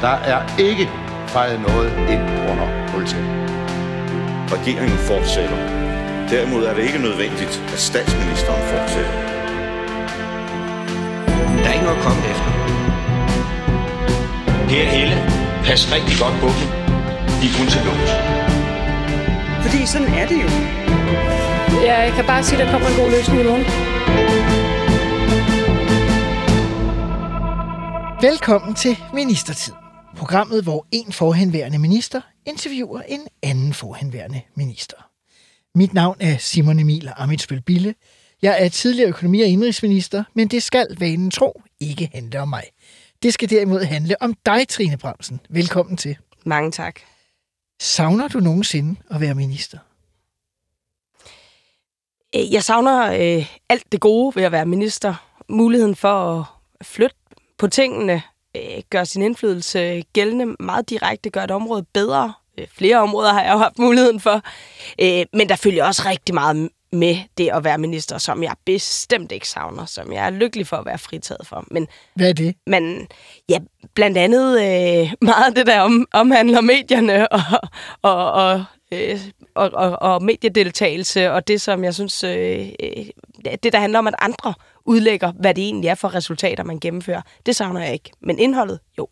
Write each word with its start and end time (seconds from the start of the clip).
Der 0.00 0.16
er 0.32 0.58
ikke 0.58 0.90
fejret 1.26 1.60
noget 1.60 1.90
ind 2.14 2.22
under 2.50 2.66
politiet. 2.92 3.28
Regeringen 4.54 4.98
fortsætter. 4.98 5.56
Derimod 6.30 6.64
er 6.64 6.74
det 6.74 6.82
ikke 6.82 6.98
nødvendigt, 6.98 7.62
at 7.72 7.78
statsministeren 7.78 8.62
fortsætter. 8.72 9.12
Der 11.62 11.68
er 11.68 11.72
ikke 11.72 11.84
noget 11.84 11.98
at 11.98 12.04
komme 12.06 12.22
efter. 12.32 12.50
Per 14.68 14.84
Helle, 14.94 15.16
pas 15.64 15.92
rigtig 15.94 16.16
godt 16.22 16.36
på 16.42 16.48
dem. 16.56 16.66
De 17.40 17.44
er 17.50 17.54
kun 17.58 17.66
til 17.74 17.80
lås. 17.86 18.10
Fordi 19.64 19.86
sådan 19.86 20.08
er 20.20 20.26
det 20.26 20.38
jo. 20.44 20.48
Ja, 21.86 22.00
jeg 22.06 22.12
kan 22.12 22.24
bare 22.24 22.42
sige, 22.42 22.60
at 22.60 22.66
der 22.66 22.72
kommer 22.72 22.88
en 22.88 22.96
god 22.96 23.10
løsning 23.10 23.40
i 23.40 23.44
morgen. 23.44 23.64
Velkommen 28.22 28.74
til 28.74 28.98
Ministertid. 29.14 29.87
Programmet, 30.28 30.62
hvor 30.62 30.86
en 30.92 31.12
forhenværende 31.12 31.78
minister 31.78 32.20
interviewer 32.46 33.00
en 33.00 33.20
anden 33.42 33.74
forhenværende 33.74 34.40
minister. 34.54 34.96
Mit 35.74 35.94
navn 35.94 36.16
er 36.20 36.36
Simon 36.38 36.78
Emil 36.78 37.10
Amitsbøl 37.16 37.60
Bille. 37.60 37.94
Jeg 38.42 38.64
er 38.64 38.68
tidligere 38.68 39.08
økonomi- 39.08 39.40
og 39.42 39.48
indrigsminister, 39.48 40.24
men 40.34 40.48
det 40.48 40.62
skal 40.62 40.96
vanen 40.98 41.30
tro 41.30 41.62
ikke 41.80 42.10
handle 42.14 42.40
om 42.40 42.48
mig. 42.48 42.64
Det 43.22 43.34
skal 43.34 43.50
derimod 43.50 43.84
handle 43.84 44.22
om 44.22 44.34
dig, 44.46 44.68
Trine 44.68 44.96
Bremsen. 44.96 45.40
Velkommen 45.48 45.96
til. 45.96 46.16
Mange 46.44 46.70
tak. 46.70 47.00
Savner 47.80 48.28
du 48.28 48.40
nogensinde 48.40 49.00
at 49.10 49.20
være 49.20 49.34
minister? 49.34 49.78
Øh, 52.34 52.52
Jeg 52.52 52.64
savner 52.64 53.12
øh, 53.12 53.46
alt 53.68 53.92
det 53.92 54.00
gode 54.00 54.36
ved 54.36 54.42
at 54.42 54.52
være 54.52 54.66
minister. 54.66 55.14
Muligheden 55.48 55.96
for 55.96 56.40
at 56.40 56.46
flytte 56.86 57.16
på 57.58 57.68
tingene, 57.68 58.22
øh, 58.56 58.82
gøre 58.90 59.06
sin 59.06 59.22
indflydelse 59.22 60.02
gældende 60.12 60.46
meget 60.60 60.90
direkte, 60.90 61.30
gøre 61.30 61.44
et 61.44 61.50
område 61.50 61.84
bedre. 61.94 62.32
Øh, 62.58 62.66
flere 62.72 62.96
områder 62.96 63.32
har 63.32 63.42
jeg 63.42 63.52
jo 63.52 63.58
haft 63.58 63.78
muligheden 63.78 64.20
for. 64.20 64.42
Øh, 65.00 65.26
men 65.32 65.48
der 65.48 65.56
følger 65.56 65.84
også 65.84 66.02
rigtig 66.06 66.34
meget 66.34 66.68
med 66.92 67.16
det 67.38 67.50
at 67.52 67.64
være 67.64 67.78
minister, 67.78 68.18
som 68.18 68.42
jeg 68.42 68.54
bestemt 68.64 69.32
ikke 69.32 69.48
savner, 69.48 69.86
som 69.86 70.12
jeg 70.12 70.26
er 70.26 70.30
lykkelig 70.30 70.66
for 70.66 70.76
at 70.76 70.86
være 70.86 70.98
fritaget 70.98 71.46
for. 71.46 71.64
Men 71.70 71.86
Hvad 72.14 72.28
er 72.28 72.32
det? 72.32 72.54
men 72.66 73.08
ja, 73.48 73.58
blandt 73.94 74.18
andet 74.18 74.60
øh, 74.60 75.12
meget 75.22 75.44
af 75.46 75.54
det, 75.54 75.66
der 75.66 75.80
om, 75.80 76.06
omhandler 76.12 76.60
medierne 76.60 77.28
og, 77.32 77.40
og, 78.02 78.32
og, 78.32 78.64
øh, 78.92 79.20
og, 79.54 79.70
og, 79.72 80.02
og 80.02 80.22
mediedeltagelse, 80.22 81.32
og 81.32 81.48
det, 81.48 81.60
som 81.60 81.84
jeg 81.84 81.94
synes, 81.94 82.24
øh, 82.24 82.68
øh, 82.82 83.06
det, 83.62 83.72
der 83.72 83.78
handler 83.78 83.98
om, 83.98 84.06
at 84.06 84.14
andre 84.18 84.54
udlægger, 84.88 85.32
hvad 85.32 85.54
det 85.54 85.64
egentlig 85.64 85.88
er 85.88 85.94
for 85.94 86.14
resultater, 86.14 86.64
man 86.64 86.80
gennemfører, 86.80 87.22
det 87.46 87.56
savner 87.56 87.80
jeg 87.80 87.92
ikke. 87.92 88.10
Men 88.20 88.38
indholdet, 88.38 88.80
jo. 88.98 89.08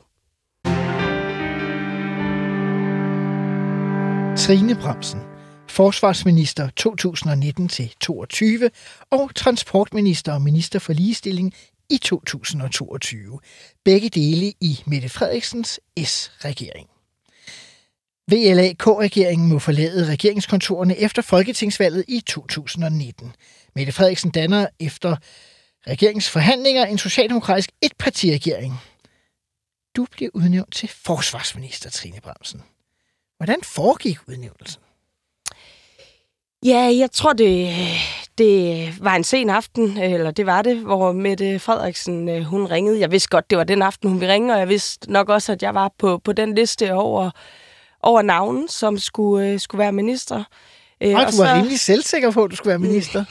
Trine 4.36 4.74
Bremsen, 4.74 5.20
forsvarsminister 5.68 6.68
2019-22 6.80 8.68
og 9.10 9.34
transportminister 9.34 10.32
og 10.32 10.42
minister 10.42 10.78
for 10.78 10.92
ligestilling 10.92 11.54
i 11.90 11.98
2022. 11.98 13.38
Begge 13.84 14.08
dele 14.08 14.52
i 14.60 14.82
Mette 14.86 15.08
Frederiksens 15.08 15.80
S-regering. 16.04 16.88
VLAK-regeringen 18.30 19.48
må 19.48 19.58
forlade 19.58 20.06
regeringskontorerne 20.12 20.98
efter 20.98 21.22
folketingsvalget 21.22 22.04
i 22.08 22.20
2019. 22.26 23.32
Mette 23.74 23.92
Frederiksen 23.92 24.30
danner 24.30 24.66
efter 24.80 25.16
regeringsforhandlinger 25.88 26.86
en 26.86 26.98
socialdemokratisk 26.98 27.70
etpartiregering. 27.82 28.80
Du 29.96 30.06
bliver 30.10 30.30
udnævnt 30.34 30.74
til 30.74 30.88
forsvarsminister, 30.88 31.90
Trine 31.90 32.20
Bremsen. 32.20 32.62
Hvordan 33.36 33.62
foregik 33.62 34.18
udnævnelsen? 34.28 34.82
Ja, 36.64 36.96
jeg 36.98 37.10
tror, 37.12 37.32
det, 37.32 37.74
det 38.38 39.04
var 39.04 39.16
en 39.16 39.24
sen 39.24 39.50
aften, 39.50 39.96
eller 39.96 40.30
det 40.30 40.46
var 40.46 40.62
det, 40.62 40.76
hvor 40.76 41.12
Mette 41.12 41.58
Frederiksen 41.58 42.28
øh, 42.28 42.42
hun 42.42 42.66
ringede. 42.66 43.00
Jeg 43.00 43.10
vidste 43.10 43.28
godt, 43.28 43.50
det 43.50 43.58
var 43.58 43.64
den 43.64 43.82
aften, 43.82 44.10
hun 44.10 44.20
ville 44.20 44.32
ringe, 44.32 44.52
og 44.52 44.58
jeg 44.58 44.68
vidste 44.68 45.12
nok 45.12 45.28
også, 45.28 45.52
at 45.52 45.62
jeg 45.62 45.74
var 45.74 45.92
på, 45.98 46.18
på 46.18 46.32
den 46.32 46.54
liste 46.54 46.94
over, 46.94 47.30
over 48.02 48.22
navnen, 48.22 48.68
som 48.68 48.98
skulle, 48.98 49.48
øh, 49.48 49.60
skulle 49.60 49.78
være 49.78 49.92
minister. 49.92 50.44
Øh, 51.00 51.14
Og 51.14 51.32
du 51.32 51.42
var 51.42 51.56
rimelig 51.56 51.80
selvsikker 51.80 52.30
på, 52.30 52.44
at 52.44 52.50
du 52.50 52.56
skulle 52.56 52.68
være 52.70 52.78
minister. 52.78 53.24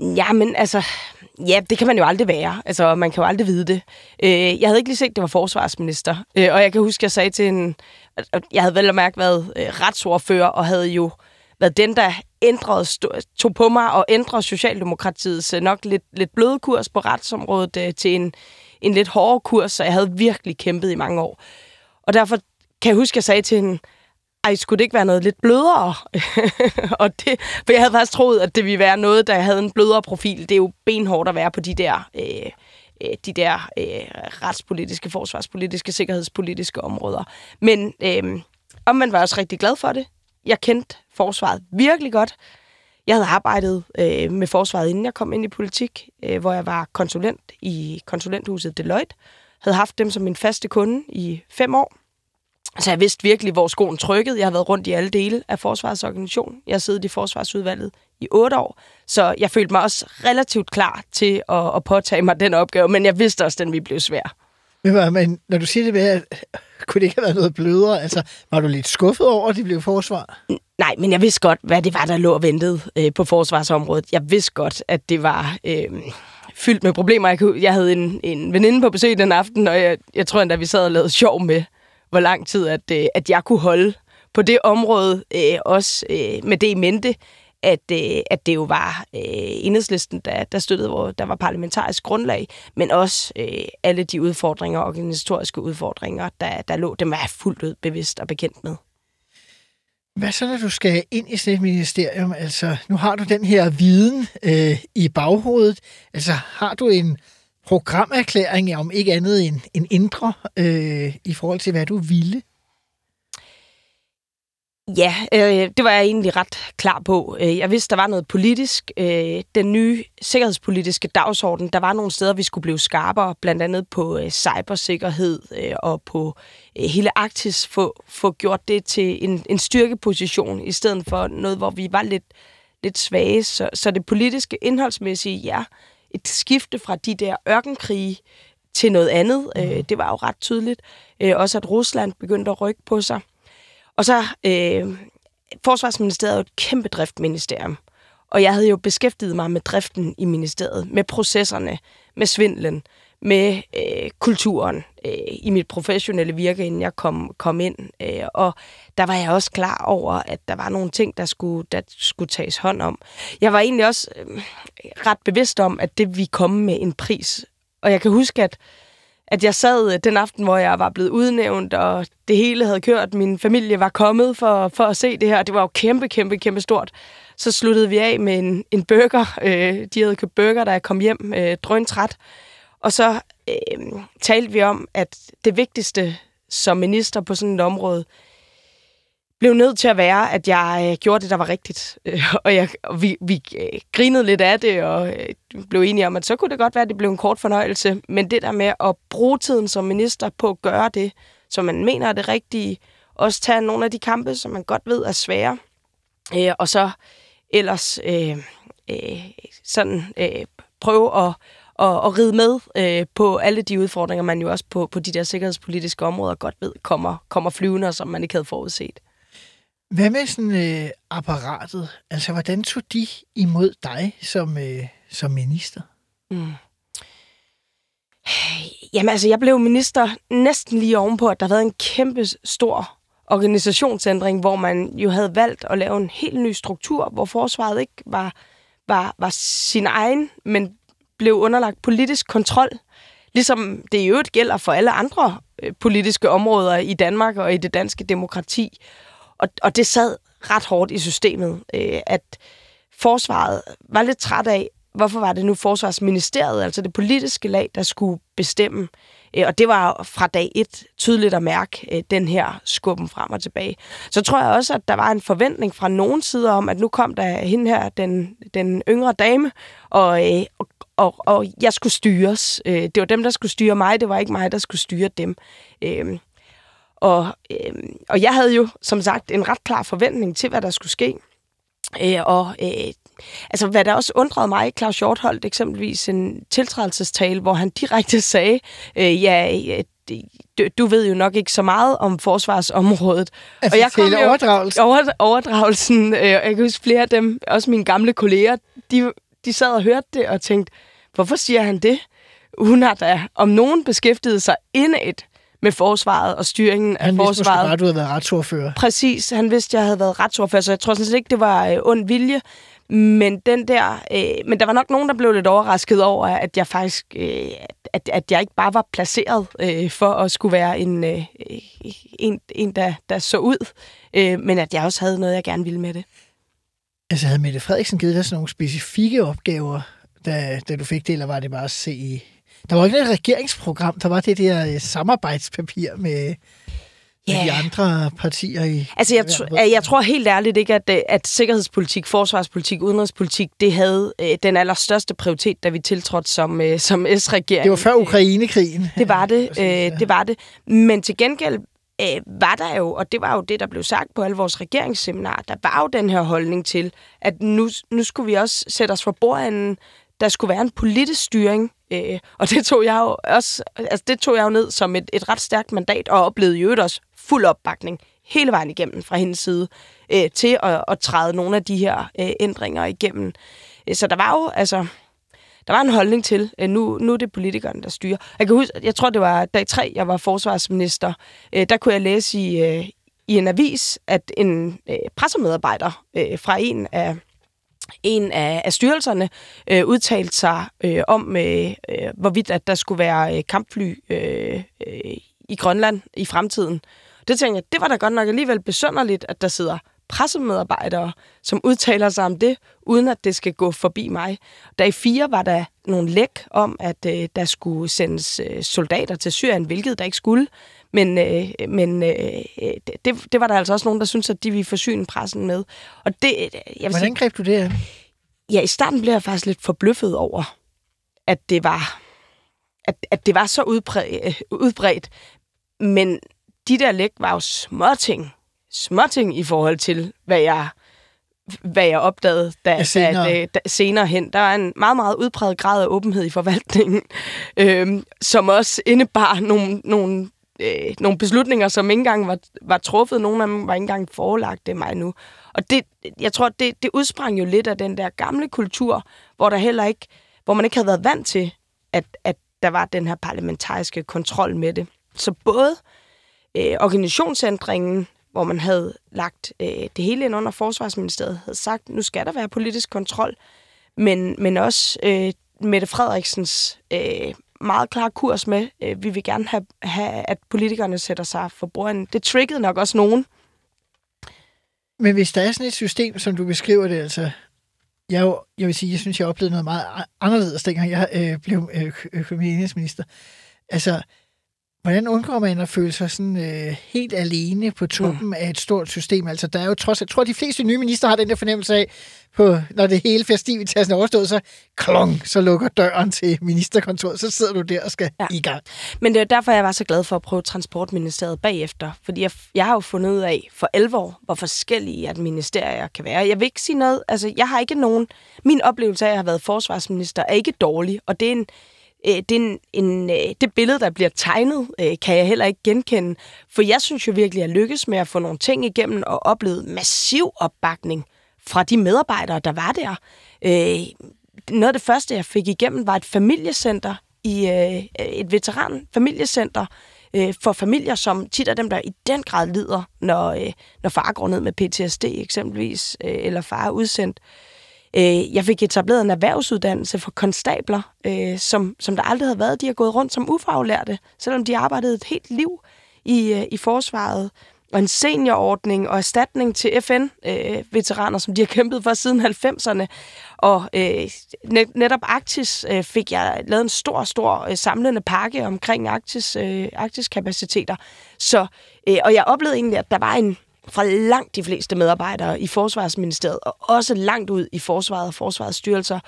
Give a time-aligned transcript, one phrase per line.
[0.00, 0.82] Ja, men altså...
[1.38, 2.62] Ja, det kan man jo aldrig være.
[2.64, 3.82] Altså, man kan jo aldrig vide det.
[4.22, 6.16] Øh, jeg havde ikke lige set, at det var forsvarsminister.
[6.36, 7.76] Øh, og jeg kan huske, at jeg sagde til en...
[8.52, 11.10] Jeg havde vel og mærke været øh, retsordfører, og havde jo
[11.60, 12.84] været den, der ændrede,
[13.38, 17.94] tog på mig og ændrede Socialdemokratiets øh, nok lidt, lidt bløde kurs på retsområdet øh,
[17.94, 18.34] til en,
[18.80, 21.42] en lidt hårdere kurs, så jeg havde virkelig kæmpet i mange år.
[22.02, 22.36] Og derfor
[22.82, 23.78] kan jeg huske, at jeg sagde til hende,
[24.46, 25.94] ej, skulle det ikke være noget lidt blødere?
[27.02, 29.70] og det, for jeg havde faktisk troet, at det ville være noget, der havde en
[29.70, 30.38] blødere profil.
[30.38, 32.50] Det er jo benhårdt at være på de der, øh,
[33.04, 33.84] øh, de der øh,
[34.42, 37.24] retspolitiske, forsvarspolitiske, sikkerhedspolitiske områder.
[37.60, 38.40] Men øh,
[38.86, 40.06] omvendt var jeg også rigtig glad for det.
[40.46, 42.34] Jeg kendte forsvaret virkelig godt.
[43.06, 46.66] Jeg havde arbejdet øh, med forsvaret, inden jeg kom ind i politik, øh, hvor jeg
[46.66, 49.14] var konsulent i konsulenthuset Deloitte.
[49.62, 52.05] Havde haft dem som min faste kunde i fem år.
[52.78, 54.38] Så jeg vidste virkelig, hvor skoen trykkede.
[54.38, 56.54] Jeg har været rundt i alle dele af forsvarets organisation.
[56.66, 58.80] Jeg har siddet i forsvarsudvalget i otte år.
[59.06, 63.04] Så jeg følte mig også relativt klar til at, at påtage mig den opgave, men
[63.04, 64.36] jeg vidste også, at den ville blive svær.
[65.10, 66.44] Men, når du siger det med, at
[66.86, 68.02] kunne det ikke have været noget blødere?
[68.02, 70.38] Altså, var du lidt skuffet over, at de blev forsvar?
[70.78, 74.04] Nej, men jeg vidste godt, hvad det var, der lå og ventede øh, på forsvarsområdet.
[74.12, 75.84] Jeg vidste godt, at det var øh,
[76.54, 77.28] fyldt med problemer.
[77.28, 80.42] Jeg, kunne, jeg havde en, en veninde på besøg den aften, og jeg, jeg tror
[80.42, 81.62] endda, vi sad og lavede sjov med,
[82.10, 83.94] hvor lang tid, at, øh, at jeg kunne holde
[84.34, 87.14] på det område, øh, også øh, med det i mente,
[87.62, 89.20] at, øh, at det jo var øh,
[89.66, 94.80] enhedslisten, der, der støttede, hvor der var parlamentarisk grundlag, men også øh, alle de udfordringer,
[94.80, 98.76] organisatoriske udfordringer, der, der lå, dem var jeg fuldt ud bevidst og bekendt med.
[100.16, 102.32] Hvad så, når du skal ind i sådan et ministerium?
[102.32, 105.80] Altså, nu har du den her viden øh, i baghovedet.
[106.14, 107.18] Altså, har du en
[107.66, 112.42] programerklæring om ikke andet end en indre øh, i forhold til, hvad du ville?
[114.96, 117.36] Ja, øh, det var jeg egentlig ret klar på.
[117.40, 118.90] Øh, jeg vidste, der var noget politisk.
[118.96, 123.88] Øh, den nye sikkerhedspolitiske dagsorden, der var nogle steder, vi skulle blive skarpere, blandt andet
[123.88, 126.36] på øh, cybersikkerhed øh, og på
[126.78, 131.56] øh, hele Arktis, få, få gjort det til en, en styrkeposition, i stedet for noget,
[131.56, 132.24] hvor vi var lidt,
[132.82, 133.44] lidt svage.
[133.44, 135.64] Så, så det politiske indholdsmæssige, ja,
[136.16, 138.18] et skifte fra de der ørkenkrige
[138.74, 140.82] til noget andet, øh, det var jo ret tydeligt.
[141.20, 143.20] Øh, også at Rusland begyndte at rykke på sig.
[143.96, 144.98] Og så, øh,
[145.64, 147.78] Forsvarsministeriet er jo et kæmpe driftministerium.
[148.30, 151.78] Og jeg havde jo beskæftiget mig med driften i ministeriet, med processerne,
[152.16, 152.82] med svindlen,
[153.22, 157.76] med øh, kulturen øh, i mit professionelle virke, inden jeg kom, kom ind.
[158.02, 158.54] Øh, og
[158.98, 162.28] der var jeg også klar over, at der var nogle ting, der skulle, der skulle
[162.28, 162.98] tages hånd om.
[163.40, 164.42] Jeg var egentlig også øh,
[165.06, 167.44] ret bevidst om, at det vi komme med en pris.
[167.82, 168.58] Og jeg kan huske, at
[169.28, 172.80] at jeg sad øh, den aften, hvor jeg var blevet udnævnt, og det hele havde
[172.80, 173.14] kørt.
[173.14, 175.42] Min familie var kommet for, for at se det her.
[175.42, 176.90] Det var jo kæmpe, kæmpe, kæmpe stort.
[177.36, 179.38] Så sluttede vi af med en, en burger.
[179.42, 182.16] Øh, de havde købt burger, da jeg kom hjem, øh, drøntræt.
[182.80, 186.16] Og så øh, talte vi om, at det vigtigste
[186.48, 188.04] som minister på sådan et område,
[189.38, 191.98] blev nødt til at være, at jeg øh, gjorde det, der var rigtigt.
[192.04, 195.28] Øh, og, jeg, og vi, vi øh, grinede lidt af det, og øh,
[195.70, 198.00] blev enige om, at så kunne det godt være, at det blev en kort fornøjelse.
[198.08, 201.12] Men det der med at bruge tiden som minister på at gøre det,
[201.50, 202.78] som man mener er det rigtige,
[203.14, 205.58] også tage nogle af de kampe, som man godt ved er svære,
[206.36, 206.90] øh, og så
[207.50, 208.36] ellers øh,
[208.90, 209.24] øh,
[209.64, 210.44] sådan øh,
[210.80, 211.32] prøve at,
[211.78, 215.12] at, at ride med øh, på alle de udfordringer, man jo også på, på de
[215.12, 219.00] der sikkerhedspolitiske områder godt ved kommer, kommer flyvende, som man ikke havde forudset.
[219.90, 221.88] Hvad med sådan øh, apparatet?
[222.10, 225.80] Altså, hvordan tog de imod dig som, øh, som minister?
[226.30, 226.52] Mm.
[228.92, 232.98] Jamen altså, jeg blev minister næsten lige ovenpå, at der havde været en kæmpe stor
[233.26, 238.02] organisationsændring, hvor man jo havde valgt at lave en helt ny struktur, hvor forsvaret ikke
[238.06, 238.34] var,
[238.88, 240.78] var, var sin egen, men
[241.18, 242.68] blev underlagt politisk kontrol.
[243.34, 247.56] Ligesom det i øvrigt gælder for alle andre øh, politiske områder i Danmark og i
[247.56, 248.78] det danske demokrati.
[249.38, 252.38] Og, og det sad ret hårdt i systemet, øh, at
[252.98, 257.82] forsvaret var lidt træt af, hvorfor var det nu forsvarsministeriet, altså det politiske lag, der
[257.82, 258.88] skulle bestemme.
[259.36, 263.32] Øh, og det var fra dag et tydeligt at mærke øh, den her skubben frem
[263.32, 263.76] og tilbage.
[264.10, 266.88] Så tror jeg også, at der var en forventning fra nogen sider om, at nu
[266.88, 269.52] kom der hende her, den, den yngre dame,
[269.90, 272.62] og, øh, og, og, og jeg skulle styres.
[272.64, 275.36] Det var dem, der skulle styre mig, det var ikke mig, der skulle styre dem.
[276.96, 277.28] Og,
[278.08, 281.14] og jeg havde jo, som sagt, en ret klar forventning til, hvad der skulle ske.
[282.02, 282.92] Øh, og øh,
[283.50, 288.20] altså, hvad der også undrede mig, Claus Hjort holdt eksempelvis en tiltrædelsestale, hvor han direkte
[288.32, 288.60] sagde,
[288.96, 289.50] øh, ja,
[290.58, 293.30] du, du ved jo nok ikke så meget om forsvarsområdet.
[293.62, 294.82] Altså, og jeg kom jo, overdragelsen?
[294.82, 298.56] Over, overdragelsen, øh, jeg kan huske flere af dem, også mine gamle kolleger,
[298.90, 299.12] de,
[299.44, 300.72] de sad og hørte det og tænkte,
[301.14, 301.98] hvorfor siger han det?
[302.58, 305.24] Hun har da om nogen beskæftiget sig indet
[305.62, 307.58] med forsvaret og styringen han af forsvaret.
[307.58, 308.72] Han vidste du havde været retsordfører.
[308.76, 311.68] Præcis, han vidste, jeg havde været retsordfører, så jeg tror sådan set ikke, det var
[311.68, 312.40] øh, ond vilje.
[312.88, 316.56] Men, den der, øh, men der var nok nogen, der blev lidt overrasket over, at
[316.56, 317.50] jeg faktisk øh,
[317.92, 321.22] at, at jeg ikke bare var placeret øh, for at skulle være en, øh,
[322.18, 323.66] en, en der, der så ud,
[324.14, 326.04] øh, men at jeg også havde noget, jeg gerne ville med det.
[327.10, 329.80] Altså havde Mette Frederiksen givet dig sådan nogle specifikke opgaver,
[330.26, 332.22] da, da du fik det, eller var det bare at se
[332.70, 336.34] der var ikke et regeringsprogram, der var det der øh, samarbejdspapir med,
[337.30, 337.44] yeah.
[337.44, 338.92] de andre partier i...
[338.96, 343.72] Altså, jeg, tr- jeg tror helt ærligt ikke, at, øh, at sikkerhedspolitik, forsvarspolitik, udenrigspolitik, det
[343.72, 347.62] havde øh, den allerstørste prioritet, da vi tiltrådte som, øh, som S-regering.
[347.62, 348.90] Det var før Ukrainekrigen.
[348.98, 350.38] Det var det, øh, det var det.
[350.66, 351.58] Men til gengæld
[352.00, 354.60] øh, var der jo, og det var jo det, der blev sagt på alle vores
[354.60, 358.92] regeringsseminarer, der var jo den her holdning til, at nu, nu skulle vi også sætte
[358.92, 359.78] os for bordenden,
[360.20, 364.20] der skulle være en politisk styring Øh, og det tog jeg jo også, altså det
[364.20, 367.44] tog jeg jo ned som et, et ret stærkt mandat, og oplevede jo også fuld
[367.44, 369.68] opbakning hele vejen igennem fra hendes side
[370.12, 373.32] øh, til at, at træde nogle af de her øh, ændringer igennem.
[373.88, 374.86] Øh, så der var jo, altså,
[375.66, 378.16] der var en holdning til, øh, nu, nu er det politikerne, der styrer.
[378.38, 381.12] Jeg kan huske, jeg tror, det var dag tre, jeg var forsvarsminister.
[381.52, 382.88] Øh, der kunne jeg læse i, øh,
[383.28, 387.16] i en avis, at en øh, pressemedarbejder øh, fra en af
[388.02, 389.28] en af, af styrelserne
[389.70, 394.62] øh, udtalte sig øh, om, øh, øh, hvorvidt at der skulle være øh, kampfly øh,
[394.86, 395.16] øh,
[395.48, 396.80] i Grønland i fremtiden.
[397.28, 399.78] Det tænkte jeg, det var da godt nok alligevel besønderligt, at der sidder
[400.08, 404.38] pressemedarbejdere, som udtaler sig om det, uden at det skal gå forbi mig.
[404.78, 409.16] Da i fire var der nogle læk om, at øh, der skulle sendes øh, soldater
[409.16, 410.46] til Syrien, hvilket der ikke skulle.
[410.92, 412.10] Men, øh, men øh,
[413.04, 415.64] det, det var der altså også nogen, der synes at de ville forsyne pressen med.
[416.04, 417.72] Og det, jeg vil Hvordan greb du det
[418.52, 420.56] Ja, i starten blev jeg faktisk lidt forbløffet over,
[421.26, 422.00] at det var,
[422.84, 425.08] at, at det var så udbredt, øh, udbredt.
[425.80, 426.20] Men
[426.68, 428.32] de der læk var jo småting.
[428.76, 430.68] Småting i forhold til, hvad jeg
[431.62, 433.24] hvad jeg opdagede da, senere.
[433.24, 434.30] Da, da, senere hen.
[434.32, 437.02] Der var en meget, meget udpræget grad af åbenhed i forvaltningen,
[437.56, 440.30] øhm, som også indebar nogle, nogle
[440.60, 443.20] øh, nogle beslutninger, som ikke engang var, var truffet.
[443.20, 445.14] Nogle af dem var ikke engang forelagt det mig nu.
[445.54, 445.84] Og det,
[446.20, 449.02] jeg tror, det, det udsprang jo lidt af den der gamle kultur,
[449.36, 450.06] hvor der heller ikke,
[450.44, 451.54] hvor man ikke havde været vant til,
[451.92, 454.86] at, at der var den her parlamentariske kontrol med det.
[455.14, 455.76] Så både
[456.56, 462.02] øh, organisationsændringen, hvor man havde lagt øh, det hele ind under Forsvarsministeriet, havde sagt, nu
[462.02, 463.36] skal der være politisk kontrol,
[463.96, 469.44] men, men også øh, Mette Frederiksens øh, meget klar kurs med, øh, vi vil gerne
[469.44, 472.12] have, have, at politikerne sætter sig for bordet.
[472.12, 473.26] Det triggede nok også nogen.
[474.98, 477.30] Men hvis der er sådan et system, som du beskriver det, altså,
[478.10, 479.86] jeg, jo, jeg vil sige, jeg synes, jeg oplevede noget meget
[480.20, 483.04] anderledes, dengang jeg øh, blev øh, økonomiminister.
[483.68, 484.02] Altså,
[484.86, 488.32] Hvordan undgår man at føle sig sådan øh, helt alene på toppen mm.
[488.32, 489.26] af et stort system?
[489.28, 491.74] Altså, der er jo trods, jeg tror, de fleste nye minister har den der fornemmelse
[491.74, 491.90] af,
[492.36, 494.40] på, når det hele festivitasen er overstået, så
[494.76, 498.26] klong, så lukker døren til ministerkontoret, så sidder du der og skal ja.
[498.30, 498.62] i gang.
[499.00, 502.30] Men det er derfor, jeg var så glad for at prøve transportministeriet bagefter, fordi jeg,
[502.54, 506.28] jeg har jo fundet ud af for alvor, hvor forskellige at ministerier kan være.
[506.28, 508.06] Jeg vil ikke sige noget, altså jeg har ikke nogen,
[508.44, 511.46] min oplevelse af at have været forsvarsminister er ikke dårlig, og det er en,
[512.08, 515.60] øh, det, en, en, øh, det billede, der bliver tegnet, øh, kan jeg heller ikke
[515.64, 516.14] genkende.
[516.50, 519.26] For jeg synes jo virkelig, at jeg lykkes med at få nogle ting igennem og
[519.26, 521.04] oplevede massiv opbakning
[521.46, 522.96] fra de medarbejdere, der var der.
[523.44, 523.86] Øh,
[524.50, 529.66] noget af det første, jeg fik igennem, var et familiecenter i øh, et veteran familiecenter
[530.14, 533.90] øh, for familier, som tit er dem, der i den grad lider, når, øh, når
[533.90, 537.20] far går ned med PTSD eksempelvis, øh, eller far er udsendt.
[537.20, 537.45] Øh,
[537.96, 542.60] Øh, jeg fik etableret en erhvervsuddannelse for konstabler, øh, som, som der aldrig havde været.
[542.60, 545.60] De har gået rundt som ufaglærte, selvom de arbejdede et helt liv
[546.04, 547.30] i, øh, i forsvaret.
[547.72, 552.86] Og en seniorordning og erstatning til FN-veteraner, øh, som de har kæmpet for siden 90'erne.
[553.36, 554.10] Og øh,
[554.44, 559.36] net, netop Arktis øh, fik jeg lavet en stor, stor øh, samlende pakke omkring Arktis,
[559.36, 560.76] øh, Arktis kapaciteter.
[561.18, 561.46] Så,
[561.88, 563.36] øh, og jeg oplevede egentlig, at der var en,
[563.68, 568.58] fra langt de fleste medarbejdere i Forsvarsministeriet, og også langt ud i Forsvaret og Forsvarets
[568.58, 569.00] styrelser,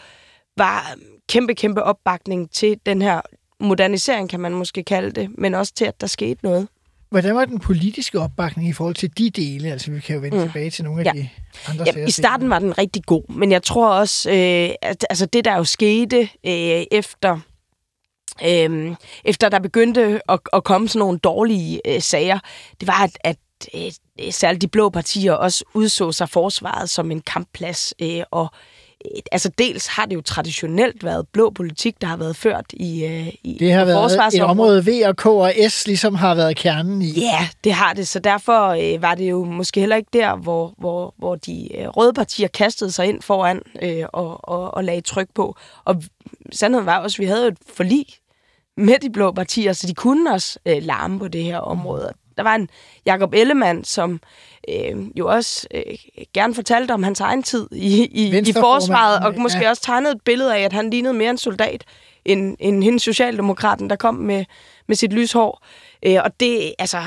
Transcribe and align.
var 0.57 0.95
kæmpe, 1.29 1.55
kæmpe 1.55 1.83
opbakning 1.83 2.50
til 2.50 2.81
den 2.87 3.03
her 3.03 3.21
modernisering, 3.61 4.31
kan 4.31 4.41
man 4.41 4.53
måske 4.53 4.83
kalde 4.85 5.11
det, 5.11 5.38
men 5.38 5.55
også 5.55 5.75
til, 5.75 5.85
at 5.85 6.00
der 6.00 6.07
skete 6.07 6.41
noget. 6.43 6.69
Hvordan 7.11 7.35
var 7.35 7.45
den 7.45 7.59
politiske 7.59 8.21
opbakning 8.21 8.69
i 8.69 8.73
forhold 8.73 8.95
til 8.95 9.19
de 9.19 9.31
dele? 9.31 9.73
Altså, 9.73 9.91
vi 9.91 10.00
kan 10.00 10.15
jo 10.15 10.21
vende 10.21 10.37
mm. 10.37 10.43
tilbage 10.43 10.71
til 10.71 10.85
nogle 10.85 11.00
af 11.00 11.05
ja. 11.05 11.12
de 11.12 11.29
andre 11.69 11.85
ja, 11.97 12.07
I 12.07 12.11
starten 12.11 12.50
var 12.50 12.59
den 12.59 12.79
rigtig 12.79 13.05
god, 13.05 13.33
men 13.33 13.53
jeg 13.53 13.62
tror 13.62 13.88
også, 13.88 14.31
øh, 14.31 14.71
at 14.83 15.07
altså, 15.11 15.27
det 15.27 15.45
der 15.45 15.57
jo 15.57 15.65
skete 15.65 16.21
øh, 16.21 16.85
efter 16.91 17.41
øh, 18.47 18.95
efter 19.25 19.49
der 19.49 19.59
begyndte 19.59 20.21
at, 20.29 20.41
at 20.53 20.65
komme 20.65 20.88
sådan 20.88 20.99
nogle 20.99 21.19
dårlige 21.19 21.81
øh, 21.95 22.03
sager, 22.03 22.38
det 22.81 22.88
var, 22.88 23.05
at, 23.05 23.19
at 23.25 23.37
øh, 23.75 23.93
særligt 24.31 24.63
de 24.63 24.69
blå 24.69 24.89
partier 24.89 25.33
også 25.33 25.65
udså 25.75 26.13
sig 26.13 26.29
forsvaret 26.29 26.91
som 26.91 27.11
en 27.11 27.21
kampplads, 27.21 27.95
øh, 28.03 28.23
og 28.31 28.49
øh, 29.05 29.21
altså 29.33 29.51
dels 29.59 29.87
har 29.87 30.07
det 30.07 30.15
jo 30.15 30.21
traditionelt 30.21 31.05
været 31.05 31.29
blå 31.29 31.51
politik, 31.51 32.01
der 32.01 32.07
har 32.07 32.17
været 32.17 32.37
ført 32.37 32.65
i, 32.73 33.05
øh, 33.05 33.29
i 33.45 33.57
Det 33.61 33.73
har 33.73 33.85
været 33.85 34.35
et 34.35 34.43
område, 34.43 34.87
V 34.87 34.89
og 35.07 35.17
K 35.17 35.27
og 35.27 35.53
S 35.69 35.87
ligesom 35.87 36.15
har 36.15 36.35
været 36.35 36.57
kernen 36.57 37.03
i. 37.03 37.21
Ja, 37.21 37.49
det 37.65 37.73
har 37.73 37.93
det, 37.93 38.09
så 38.09 38.19
derfor 38.19 38.69
øh, 38.69 39.03
var 39.03 39.15
det 39.15 39.31
jo 39.31 39.45
måske 39.45 39.81
heller 39.81 39.97
ikke 39.97 40.11
der, 40.13 40.37
hvor, 40.37 40.75
hvor, 40.79 41.15
hvor 41.19 41.35
de 41.35 41.77
øh, 41.77 41.89
røde 41.89 42.13
partier 42.13 42.49
kastede 42.49 42.91
sig 42.91 43.07
ind 43.07 43.23
foran 43.23 43.63
øh, 43.83 44.05
og, 44.13 44.49
og, 44.49 44.75
og 44.75 44.85
lagde 44.85 45.01
tryk 45.01 45.29
på. 45.35 45.57
Og 45.85 46.03
sandheden 46.53 46.87
var 46.87 46.99
også, 46.99 47.17
at 47.17 47.19
vi 47.19 47.27
havde 47.27 47.49
et 47.49 47.59
forlig 47.77 48.07
med 48.77 48.99
de 49.03 49.11
blå 49.11 49.33
partier, 49.33 49.73
så 49.73 49.87
de 49.87 49.95
kunne 49.95 50.33
også 50.33 50.59
øh, 50.67 50.83
larme 50.83 51.19
på 51.19 51.29
det 51.29 51.45
her 51.45 51.59
område. 51.59 52.13
Der 52.38 52.45
var 52.45 52.54
en 52.54 52.68
Jakob 53.07 53.35
Ellemann, 53.35 53.85
som 53.85 54.21
øh, 54.68 55.18
jo 55.18 55.28
også 55.28 55.66
øh, 55.75 55.83
gerne 56.35 56.54
fortalte 56.54 56.92
om 56.92 57.02
hans 57.02 57.21
egen 57.21 57.42
tid 57.42 57.68
i, 57.73 58.04
i, 58.04 58.38
i 58.38 58.52
forsvaret, 58.52 59.26
og 59.26 59.35
måske 59.40 59.61
ja. 59.62 59.71
også 59.71 59.83
tegnede 59.83 60.12
et 60.12 60.23
billede 60.25 60.57
af, 60.57 60.61
at 60.61 60.73
han 60.73 60.90
lignede 60.90 61.14
mere 61.14 61.30
en 61.30 61.38
soldat, 61.38 61.85
end, 62.25 62.57
end 62.61 62.85
hendes 62.85 63.02
socialdemokraten, 63.02 63.90
der 63.90 63.97
kom 63.97 64.14
med, 64.14 64.45
med 64.87 64.97
sit 64.97 65.12
lyshår. 65.12 65.62
Øh, 66.02 66.18
og 66.25 66.40
det, 66.40 66.75
altså, 66.78 67.02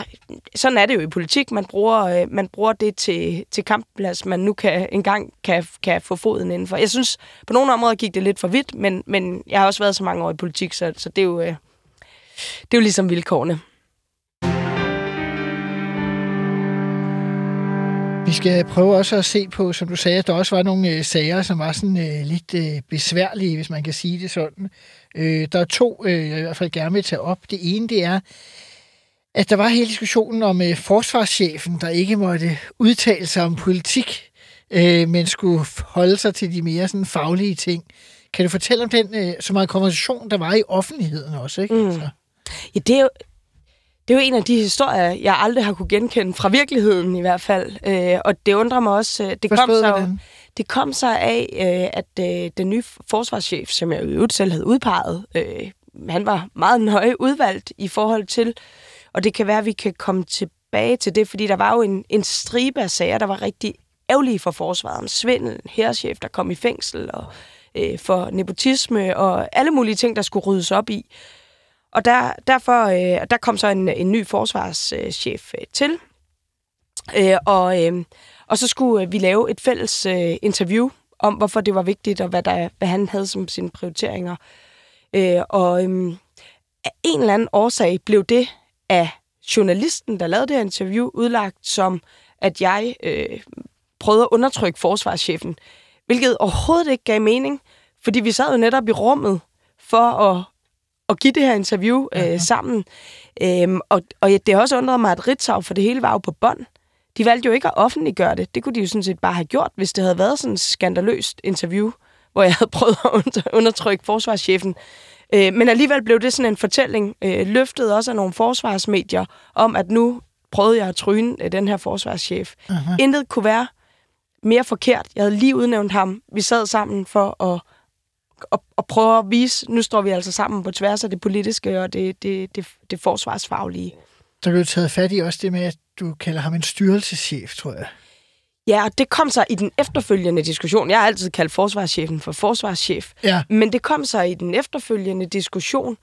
sådan 0.55 0.77
er 0.77 0.85
det 0.85 0.95
jo 0.95 0.99
i 0.99 1.07
politik. 1.07 1.51
Man 1.51 1.65
bruger, 1.65 2.03
øh, 2.03 2.27
man 2.31 2.47
bruger 2.47 2.73
det 2.73 2.95
til, 2.95 3.45
til 3.51 3.65
kampplads, 3.65 4.25
man 4.25 4.39
nu 4.39 4.53
kan, 4.53 4.89
engang 4.91 5.33
kan, 5.43 5.67
kan 5.83 6.01
få 6.01 6.15
foden 6.15 6.51
indenfor. 6.51 6.77
Jeg 6.77 6.89
synes, 6.89 7.17
på 7.47 7.53
nogle 7.53 7.73
områder 7.73 7.95
gik 7.95 8.13
det 8.13 8.23
lidt 8.23 8.39
for 8.39 8.47
vidt, 8.47 8.75
men, 8.75 9.03
men 9.05 9.43
jeg 9.47 9.59
har 9.59 9.67
også 9.67 9.83
været 9.83 9.95
så 9.95 10.03
mange 10.03 10.23
år 10.23 10.31
i 10.31 10.35
politik, 10.35 10.73
så, 10.73 10.93
så 10.97 11.09
det, 11.09 11.21
er 11.21 11.25
jo, 11.25 11.41
øh, 11.41 11.47
det 12.61 12.73
er 12.73 12.77
jo 12.77 12.81
ligesom 12.81 13.09
vilkårene. 13.09 13.59
Vi 18.31 18.35
skal 18.35 18.65
prøve 18.65 18.95
også 18.95 19.15
at 19.15 19.25
se 19.25 19.47
på, 19.47 19.73
som 19.73 19.87
du 19.87 19.95
sagde, 19.95 20.17
at 20.17 20.27
der 20.27 20.33
også 20.33 20.55
var 20.55 20.63
nogle 20.63 20.89
øh, 20.89 21.05
sager, 21.05 21.41
som 21.41 21.59
var 21.59 21.71
sådan 21.71 21.97
øh, 21.97 22.25
lidt 22.25 22.53
øh, 22.53 22.81
besværlige, 22.89 23.55
hvis 23.55 23.69
man 23.69 23.83
kan 23.83 23.93
sige 23.93 24.19
det 24.19 24.31
sådan. 24.31 24.69
Øh, 25.15 25.47
der 25.51 25.59
er 25.59 25.65
to, 25.65 26.05
øh, 26.05 26.29
jeg 26.29 26.39
i 26.39 26.41
hvert 26.41 26.57
fald 26.57 26.71
gerne 26.71 26.93
vil 26.93 27.03
tage 27.03 27.21
op. 27.21 27.37
Det 27.51 27.59
ene, 27.61 27.87
det 27.87 28.03
er, 28.03 28.19
at 29.35 29.49
der 29.49 29.55
var 29.55 29.67
hele 29.67 29.85
diskussionen 29.85 30.43
om 30.43 30.61
øh, 30.61 30.75
forsvarschefen, 30.75 31.77
der 31.81 31.89
ikke 31.89 32.15
måtte 32.15 32.57
udtale 32.79 33.27
sig 33.27 33.43
om 33.43 33.55
politik, 33.55 34.21
øh, 34.71 35.09
men 35.09 35.27
skulle 35.27 35.65
holde 35.85 36.17
sig 36.17 36.35
til 36.35 36.53
de 36.53 36.61
mere 36.61 36.87
sådan, 36.87 37.05
faglige 37.05 37.55
ting. 37.55 37.83
Kan 38.33 38.45
du 38.45 38.49
fortælle 38.49 38.83
om 38.83 38.89
den 38.89 39.15
øh, 39.15 39.33
så 39.39 39.53
meget 39.53 39.69
konversation, 39.69 40.29
der 40.29 40.37
var 40.37 40.53
i 40.53 40.63
offentligheden 40.67 41.33
også? 41.33 41.61
Ikke? 41.61 41.75
Mm. 41.75 41.85
Altså. 41.85 42.09
Ja, 42.75 42.79
det 42.79 42.95
er 42.95 43.01
jo, 43.01 43.09
det 44.11 44.17
er 44.17 44.21
jo 44.21 44.27
en 44.27 44.33
af 44.33 44.43
de 44.43 44.55
historier, 44.55 45.11
jeg 45.11 45.35
aldrig 45.39 45.65
har 45.65 45.73
kunne 45.73 45.87
genkende 45.87 46.33
fra 46.33 46.49
virkeligheden 46.49 47.15
i 47.15 47.21
hvert 47.21 47.41
fald. 47.41 47.77
Øh, 47.87 48.19
og 48.25 48.45
det 48.45 48.53
undrer 48.53 48.79
mig 48.79 48.93
også. 48.93 49.23
Øh, 49.23 49.35
det 49.43 49.49
kom 49.49 49.69
så, 49.69 50.17
det 50.57 50.67
kom 50.67 50.93
så 50.93 51.15
af, 51.17 51.49
øh, 51.53 51.89
at 51.93 52.45
øh, 52.45 52.51
den 52.57 52.69
nye 52.69 52.83
forsvarschef, 53.09 53.69
som 53.69 53.91
jeg 53.91 54.05
jo 54.05 54.27
selv 54.31 54.51
havde 54.51 54.65
udpeget, 54.65 55.25
øh, 55.35 55.71
han 56.09 56.25
var 56.25 56.47
meget 56.55 56.81
nøje 56.81 57.21
udvalgt 57.21 57.73
i 57.77 57.87
forhold 57.87 58.27
til, 58.27 58.53
og 59.13 59.23
det 59.23 59.33
kan 59.33 59.47
være, 59.47 59.57
at 59.57 59.65
vi 59.65 59.71
kan 59.71 59.93
komme 59.93 60.23
tilbage 60.23 60.97
til 60.97 61.15
det, 61.15 61.27
fordi 61.27 61.47
der 61.47 61.55
var 61.55 61.73
jo 61.75 61.81
en, 61.81 62.03
en 62.09 62.23
stribe 62.23 62.81
af 62.81 62.91
sager, 62.91 63.17
der 63.17 63.25
var 63.25 63.41
rigtig 63.41 63.73
ærgerlige 64.09 64.39
for 64.39 64.51
forsvaret 64.51 65.11
svindel, 65.11 65.53
en 65.53 65.59
herrechef, 65.69 66.17
der 66.19 66.27
kom 66.27 66.51
i 66.51 66.55
fængsel, 66.55 67.09
og 67.13 67.25
øh, 67.75 67.99
for 67.99 68.29
nepotisme, 68.31 69.17
og 69.17 69.49
alle 69.51 69.71
mulige 69.71 69.95
ting, 69.95 70.15
der 70.15 70.21
skulle 70.21 70.45
ryddes 70.45 70.71
op 70.71 70.89
i. 70.89 71.05
Og 71.91 72.05
der, 72.05 72.33
derfor 72.47 72.85
øh, 72.85 73.27
der 73.29 73.37
kom 73.41 73.57
så 73.57 73.67
en, 73.67 73.89
en 73.89 74.11
ny 74.11 74.27
forsvarschef 74.27 75.53
øh, 75.57 75.63
til, 75.73 75.97
øh, 77.17 77.37
og, 77.45 77.85
øh, 77.85 78.03
og 78.47 78.57
så 78.57 78.67
skulle 78.67 79.05
øh, 79.05 79.11
vi 79.11 79.17
lave 79.17 79.51
et 79.51 79.61
fælles 79.61 80.05
øh, 80.05 80.35
interview 80.41 80.89
om, 81.19 81.33
hvorfor 81.33 81.61
det 81.61 81.75
var 81.75 81.81
vigtigt, 81.81 82.21
og 82.21 82.27
hvad, 82.27 82.43
der, 82.43 82.69
hvad 82.77 82.87
han 82.87 83.09
havde 83.09 83.27
som 83.27 83.47
sine 83.47 83.69
prioriteringer. 83.69 84.35
Øh, 85.15 85.41
og 85.49 85.85
øh, 85.85 86.13
af 86.85 86.91
en 87.03 87.21
eller 87.21 87.33
anden 87.33 87.49
årsag 87.51 87.99
blev 88.05 88.23
det 88.23 88.47
af 88.89 89.09
journalisten, 89.57 90.19
der 90.19 90.27
lavede 90.27 90.47
det 90.47 90.55
her 90.55 90.61
interview, 90.61 91.09
udlagt 91.13 91.67
som, 91.67 92.01
at 92.37 92.61
jeg 92.61 92.95
øh, 93.03 93.41
prøvede 93.99 94.23
at 94.23 94.27
undertrykke 94.31 94.79
forsvarschefen, 94.79 95.55
hvilket 96.05 96.37
overhovedet 96.37 96.91
ikke 96.91 97.03
gav 97.03 97.21
mening, 97.21 97.61
fordi 98.03 98.19
vi 98.19 98.31
sad 98.31 98.51
jo 98.51 98.57
netop 98.57 98.89
i 98.89 98.91
rummet 98.91 99.41
for 99.79 100.11
at 100.11 100.43
at 101.09 101.19
give 101.19 101.33
det 101.33 101.43
her 101.43 101.53
interview 101.53 102.07
øh, 102.15 102.39
sammen. 102.39 102.83
Øhm, 103.41 103.79
og, 103.89 104.01
og 104.21 104.29
det 104.29 104.53
har 104.53 104.61
også 104.61 104.77
undret 104.77 104.99
mig, 104.99 105.11
at 105.11 105.27
Ritzau, 105.27 105.61
for 105.61 105.73
det 105.73 105.83
hele 105.83 106.01
var 106.01 106.11
jo 106.11 106.17
på 106.17 106.31
bånd. 106.31 106.59
De 107.17 107.25
valgte 107.25 107.47
jo 107.47 107.53
ikke 107.53 107.67
at 107.67 107.73
offentliggøre 107.77 108.35
det. 108.35 108.55
Det 108.55 108.63
kunne 108.63 108.75
de 108.75 108.79
jo 108.79 108.87
sådan 108.87 109.03
set 109.03 109.19
bare 109.19 109.33
have 109.33 109.45
gjort, 109.45 109.71
hvis 109.75 109.93
det 109.93 110.03
havde 110.03 110.17
været 110.17 110.39
sådan 110.39 110.53
et 110.53 110.59
skandaløst 110.59 111.41
interview, 111.43 111.91
hvor 112.33 112.43
jeg 112.43 112.55
havde 112.59 112.69
prøvet 112.71 112.97
at 113.35 113.47
undertrykke 113.53 114.05
forsvarschefen. 114.05 114.75
Øh, 115.33 115.53
men 115.53 115.69
alligevel 115.69 116.03
blev 116.03 116.19
det 116.19 116.33
sådan 116.33 116.51
en 116.51 116.57
fortælling, 116.57 117.15
øh, 117.21 117.47
løftet 117.47 117.95
også 117.95 118.11
af 118.11 118.15
nogle 118.15 118.33
forsvarsmedier, 118.33 119.25
om 119.55 119.75
at 119.75 119.91
nu 119.91 120.21
prøvede 120.51 120.77
jeg 120.77 120.87
at 120.87 120.95
tryne 120.95 121.35
øh, 121.43 121.51
den 121.51 121.67
her 121.67 121.77
forsvarschef. 121.77 122.53
Uh-huh. 122.69 122.95
Intet 122.99 123.29
kunne 123.29 123.45
være 123.45 123.67
mere 124.43 124.63
forkert. 124.63 125.07
Jeg 125.15 125.23
havde 125.23 125.35
lige 125.35 125.55
udnævnt 125.55 125.91
ham. 125.91 126.21
Vi 126.33 126.41
sad 126.41 126.65
sammen 126.65 127.05
for 127.05 127.43
at, 127.43 127.61
at, 128.51 128.59
at 128.77 128.85
prøve 128.87 129.17
at 129.17 129.25
vise, 129.29 129.71
nu 129.71 129.81
står 129.81 130.01
vi 130.01 130.09
altså 130.09 130.31
sammen 130.31 130.63
på 130.63 130.71
tværs 130.71 131.03
af 131.03 131.09
det 131.09 131.21
politiske 131.21 131.81
og 131.81 131.93
det, 131.93 132.23
det, 132.23 132.55
det, 132.55 132.67
det 132.91 132.99
forsvarsfaglige. 132.99 133.95
Der 134.43 134.51
blev 134.51 134.65
taget 134.65 134.91
fat 134.91 135.11
i 135.11 135.19
også 135.19 135.39
det 135.41 135.51
med, 135.51 135.63
at 135.63 135.77
du 135.99 136.13
kalder 136.13 136.39
ham 136.41 136.53
en 136.53 136.63
styrelseschef, 136.63 137.55
tror 137.55 137.73
jeg. 137.73 137.85
Ja, 138.67 138.83
og 138.85 138.97
det 138.97 139.09
kom 139.09 139.29
så 139.29 139.45
i 139.49 139.55
den 139.55 139.71
efterfølgende 139.77 140.41
diskussion. 140.41 140.89
Jeg 140.89 140.99
har 140.99 141.07
altid 141.07 141.29
kaldt 141.29 141.51
forsvarschefen 141.51 142.19
for 142.19 142.31
forsvarschef. 142.31 143.11
Ja. 143.23 143.43
Men 143.49 143.73
det 143.73 143.81
kom 143.81 144.05
så 144.05 144.21
i 144.21 144.33
den 144.33 144.55
efterfølgende 144.55 145.25
diskussion, 145.25 145.97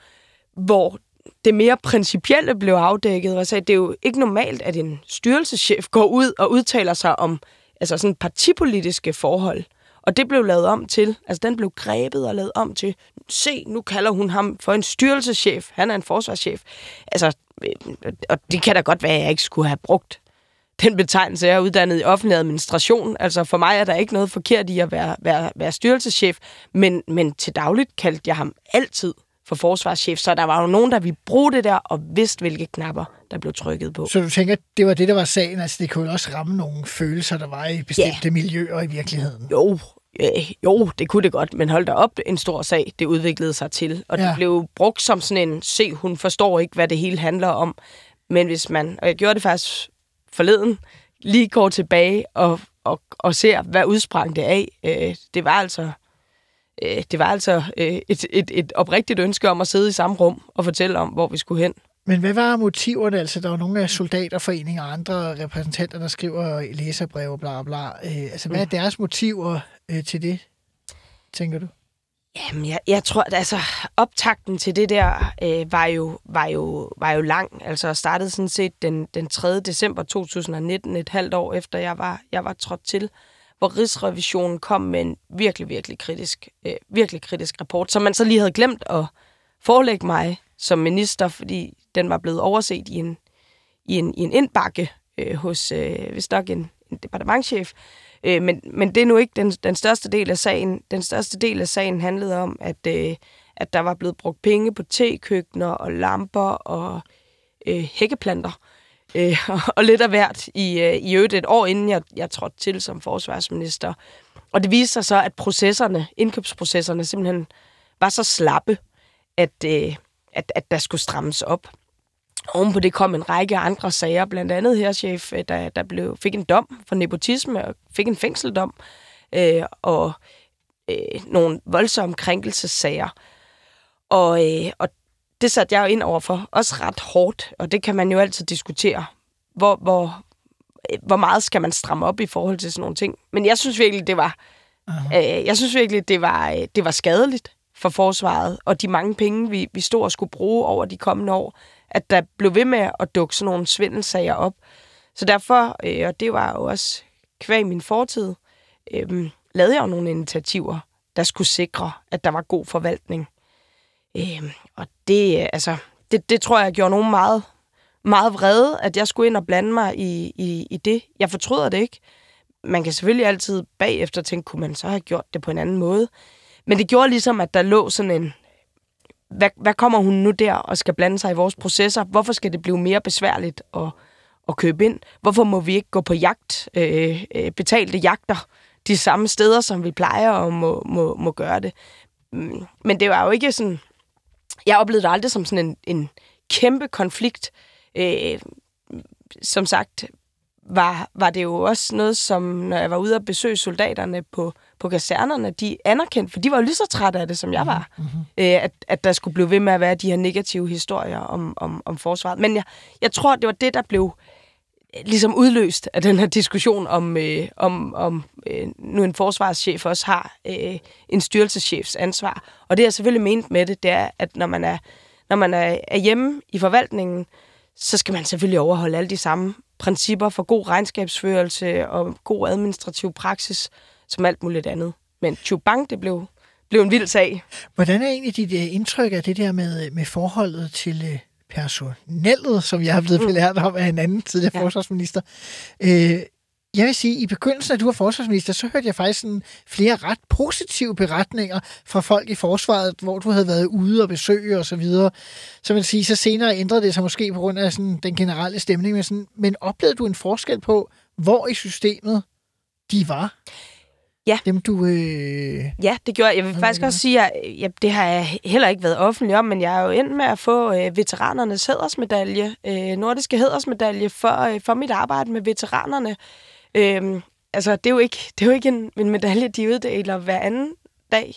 hvor 0.56 0.98
det 1.44 1.54
mere 1.54 1.76
principielle 1.82 2.58
blev 2.58 2.74
afdækket. 2.74 3.32
Og 3.32 3.38
jeg 3.38 3.46
sagde, 3.46 3.64
det 3.64 3.72
er 3.72 3.76
jo 3.76 3.94
ikke 4.02 4.20
normalt, 4.20 4.62
at 4.62 4.76
en 4.76 5.00
styrelseschef 5.06 5.86
går 5.90 6.04
ud 6.04 6.32
og 6.38 6.50
udtaler 6.50 6.94
sig 6.94 7.18
om 7.18 7.40
altså 7.80 7.96
sådan 7.96 8.14
partipolitiske 8.14 9.12
forhold. 9.12 9.64
Og 10.08 10.16
det 10.16 10.28
blev 10.28 10.44
lavet 10.44 10.66
om 10.66 10.86
til, 10.86 11.16
altså 11.26 11.40
den 11.42 11.56
blev 11.56 11.72
grebet 11.76 12.28
og 12.28 12.34
lavet 12.34 12.52
om 12.54 12.74
til, 12.74 12.94
se, 13.28 13.64
nu 13.66 13.82
kalder 13.82 14.10
hun 14.10 14.30
ham 14.30 14.56
for 14.60 14.72
en 14.72 14.82
styrelseschef. 14.82 15.70
Han 15.72 15.90
er 15.90 15.94
en 15.94 16.02
forsvarschef. 16.02 16.62
Altså, 17.12 17.36
øh, 17.64 18.12
og 18.28 18.38
det 18.52 18.62
kan 18.62 18.74
da 18.74 18.80
godt 18.80 19.02
være, 19.02 19.12
at 19.12 19.20
jeg 19.20 19.30
ikke 19.30 19.42
skulle 19.42 19.68
have 19.68 19.78
brugt 19.82 20.20
den 20.82 20.96
betegnelse. 20.96 21.46
Jeg 21.46 21.54
er 21.54 21.60
uddannet 21.60 22.00
i 22.00 22.04
offentlig 22.04 22.38
administration. 22.38 23.16
Altså 23.20 23.44
for 23.44 23.56
mig 23.56 23.76
er 23.76 23.84
der 23.84 23.94
ikke 23.94 24.12
noget 24.12 24.30
forkert 24.30 24.70
i 24.70 24.78
at 24.78 24.92
være, 24.92 25.16
være, 25.18 25.50
være 25.56 25.72
styrelseschef, 25.72 26.38
men, 26.74 27.02
men 27.08 27.32
til 27.32 27.56
dagligt 27.56 27.96
kaldte 27.96 28.22
jeg 28.26 28.36
ham 28.36 28.54
altid 28.72 29.14
for 29.48 29.54
forsvarschef, 29.54 30.18
så 30.18 30.34
der 30.34 30.44
var 30.44 30.60
jo 30.60 30.66
nogen, 30.66 30.92
der 30.92 31.00
ville 31.00 31.16
bruge 31.26 31.52
det 31.52 31.64
der 31.64 31.74
og 31.74 32.00
vidste, 32.14 32.40
hvilke 32.40 32.66
knapper, 32.66 33.04
der 33.30 33.38
blev 33.38 33.52
trykket 33.52 33.92
på. 33.92 34.06
Så 34.06 34.20
du 34.20 34.30
tænker, 34.30 34.56
det 34.76 34.86
var 34.86 34.94
det, 34.94 35.08
der 35.08 35.14
var 35.14 35.24
sagen? 35.24 35.60
Altså 35.60 35.76
det 35.80 35.90
kunne 35.90 36.06
jo 36.06 36.12
også 36.12 36.30
ramme 36.34 36.56
nogle 36.56 36.86
følelser, 36.86 37.38
der 37.38 37.46
var 37.46 37.66
i 37.66 37.82
bestemte 37.82 38.18
ja. 38.24 38.30
miljøer 38.30 38.82
i 38.82 38.86
virkeligheden. 38.86 39.48
Jo, 39.50 39.78
øh, 40.20 40.50
jo, 40.64 40.90
det 40.98 41.08
kunne 41.08 41.22
det 41.22 41.32
godt, 41.32 41.54
men 41.54 41.68
hold 41.68 41.86
da 41.86 41.92
op, 41.92 42.18
en 42.26 42.36
stor 42.36 42.62
sag, 42.62 42.92
det 42.98 43.06
udviklede 43.06 43.52
sig 43.52 43.70
til. 43.70 44.04
Og 44.08 44.18
ja. 44.18 44.26
det 44.26 44.34
blev 44.36 44.68
brugt 44.74 45.02
som 45.02 45.20
sådan 45.20 45.48
en, 45.48 45.62
se, 45.62 45.92
hun 45.92 46.16
forstår 46.16 46.60
ikke, 46.60 46.74
hvad 46.74 46.88
det 46.88 46.98
hele 46.98 47.18
handler 47.18 47.48
om. 47.48 47.74
Men 48.30 48.46
hvis 48.46 48.70
man, 48.70 48.98
og 49.02 49.08
jeg 49.08 49.16
gjorde 49.16 49.34
det 49.34 49.42
faktisk 49.42 49.88
forleden, 50.32 50.78
lige 51.20 51.48
går 51.48 51.68
tilbage 51.68 52.24
og, 52.34 52.60
og, 52.84 53.00
og 53.18 53.34
ser, 53.34 53.62
hvad 53.62 53.84
udsprang 53.84 54.36
det 54.36 54.42
af. 54.42 54.68
Øh, 54.84 55.14
det 55.34 55.44
var 55.44 55.50
altså, 55.50 55.90
øh, 56.82 57.02
det 57.10 57.18
var 57.18 57.24
altså 57.24 57.62
øh, 57.76 57.98
et, 58.08 58.24
et, 58.30 58.50
et 58.54 58.72
oprigtigt 58.72 59.20
ønske 59.20 59.50
om 59.50 59.60
at 59.60 59.68
sidde 59.68 59.88
i 59.88 59.92
samme 59.92 60.16
rum 60.16 60.42
og 60.48 60.64
fortælle 60.64 60.98
om, 60.98 61.08
hvor 61.08 61.28
vi 61.28 61.36
skulle 61.36 61.62
hen. 61.62 61.74
Men 62.06 62.20
hvad 62.20 62.34
var 62.34 62.56
motiverne? 62.56 63.18
Altså, 63.20 63.40
der 63.40 63.48
var 63.48 63.56
nogle 63.56 63.80
af 63.80 63.90
soldaterforeninger 63.90 64.82
og 64.82 64.92
andre 64.92 65.44
repræsentanter, 65.44 65.98
der 65.98 66.08
skriver 66.08 66.72
læserbreve, 66.72 67.38
bla 67.38 67.62
bla. 67.62 67.86
Øh, 67.86 68.22
altså, 68.32 68.48
hvad 68.48 68.60
er 68.60 68.64
deres 68.64 68.98
motiver 68.98 69.60
øh, 69.90 70.04
til 70.04 70.22
det, 70.22 70.48
tænker 71.32 71.58
du? 71.58 71.66
Jamen, 72.36 72.66
jeg, 72.66 72.78
jeg 72.86 73.04
tror, 73.04 73.22
at 73.22 73.34
altså, 73.34 73.56
optakten 73.96 74.58
til 74.58 74.76
det 74.76 74.88
der 74.88 75.32
øh, 75.42 75.72
var, 75.72 75.86
jo, 75.86 76.18
var, 76.24 76.46
jo, 76.46 76.92
var 76.96 77.12
jo 77.12 77.20
lang. 77.20 77.62
Altså, 77.64 77.94
startede 77.94 78.30
sådan 78.30 78.48
set 78.48 78.82
den, 78.82 79.06
den 79.14 79.28
3. 79.28 79.60
december 79.60 80.02
2019, 80.02 80.96
et 80.96 81.08
halvt 81.08 81.34
år 81.34 81.54
efter 81.54 81.78
jeg 81.78 81.98
var, 81.98 82.20
jeg 82.32 82.44
var 82.44 82.52
trådt 82.52 82.84
til, 82.84 83.10
hvor 83.58 83.76
Rigsrevisionen 83.76 84.58
kom 84.58 84.80
med 84.80 85.00
en 85.00 85.16
virkelig, 85.30 85.68
virkelig 85.68 85.98
kritisk, 85.98 86.48
øh, 86.66 86.74
virkelig 86.88 87.22
kritisk 87.22 87.60
rapport, 87.60 87.92
som 87.92 88.02
man 88.02 88.14
så 88.14 88.24
lige 88.24 88.38
havde 88.38 88.52
glemt 88.52 88.84
at 88.90 89.04
forelægge 89.60 90.06
mig 90.06 90.40
som 90.58 90.78
minister, 90.78 91.28
fordi 91.28 91.74
den 91.94 92.10
var 92.10 92.18
blevet 92.18 92.40
overset 92.40 92.88
i 92.88 92.94
en, 92.94 93.16
i 93.84 93.94
en, 93.94 94.14
i 94.14 94.20
en 94.20 94.32
indbakke 94.32 94.92
øh, 95.18 95.34
hos, 95.34 95.72
øh, 95.72 96.12
hvis 96.12 96.30
nok 96.30 96.50
en, 96.50 96.70
en 96.90 96.96
departementchef. 96.96 97.72
Øh, 97.72 98.07
Øh, 98.24 98.42
men, 98.42 98.60
men 98.72 98.94
det 98.94 99.00
er 99.00 99.06
nu 99.06 99.16
ikke 99.16 99.32
den, 99.36 99.50
den 99.50 99.74
største 99.74 100.08
del 100.08 100.30
af 100.30 100.38
sagen. 100.38 100.82
Den 100.90 101.02
største 101.02 101.38
del 101.38 101.60
af 101.60 101.68
sagen 101.68 102.00
handlede 102.00 102.36
om, 102.36 102.56
at, 102.60 102.86
øh, 102.86 103.16
at 103.56 103.72
der 103.72 103.80
var 103.80 103.94
blevet 103.94 104.16
brugt 104.16 104.42
penge 104.42 104.74
på 104.74 104.82
tekøkkener 104.82 105.66
og 105.66 105.92
lamper 105.92 106.50
og 106.50 107.00
øh, 107.66 107.88
hækkeplanter. 107.92 108.60
Øh, 109.14 109.48
og 109.76 109.84
lidt 109.84 110.00
af 110.00 110.08
hvert 110.08 110.48
i, 110.54 110.80
øh, 110.80 110.94
i 110.94 111.16
øvrigt 111.16 111.34
et 111.34 111.46
år 111.48 111.66
inden 111.66 111.88
jeg, 111.88 112.02
jeg 112.16 112.30
trådte 112.30 112.56
til 112.56 112.82
som 112.82 113.00
forsvarsminister. 113.00 113.94
Og 114.52 114.62
det 114.62 114.70
viste 114.70 114.92
sig 114.92 115.04
så, 115.04 115.22
at 115.22 115.34
processerne, 115.34 116.06
indkøbsprocesserne 116.16 117.04
simpelthen 117.04 117.46
var 118.00 118.08
så 118.08 118.24
slappe, 118.24 118.78
at, 119.36 119.64
øh, 119.64 119.96
at, 120.32 120.52
at 120.54 120.70
der 120.70 120.78
skulle 120.78 121.00
strammes 121.00 121.42
op. 121.42 121.68
Ovenpå 122.54 122.80
det 122.80 122.92
kom 122.92 123.14
en 123.14 123.28
række 123.28 123.56
andre 123.56 123.90
sager, 123.90 124.24
blandt 124.24 124.52
andet 124.52 124.78
her 124.78 124.92
chef, 124.92 125.32
øh, 125.32 125.44
der, 125.48 125.68
der 125.68 125.82
blev, 125.82 126.16
fik 126.22 126.34
en 126.34 126.44
dom 126.44 126.80
for 126.88 126.94
nepotisme 126.94 127.64
og 127.64 127.74
fik 127.92 128.08
en 128.08 128.16
fængseldom, 128.16 128.74
øh, 129.34 129.62
og 129.82 130.12
øh, 130.90 131.20
nogle 131.26 131.60
voldsomme 131.66 132.14
krænkelsessager. 132.14 133.08
Og, 134.10 134.46
øh, 134.46 134.72
og 134.78 134.88
det 135.40 135.50
satte 135.50 135.74
jeg 135.74 135.82
jo 135.82 135.86
ind 135.86 136.02
over 136.02 136.20
for, 136.20 136.48
også 136.52 136.74
ret 136.80 137.00
hårdt, 137.00 137.52
og 137.58 137.72
det 137.72 137.82
kan 137.82 137.96
man 137.96 138.12
jo 138.12 138.18
altid 138.18 138.46
diskutere. 138.46 139.04
Hvor, 139.54 139.76
hvor, 139.76 140.22
øh, 140.92 140.98
hvor 141.02 141.16
meget 141.16 141.42
skal 141.42 141.62
man 141.62 141.72
stramme 141.72 142.06
op 142.06 142.20
i 142.20 142.26
forhold 142.26 142.58
til 142.58 142.72
sådan 142.72 142.80
nogle 142.80 142.96
ting? 142.96 143.14
Men 143.32 143.46
jeg 143.46 143.58
synes 143.58 143.78
virkelig, 143.78 144.06
det 144.06 144.16
var, 144.16 144.36
øh, 144.88 145.44
jeg 145.46 145.56
synes 145.56 145.74
virkelig, 145.74 146.08
det 146.08 146.20
var, 146.20 146.50
øh, 146.50 146.66
det 146.74 146.84
var 146.84 146.90
skadeligt 146.90 147.52
for 147.74 147.88
forsvaret, 147.88 148.58
og 148.64 148.82
de 148.82 148.88
mange 148.88 149.14
penge, 149.14 149.50
vi, 149.50 149.68
vi 149.72 149.80
stod 149.80 150.02
og 150.02 150.12
skulle 150.12 150.30
bruge 150.30 150.66
over 150.66 150.84
de 150.84 150.96
kommende 150.96 151.32
år, 151.32 151.58
at 151.90 152.10
der 152.10 152.22
blev 152.36 152.54
ved 152.54 152.64
med 152.64 152.90
at 153.00 153.14
dukke 153.14 153.36
sådan 153.36 153.50
nogle 153.50 153.66
svindelsager 153.66 154.34
op. 154.34 154.54
Så 155.14 155.24
derfor, 155.24 155.76
øh, 155.84 156.08
og 156.08 156.20
det 156.20 156.32
var 156.32 156.52
jo 156.52 156.64
også 156.64 157.02
kvæg 157.40 157.66
min 157.66 157.80
fortid, 157.80 158.34
øh, 158.94 159.30
lavede 159.54 159.74
jeg 159.74 159.82
jo 159.82 159.86
nogle 159.86 160.10
initiativer, 160.10 160.78
der 161.16 161.22
skulle 161.22 161.48
sikre, 161.48 161.92
at 162.10 162.24
der 162.24 162.30
var 162.30 162.42
god 162.42 162.64
forvaltning. 162.64 163.28
Øh, 164.16 164.42
og 164.76 164.86
det, 165.08 165.40
øh, 165.40 165.46
altså, 165.52 165.76
det, 166.10 166.30
det 166.30 166.42
tror 166.42 166.60
jeg 166.60 166.72
gjorde 166.72 166.90
nogen 166.90 167.10
meget, 167.10 167.42
meget 168.04 168.34
vrede, 168.34 168.80
at 168.80 168.96
jeg 168.96 169.08
skulle 169.08 169.26
ind 169.26 169.36
og 169.36 169.46
blande 169.46 169.72
mig 169.72 169.98
i, 169.98 170.32
i, 170.36 170.66
i 170.70 170.76
det. 170.76 171.02
Jeg 171.18 171.30
fortryder 171.30 171.68
det 171.68 171.78
ikke. 171.78 172.00
Man 172.64 172.84
kan 172.84 172.92
selvfølgelig 172.92 173.26
altid 173.26 173.62
bagefter 173.78 174.22
tænke, 174.22 174.44
kunne 174.44 174.60
man 174.60 174.74
så 174.74 174.88
have 174.88 175.00
gjort 175.00 175.34
det 175.34 175.42
på 175.42 175.50
en 175.50 175.58
anden 175.58 175.76
måde? 175.76 176.08
Men 176.66 176.78
det 176.78 176.88
gjorde 176.88 177.10
ligesom, 177.10 177.40
at 177.40 177.54
der 177.54 177.62
lå 177.62 177.90
sådan 177.90 178.10
en, 178.10 178.34
hvad, 179.30 179.50
hvad 179.56 179.74
kommer 179.74 179.98
hun 179.98 180.14
nu 180.14 180.30
der 180.30 180.54
og 180.54 180.78
skal 180.78 180.94
blande 180.94 181.18
sig 181.18 181.30
i 181.30 181.34
vores 181.34 181.56
processer? 181.56 182.04
Hvorfor 182.04 182.32
skal 182.32 182.52
det 182.52 182.62
blive 182.62 182.78
mere 182.78 183.00
besværligt 183.00 183.62
at, 183.74 183.90
at 184.48 184.56
købe 184.56 184.84
ind? 184.84 185.00
Hvorfor 185.20 185.44
må 185.44 185.60
vi 185.60 185.74
ikke 185.74 185.90
gå 185.90 186.00
på 186.00 186.14
jagt, 186.14 186.68
øh, 186.74 187.24
øh 187.34 187.50
betalte 187.50 187.98
jagter 187.98 188.46
de 188.86 188.98
samme 188.98 189.28
steder, 189.28 189.60
som 189.60 189.84
vi 189.84 189.90
plejer 189.90 190.30
og 190.30 190.52
må, 190.52 190.82
må, 190.86 191.14
må 191.14 191.32
gøre 191.32 191.60
det? 191.60 191.72
Mm, 192.32 192.66
men 192.84 193.00
det 193.00 193.10
var 193.10 193.24
jo 193.24 193.30
ikke 193.30 193.52
sådan... 193.52 193.80
Jeg 194.66 194.78
oplevede 194.78 195.02
det 195.02 195.12
aldrig 195.12 195.30
som 195.30 195.44
sådan 195.44 195.66
en, 195.66 195.76
en 195.84 196.10
kæmpe 196.50 196.88
konflikt. 196.88 197.50
Øh, 197.96 198.40
som 199.42 199.66
sagt, 199.66 200.04
var, 200.62 201.10
var 201.14 201.30
det 201.30 201.42
jo 201.42 201.60
også 201.60 201.96
noget, 201.96 202.16
som 202.16 202.42
når 202.42 202.76
jeg 202.76 202.90
var 202.90 202.96
ude 202.96 203.16
og 203.16 203.24
besøge 203.24 203.56
soldaterne 203.56 204.22
på, 204.22 204.52
på 204.80 204.88
kasernerne, 204.88 205.50
de 205.50 205.76
anerkendte, 205.84 206.32
for 206.32 206.40
de 206.40 206.50
var 206.50 206.56
jo 206.56 206.62
lige 206.62 206.74
så 206.74 206.86
trætte 206.90 207.18
af 207.18 207.28
det, 207.28 207.38
som 207.38 207.52
jeg 207.52 207.66
var, 207.66 207.88
mm-hmm. 207.98 208.20
øh, 208.20 208.62
at, 208.64 208.72
at 208.88 209.04
der 209.04 209.12
skulle 209.12 209.34
blive 209.34 209.50
ved 209.50 209.60
med 209.60 209.72
at 209.72 209.80
være 209.80 209.94
de 209.94 210.10
her 210.10 210.16
negative 210.16 210.68
historier 210.68 211.18
om, 211.18 211.54
om, 211.56 211.82
om 211.84 211.98
forsvaret. 211.98 212.38
Men 212.38 212.56
jeg, 212.56 212.64
jeg 213.02 213.12
tror, 213.12 213.36
det 213.36 213.46
var 213.46 213.52
det, 213.52 213.74
der 213.74 213.82
blev 213.82 214.14
øh, 214.96 215.02
ligesom 215.04 215.34
udløst 215.34 215.88
af 215.92 216.02
den 216.02 216.18
her 216.18 216.26
diskussion 216.26 216.86
om, 216.86 217.16
øh, 217.16 217.48
om, 217.56 217.94
om 217.94 218.24
øh, 218.46 218.68
nu 218.78 219.04
en 219.04 219.14
forsvarschef 219.14 219.86
også 219.86 220.06
har 220.06 220.36
øh, 220.46 220.78
en 221.08 221.20
styrelseschefs 221.20 221.96
ansvar. 221.96 222.44
Og 222.68 222.76
det 222.76 222.82
jeg 222.82 222.92
selvfølgelig 222.92 223.22
ment 223.22 223.50
med 223.50 223.66
det, 223.66 223.82
det 223.82 223.90
er, 223.90 224.10
at 224.18 224.36
når 224.36 224.46
man 224.46 224.64
er, 224.64 224.78
når 225.30 225.36
man 225.36 225.54
er, 225.54 225.78
er 225.88 225.98
hjemme 225.98 226.42
i 226.52 226.58
forvaltningen, 226.58 227.26
så 227.76 227.98
skal 227.98 228.14
man 228.14 228.24
selvfølgelig 228.24 228.60
overholde 228.60 228.98
alle 228.98 229.10
de 229.10 229.16
samme 229.16 229.54
principper 229.78 230.28
for 230.28 230.42
god 230.42 230.68
regnskabsførelse 230.68 231.88
og 231.88 232.16
god 232.24 232.48
administrativ 232.48 233.12
praksis, 233.12 233.70
som 234.08 234.24
alt 234.24 234.42
muligt 234.42 234.66
andet. 234.66 234.92
Men 235.22 235.36
Chubang, 235.36 235.90
det 235.90 236.00
blev, 236.00 236.26
blev 236.70 236.82
en 236.82 236.90
vild 236.90 237.06
sag. 237.06 237.44
Hvordan 237.74 238.02
er 238.02 238.08
egentlig 238.08 238.36
dit 238.36 238.52
uh, 238.52 238.74
indtryk 238.74 239.12
af 239.12 239.22
det 239.22 239.36
der 239.36 239.52
med, 239.52 239.90
med 239.90 240.04
forholdet 240.04 240.70
til 240.72 241.02
uh, 241.12 241.18
personellet, 241.50 242.64
som 242.64 242.82
jeg 242.82 242.94
har 242.94 243.00
blevet 243.00 243.20
mm. 243.20 243.26
belært 243.26 243.58
om 243.58 243.76
af 243.76 243.86
en 243.86 243.98
anden 243.98 244.22
tidligere 244.22 244.52
ja. 244.54 244.62
forsvarsminister? 244.62 245.20
Uh, 245.84 246.20
jeg 246.76 246.86
vil 246.86 246.94
sige, 246.94 247.16
at 247.16 247.22
i 247.22 247.26
begyndelsen, 247.26 247.74
at 247.74 247.80
du 247.80 247.84
var 247.84 247.92
forsvarsminister, 247.92 248.52
så 248.52 248.68
hørte 248.72 248.86
jeg 248.86 248.94
faktisk 248.94 249.20
sådan 249.20 249.42
flere 249.66 249.96
ret 249.96 250.18
positive 250.28 250.94
beretninger 250.96 251.60
fra 251.84 252.00
folk 252.00 252.30
i 252.30 252.34
forsvaret, 252.34 252.94
hvor 253.02 253.18
du 253.18 253.30
havde 253.30 253.46
været 253.46 253.64
ude 253.64 254.02
og 254.02 254.08
besøge 254.08 254.58
og 254.58 254.66
så 254.66 254.76
videre. 254.76 255.10
Så 255.62 255.74
vil 255.74 255.84
sige, 255.84 256.04
så 256.04 256.16
senere 256.16 256.56
ændrede 256.56 256.82
det 256.82 256.94
sig 256.94 257.02
måske 257.02 257.32
på 257.32 257.40
grund 257.40 257.58
af 257.58 257.72
sådan 257.72 257.96
den 258.02 258.16
generelle 258.16 258.60
stemning. 258.60 258.94
Men, 258.94 259.02
sådan, 259.02 259.26
men 259.36 259.56
oplevede 259.60 259.96
du 259.96 260.06
en 260.06 260.14
forskel 260.14 260.60
på, 260.60 260.90
hvor 261.16 261.46
i 261.46 261.54
systemet 261.54 262.22
de 262.90 263.08
var? 263.08 263.38
Ja. 264.28 264.38
Dem 264.44 264.60
du... 264.60 264.84
Øh... 264.86 265.64
Ja, 265.82 265.96
det 266.06 266.14
gjorde 266.14 266.28
jeg. 266.28 266.36
Jeg 266.36 266.44
vil 266.44 266.54
faktisk 266.54 266.82
også 266.82 266.98
sige, 266.98 267.20
at 267.20 267.30
ja, 267.60 267.68
det 267.82 267.92
har 267.92 268.06
jeg 268.06 268.38
heller 268.44 268.68
ikke 268.68 268.82
været 268.82 268.98
offentlig 268.98 269.38
om, 269.38 269.44
men 269.44 269.60
jeg 269.60 269.80
er 269.80 269.84
jo 269.84 269.90
endt 269.90 270.16
med 270.16 270.24
at 270.24 270.38
få 270.38 270.72
øh, 270.72 270.96
veteranernes 270.96 271.66
hædersmedalje, 271.66 272.54
øh, 272.66 272.96
nordiske 272.96 273.38
hædersmedalje 273.38 274.08
for, 274.08 274.40
øh, 274.40 274.60
for 274.60 274.74
mit 274.74 274.90
arbejde 274.90 275.30
med 275.30 275.40
veteranerne. 275.40 276.16
Øh, 276.74 277.20
altså, 277.52 277.76
det 277.76 277.86
er 277.86 277.94
jo 277.94 277.98
ikke, 277.98 278.32
det 278.38 278.44
er 278.44 278.46
jo 278.46 278.52
ikke 278.52 278.68
en, 278.68 278.90
en 278.96 279.10
medalje, 279.10 279.48
de 279.48 279.68
uddeler 279.68 280.18
hver 280.18 280.38
anden 280.38 280.72
dag. 281.12 281.34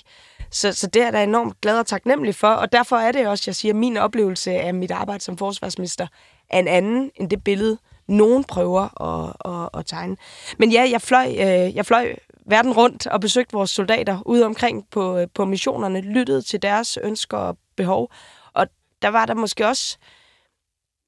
Så, 0.52 0.74
så 0.74 0.88
det 0.88 1.02
er 1.02 1.06
jeg 1.06 1.14
da 1.14 1.24
enormt 1.24 1.62
glad 1.62 1.80
og 1.80 1.88
taknemmelig 1.88 2.36
for, 2.36 2.48
og 2.48 2.72
derfor 2.72 2.96
er 2.96 3.12
det 3.12 3.28
også, 3.28 3.44
jeg 3.48 3.56
siger, 3.56 3.72
at 3.74 3.76
min 3.76 3.98
oplevelse 3.98 4.52
af 4.52 4.74
mit 4.74 4.92
arbejde 4.92 5.24
som 5.24 5.38
forsvarsminister 5.38 6.08
er 6.50 6.60
en 6.60 6.68
anden 6.68 7.12
end 7.16 7.30
det 7.30 7.44
billede, 7.44 7.78
nogen 8.08 8.44
prøver 8.44 9.02
at, 9.04 9.34
at, 9.46 9.80
at 9.80 9.86
tegne. 9.86 10.16
Men 10.58 10.72
ja, 10.72 10.88
jeg 10.92 11.02
fløj, 11.02 11.28
øh, 11.28 11.76
jeg 11.76 11.86
fløj 11.86 12.16
verden 12.46 12.74
rundt 12.74 13.08
og 13.08 13.22
besøgt 13.22 13.54
vores 13.54 13.70
soldater 13.70 14.20
ude 14.26 14.46
omkring 14.46 14.88
på, 14.92 15.18
øh, 15.18 15.28
på 15.34 15.46
missionerne, 15.46 16.02
lyttede 16.02 16.42
til 16.42 16.62
deres 16.62 16.98
ønsker 17.04 17.38
og 17.38 17.58
behov. 17.76 18.12
Og 18.54 18.68
der 19.02 19.08
var 19.08 19.26
der 19.26 19.34
måske 19.34 19.68
også 19.68 19.98